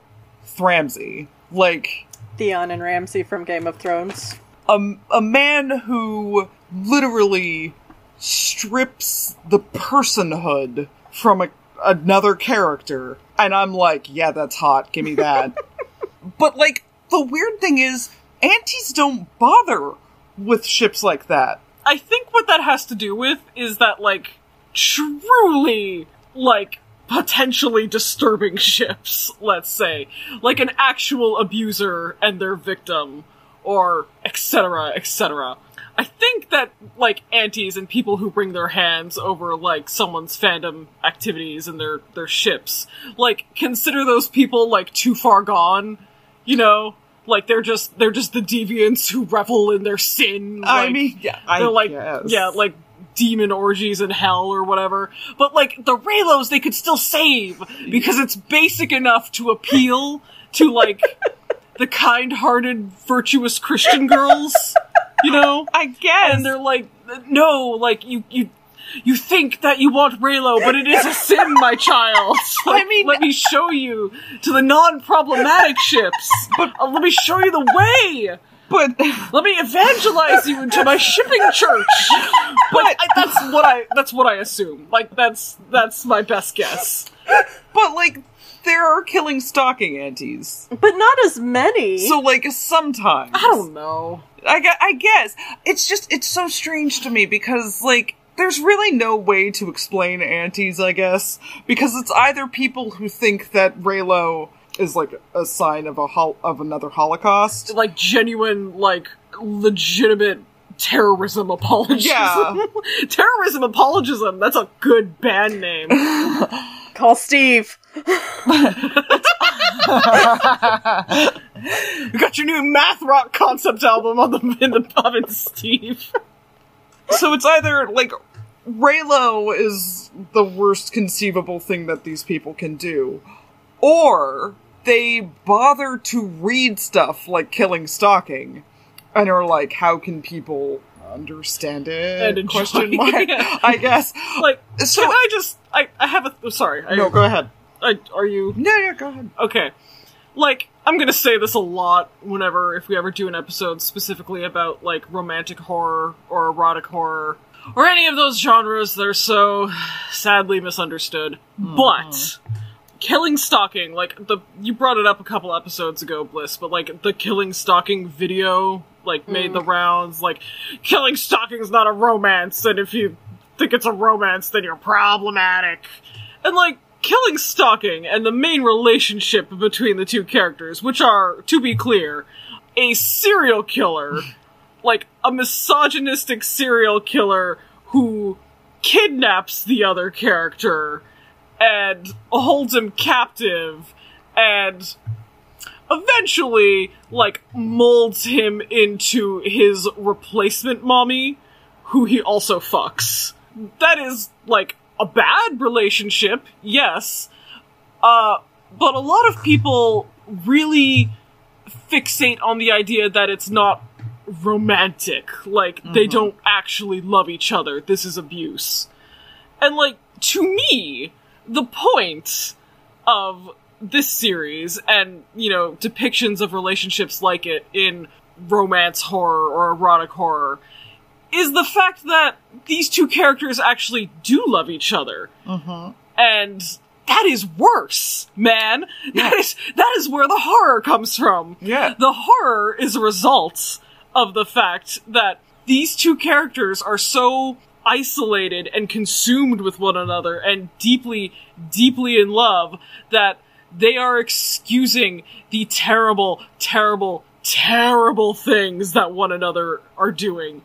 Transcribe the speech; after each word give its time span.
Thramsey, 0.45 1.25
like 1.51 2.05
Theon 2.37 2.69
and 2.69 2.79
Ramsay 2.83 3.23
from 3.23 3.45
Game 3.45 3.65
of 3.65 3.77
Thrones. 3.77 4.35
a, 4.69 4.93
a 5.11 5.21
man 5.21 5.71
who 5.85 6.47
literally 6.71 7.73
strips 8.19 9.35
the 9.49 9.57
personhood 9.59 10.87
from 11.11 11.41
a, 11.41 11.49
another 11.83 12.35
character, 12.35 13.17
and 13.37 13.53
I'm 13.53 13.73
like, 13.73 14.13
yeah, 14.13 14.31
that's 14.31 14.55
hot. 14.55 14.91
Give 14.91 15.05
me 15.05 15.15
that. 15.15 15.57
but 16.37 16.57
like, 16.57 16.83
the 17.09 17.21
weird 17.21 17.59
thing 17.59 17.77
is, 17.77 18.09
antis 18.41 18.93
don't 18.93 19.27
bother 19.39 19.93
with 20.37 20.65
ships 20.65 21.03
like 21.03 21.27
that. 21.27 21.59
I 21.85 21.97
think 21.97 22.33
what 22.33 22.47
that 22.47 22.63
has 22.63 22.85
to 22.87 22.95
do 22.95 23.15
with 23.15 23.39
is 23.55 23.79
that, 23.79 23.99
like, 23.99 24.33
truly, 24.73 26.07
like, 26.35 26.79
potentially 27.07 27.87
disturbing 27.87 28.55
ships, 28.57 29.31
let's 29.41 29.69
say. 29.69 30.07
Like 30.41 30.59
an 30.59 30.71
actual 30.77 31.37
abuser 31.37 32.15
and 32.21 32.39
their 32.39 32.55
victim, 32.55 33.25
or 33.63 34.07
etc., 34.23 34.93
etc. 34.95 35.57
I 35.97 36.03
think 36.03 36.49
that, 36.49 36.71
like, 36.97 37.21
antis 37.31 37.75
and 37.75 37.87
people 37.87 38.17
who 38.17 38.29
bring 38.31 38.53
their 38.53 38.69
hands 38.69 39.17
over, 39.17 39.55
like, 39.55 39.89
someone's 39.89 40.39
fandom 40.39 40.87
activities 41.03 41.67
and 41.67 41.79
their, 41.79 41.99
their 42.15 42.27
ships, 42.27 42.87
like, 43.17 43.45
consider 43.55 44.05
those 44.05 44.29
people, 44.29 44.69
like, 44.69 44.91
too 44.93 45.15
far 45.15 45.41
gone, 45.43 45.97
you 46.45 46.57
know? 46.57 46.95
Like, 47.27 47.47
they're 47.47 47.61
just, 47.61 47.97
they're 47.97 48.11
just 48.11 48.33
the 48.33 48.41
deviants 48.41 49.11
who 49.11 49.25
revel 49.25 49.71
in 49.71 49.83
their 49.83 49.97
sin. 49.97 50.63
I 50.65 50.89
mean, 50.89 51.19
yeah, 51.21 51.39
I 51.47 51.59
they're 51.59 51.69
like 51.69 51.91
guess. 51.91 52.23
yeah 52.27 52.47
like 52.47 52.75
demon 53.15 53.51
orgies 53.51 54.01
in 54.01 54.09
hell 54.09 54.45
or 54.47 54.63
whatever 54.63 55.11
but 55.37 55.53
like 55.53 55.75
the 55.83 55.97
reylos 55.97 56.49
they 56.49 56.59
could 56.59 56.73
still 56.73 56.97
save 56.97 57.61
because 57.89 58.17
it's 58.19 58.35
basic 58.35 58.91
enough 58.91 59.31
to 59.31 59.49
appeal 59.49 60.21
to 60.53 60.71
like 60.71 61.01
the 61.77 61.87
kind-hearted 61.87 62.85
virtuous 63.07 63.59
christian 63.59 64.07
girls 64.07 64.75
you 65.23 65.31
know 65.31 65.65
I 65.73 65.87
guess. 65.87 66.35
and 66.35 66.45
they're 66.45 66.57
like 66.59 66.87
no 67.29 67.69
like 67.69 68.05
you 68.05 68.23
you 68.29 68.49
you 69.05 69.15
think 69.15 69.61
that 69.61 69.79
you 69.79 69.89
want 69.91 70.19
Reylo, 70.21 70.59
but 70.65 70.75
it 70.75 70.85
is 70.85 71.05
a 71.05 71.13
sin, 71.13 71.53
my 71.55 71.75
child. 71.75 72.37
Like, 72.65 72.87
mean- 72.87 73.07
let 73.07 73.21
me 73.21 73.31
show 73.31 73.71
you 73.71 74.11
to 74.41 74.51
the 74.51 74.61
non-problematic 74.61 75.79
ships. 75.79 76.29
But 76.57 76.73
uh, 76.79 76.89
let 76.89 77.01
me 77.01 77.09
show 77.11 77.39
you 77.39 77.51
the 77.51 77.65
way. 77.73 78.37
but 78.69 78.89
Let 79.31 79.43
me 79.45 79.51
evangelize 79.51 80.45
you 80.47 80.61
into 80.63 80.83
my 80.83 80.97
shipping 80.97 81.41
church. 81.53 81.85
But 82.73 82.85
I, 82.85 83.07
that's 83.15 83.53
what 83.53 83.65
I 83.65 83.85
that's 83.95 84.13
what 84.13 84.27
I 84.27 84.35
assume. 84.35 84.87
Like 84.91 85.15
that's 85.15 85.57
that's 85.69 86.05
my 86.05 86.21
best 86.21 86.55
guess. 86.55 87.05
but 87.73 87.95
like, 87.95 88.19
there 88.63 88.85
are 88.85 89.03
killing 89.03 89.39
stalking 89.39 89.97
antis. 89.99 90.67
But 90.69 90.91
not 90.91 91.17
as 91.25 91.39
many. 91.39 91.97
So 91.99 92.19
like, 92.19 92.45
sometimes 92.51 93.31
I 93.33 93.39
don't 93.39 93.73
know. 93.73 94.23
I, 94.45 94.75
I 94.81 94.93
guess 94.93 95.35
it's 95.65 95.87
just 95.87 96.11
it's 96.11 96.27
so 96.27 96.47
strange 96.47 97.01
to 97.01 97.09
me 97.09 97.25
because 97.25 97.81
like 97.81 98.15
there's 98.37 98.59
really 98.59 98.91
no 98.91 99.15
way 99.15 99.51
to 99.51 99.69
explain 99.69 100.21
antis. 100.21 100.79
I 100.79 100.91
guess 100.93 101.39
because 101.67 101.93
it's 101.95 102.11
either 102.11 102.47
people 102.47 102.91
who 102.91 103.07
think 103.07 103.51
that 103.51 103.79
Reylo 103.79 104.49
is 104.79 104.95
like 104.95 105.13
a 105.35 105.45
sign 105.45 105.87
of 105.87 105.97
a 105.97 106.07
hol- 106.07 106.37
of 106.43 106.61
another 106.61 106.89
Holocaust. 106.89 107.73
Like 107.73 107.95
genuine, 107.95 108.77
like 108.77 109.07
legitimate 109.39 110.39
terrorism 110.77 111.51
apologism. 111.51 112.11
Yeah. 112.11 112.65
terrorism 113.09 113.63
apologism. 113.63 114.39
That's 114.39 114.55
a 114.55 114.69
good 114.79 115.19
band 115.21 115.61
name. 115.61 115.89
Call 117.01 117.15
Steve. 117.15 117.79
You 117.95 118.03
got 122.19 122.37
your 122.37 122.45
new 122.45 122.61
math 122.63 123.01
rock 123.01 123.33
concept 123.33 123.83
album 123.83 124.19
on 124.19 124.29
the 124.29 124.57
in 124.61 124.69
the 124.69 124.81
pub 124.81 125.15
and 125.15 125.31
Steve. 125.31 126.11
so 127.09 127.33
it's 127.33 127.43
either 127.43 127.87
like 127.87 128.11
Reylo 128.69 129.51
is 129.57 130.11
the 130.33 130.43
worst 130.43 130.93
conceivable 130.93 131.59
thing 131.59 131.87
that 131.87 132.03
these 132.03 132.21
people 132.21 132.53
can 132.53 132.75
do. 132.75 133.23
Or 133.79 134.53
they 134.83 135.21
bother 135.21 135.97
to 135.97 136.27
read 136.27 136.77
stuff 136.77 137.27
like 137.27 137.51
killing 137.51 137.87
stalking 137.87 138.63
and 139.15 139.27
are 139.27 139.43
like, 139.43 139.73
how 139.73 139.97
can 139.97 140.21
people 140.21 140.81
understand 141.13 141.87
it? 141.87 142.37
And 142.37 142.49
Question 142.49 142.95
mark. 142.95 143.13
I 143.63 143.77
guess. 143.79 144.13
Like, 144.41 144.61
So- 144.79 145.01
can 145.03 145.11
I 145.11 145.27
just? 145.31 145.57
I, 145.73 145.87
I 145.99 146.07
have 146.07 146.25
a. 146.25 146.35
oh, 146.43 146.49
Sorry. 146.49 146.83
I, 146.85 146.95
No, 146.95 147.09
go 147.09 147.23
ahead. 147.23 147.49
I, 147.81 147.97
are 148.13 148.25
you 148.25 148.53
Yeah, 148.57 148.77
yeah, 148.79 148.93
go 148.93 149.07
ahead. 149.09 149.29
okay? 149.39 149.71
Like, 150.35 150.69
I'm 150.85 150.97
gonna 150.97 151.11
say 151.13 151.37
this 151.37 151.53
a 151.55 151.59
lot 151.59 152.09
whenever 152.21 152.75
if 152.75 152.87
we 152.87 152.95
ever 152.97 153.11
do 153.11 153.27
an 153.27 153.35
episode 153.35 153.81
specifically 153.81 154.43
about 154.43 154.83
like 154.83 155.11
romantic 155.11 155.59
horror 155.59 156.15
or 156.29 156.47
erotic 156.47 156.85
horror 156.87 157.37
or 157.75 157.85
any 157.85 158.07
of 158.07 158.15
those 158.15 158.39
genres 158.39 158.95
that 158.95 159.05
are 159.05 159.13
so 159.13 159.69
sadly 160.11 160.59
misunderstood. 160.59 161.37
Hmm. 161.57 161.75
But 161.75 162.37
killing 162.99 163.35
stalking, 163.37 163.93
like 163.93 164.27
the 164.27 164.37
you 164.61 164.73
brought 164.73 164.97
it 164.97 165.05
up 165.05 165.19
a 165.19 165.23
couple 165.23 165.53
episodes 165.55 166.01
ago, 166.01 166.23
Bliss, 166.23 166.55
but 166.57 166.71
like 166.71 167.01
the 167.01 167.13
killing 167.13 167.51
stalking 167.51 168.07
video 168.07 168.83
like 169.05 169.27
made 169.27 169.53
the 169.53 169.61
mm. 169.61 169.67
rounds. 169.67 170.21
Like 170.21 170.41
killing 170.83 171.15
stalking 171.15 171.59
is 171.59 171.71
not 171.71 171.87
a 171.87 171.91
romance, 171.91 172.63
and 172.65 172.79
if 172.79 172.93
you 172.93 173.17
think 173.57 173.73
it's 173.73 173.85
a 173.85 173.91
romance, 173.91 174.49
then 174.49 174.63
you're 174.63 174.75
problematic. 174.75 175.79
And 176.43 176.55
like 176.55 176.77
killing 177.01 177.37
stalking 177.37 178.05
and 178.05 178.25
the 178.25 178.31
main 178.31 178.61
relationship 178.61 179.49
between 179.57 179.97
the 179.97 180.05
two 180.05 180.23
characters, 180.23 180.81
which 180.83 181.01
are, 181.01 181.41
to 181.43 181.59
be 181.59 181.75
clear, 181.75 182.25
a 182.77 182.93
serial 182.93 183.63
killer, 183.63 184.19
like 184.83 185.07
a 185.23 185.31
misogynistic 185.31 186.43
serial 186.43 186.99
killer 186.99 187.57
who 187.87 188.37
kidnaps 188.81 189.63
the 189.63 189.83
other 189.83 190.09
character 190.09 191.03
and 191.59 192.13
holds 192.31 192.73
him 192.73 192.89
captive 192.91 193.93
and 194.35 194.95
eventually 195.91 196.91
like 197.11 197.41
molds 197.53 198.23
him 198.23 198.61
into 198.69 199.41
his 199.45 199.87
replacement 199.97 200.83
mommy 200.83 201.37
who 201.85 202.05
he 202.05 202.21
also 202.21 202.59
fucks. 202.59 203.33
That 203.79 203.99
is 203.99 204.29
like 204.47 204.75
a 204.99 205.05
bad 205.05 205.59
relationship 205.59 206.45
yes 206.61 207.27
uh 208.03 208.37
but 208.77 208.93
a 208.93 208.99
lot 208.99 209.27
of 209.27 209.41
people 209.43 210.07
really 210.27 211.09
fixate 211.91 212.39
on 212.41 212.57
the 212.57 212.71
idea 212.71 213.09
that 213.09 213.29
it's 213.29 213.49
not 213.49 213.83
romantic. 214.43 215.29
Like 215.45 215.81
they 215.83 216.07
don't 216.07 216.35
actually 216.45 217.01
love 217.01 217.29
each 217.29 217.51
other. 217.51 217.81
This 217.81 218.05
is 218.05 218.17
abuse. 218.17 218.87
And 219.61 219.75
like 219.75 219.97
to 220.21 220.41
me 220.41 221.13
the 221.47 221.63
point 221.63 222.55
of 223.05 223.49
this 223.81 224.07
series 224.07 224.79
and 224.87 225.23
you 225.35 225.49
know 225.49 225.73
depictions 225.73 226.41
of 226.41 226.53
relationships 226.53 227.21
like 227.21 227.45
it 227.45 227.65
in 227.73 228.07
romance 228.47 229.01
horror 229.01 229.47
or 229.47 229.71
erotic 229.71 230.11
horror 230.11 230.59
is 231.33 231.53
the 231.53 231.63
fact 231.63 232.03
that 232.03 232.35
these 232.65 232.89
two 232.89 233.07
characters 233.07 233.59
actually 233.59 234.11
do 234.23 234.43
love 234.47 234.69
each 234.69 234.91
other. 234.91 235.29
Mm-hmm. 235.45 235.91
And 236.17 236.61
that 237.07 237.25
is 237.25 237.45
worse 237.45 238.27
man. 238.35 238.85
That 239.15 239.33
is 239.33 239.55
that 239.75 239.93
is 239.97 240.09
where 240.09 240.27
the 240.27 240.39
horror 240.39 240.81
comes 240.81 241.17
from. 241.17 241.57
Yeah. 241.61 241.93
the 241.97 242.13
horror 242.13 242.75
is 242.77 242.95
a 242.95 242.99
result 242.99 243.79
of 244.13 244.33
the 244.33 244.45
fact 244.45 244.99
that 245.07 245.39
these 245.65 245.95
two 245.95 246.15
characters 246.15 246.81
are 246.81 246.97
so 246.97 247.57
isolated 247.85 248.69
and 248.73 248.89
consumed 248.89 249.61
with 249.61 249.79
one 249.79 249.97
another 249.97 250.37
and 250.37 250.69
deeply, 250.77 251.33
deeply 251.71 252.19
in 252.19 252.29
love 252.29 252.79
that 253.11 253.39
they 253.75 253.97
are 253.97 254.19
excusing 254.19 255.23
the 255.49 255.65
terrible, 255.65 256.41
terrible, 256.59 257.23
terrible 257.43 258.33
things 258.33 258.93
that 258.93 259.13
one 259.13 259.31
another 259.31 259.81
are 259.97 260.11
doing. 260.11 260.61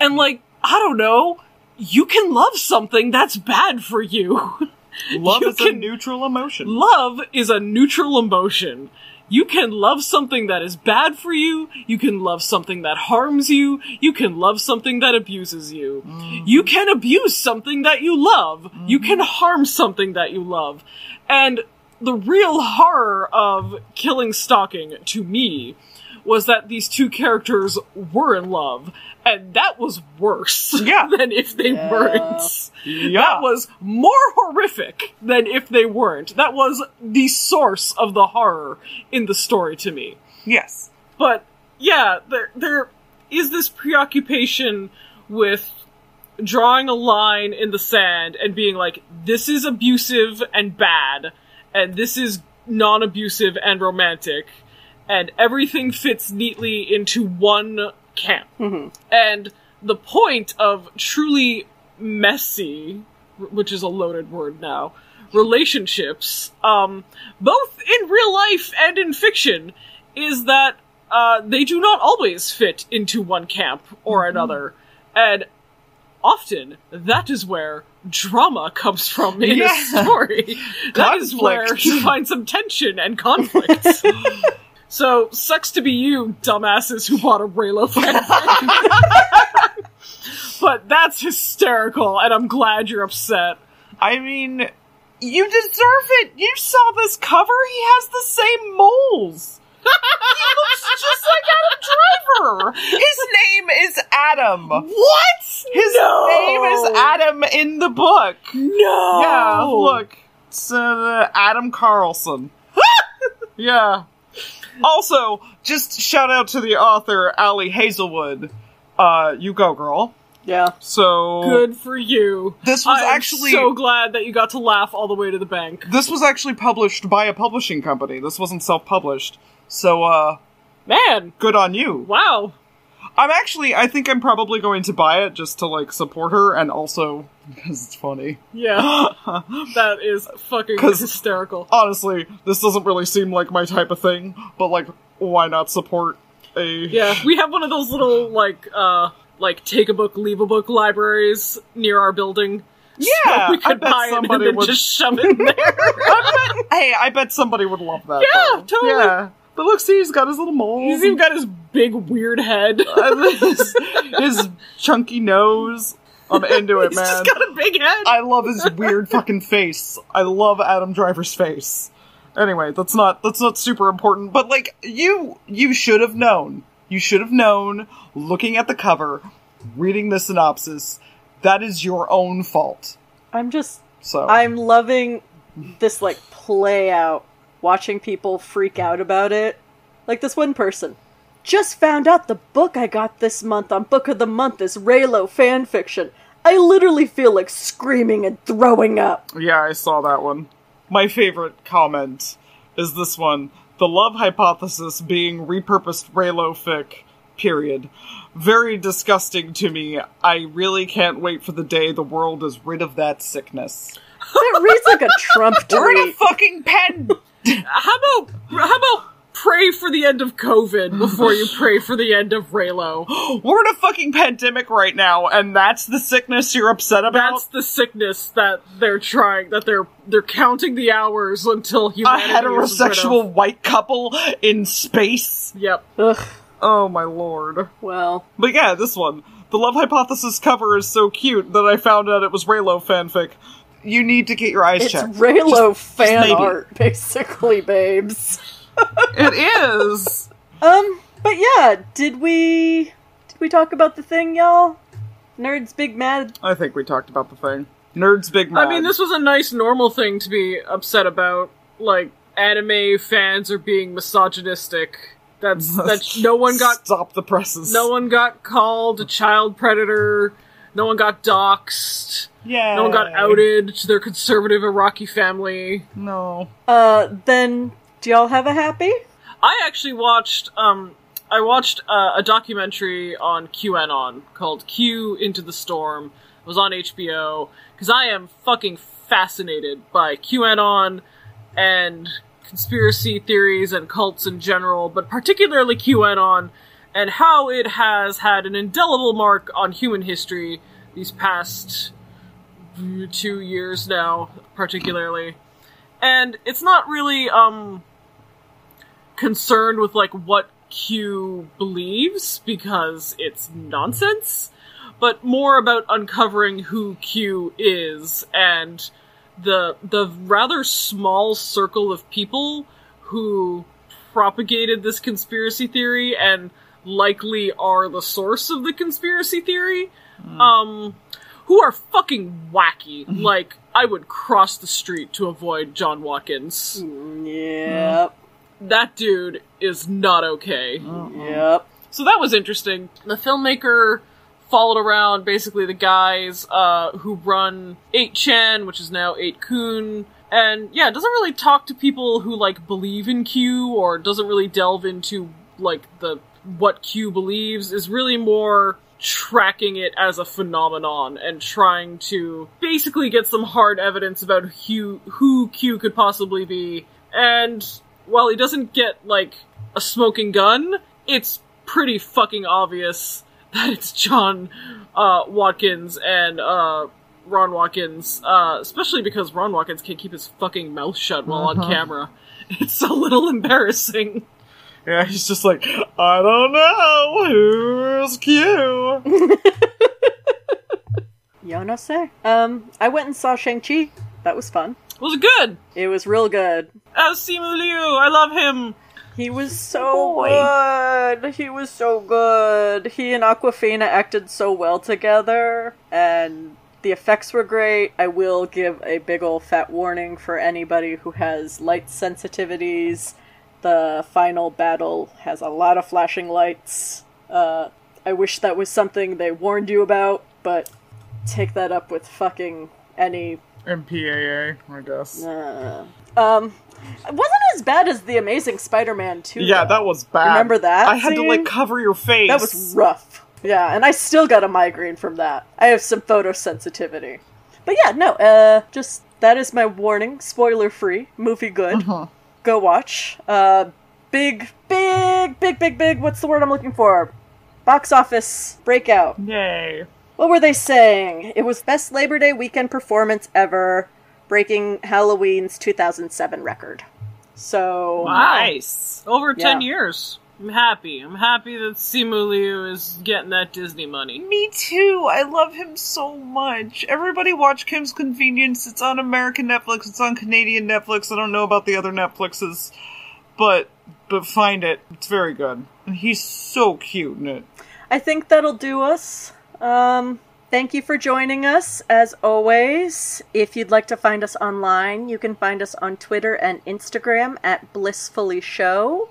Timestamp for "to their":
273.74-273.98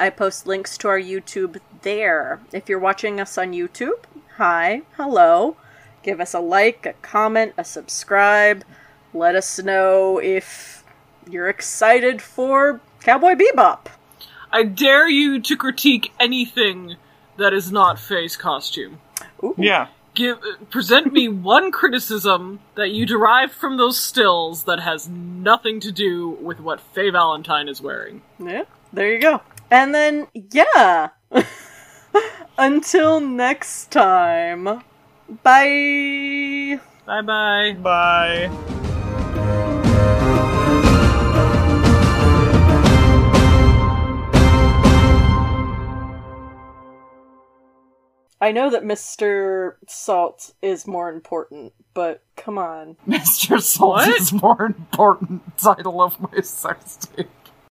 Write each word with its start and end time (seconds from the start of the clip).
I 0.00 0.08
post 0.08 0.46
links 0.46 0.78
to 0.78 0.88
our 0.88 0.98
YouTube 0.98 1.60
there. 1.82 2.40
If 2.54 2.70
you're 2.70 2.78
watching 2.78 3.20
us 3.20 3.36
on 3.36 3.52
YouTube, 3.52 4.02
hi, 4.38 4.80
hello. 4.96 5.56
Give 6.02 6.20
us 6.20 6.32
a 6.32 6.40
like, 6.40 6.86
a 6.86 6.94
comment, 6.94 7.52
a 7.58 7.64
subscribe. 7.64 8.64
Let 9.12 9.34
us 9.34 9.58
know 9.58 10.18
if 10.18 10.84
you're 11.28 11.50
excited 11.50 12.22
for 12.22 12.80
Cowboy 13.00 13.34
Bebop. 13.34 13.88
I 14.50 14.62
dare 14.62 15.06
you 15.06 15.38
to 15.42 15.54
critique 15.54 16.12
anything 16.18 16.96
that 17.36 17.52
is 17.52 17.70
not 17.70 17.98
Faye's 17.98 18.38
costume. 18.38 19.00
Ooh. 19.44 19.54
Yeah. 19.58 19.88
Give 20.14 20.38
present 20.70 21.12
me 21.12 21.28
one 21.28 21.70
criticism 21.70 22.60
that 22.74 22.90
you 22.90 23.04
derived 23.04 23.52
from 23.52 23.76
those 23.76 24.00
stills 24.00 24.64
that 24.64 24.80
has 24.80 25.10
nothing 25.10 25.78
to 25.80 25.92
do 25.92 26.30
with 26.40 26.58
what 26.58 26.80
Faye 26.80 27.10
Valentine 27.10 27.68
is 27.68 27.82
wearing. 27.82 28.22
Yeah, 28.38 28.64
there 28.94 29.12
you 29.12 29.20
go. 29.20 29.42
And 29.70 29.94
then, 29.94 30.26
yeah. 30.34 31.10
Until 32.58 33.20
next 33.20 33.90
time. 33.90 34.64
Bye. 35.42 36.80
Bye 37.06 37.22
bye. 37.22 37.76
Bye. 37.80 38.50
I 48.42 48.52
know 48.52 48.70
that 48.70 48.82
Mr. 48.84 49.74
Salt 49.86 50.54
is 50.62 50.86
more 50.86 51.10
important, 51.12 51.74
but 51.92 52.22
come 52.36 52.56
on. 52.56 52.96
Mr. 53.08 53.60
Salt 53.60 53.96
What? 53.96 54.08
is 54.20 54.32
more 54.32 54.64
important 54.64 55.42
title 55.58 56.00
of 56.00 56.18
my 56.20 56.40
sex 56.40 56.96
tape. 56.96 57.28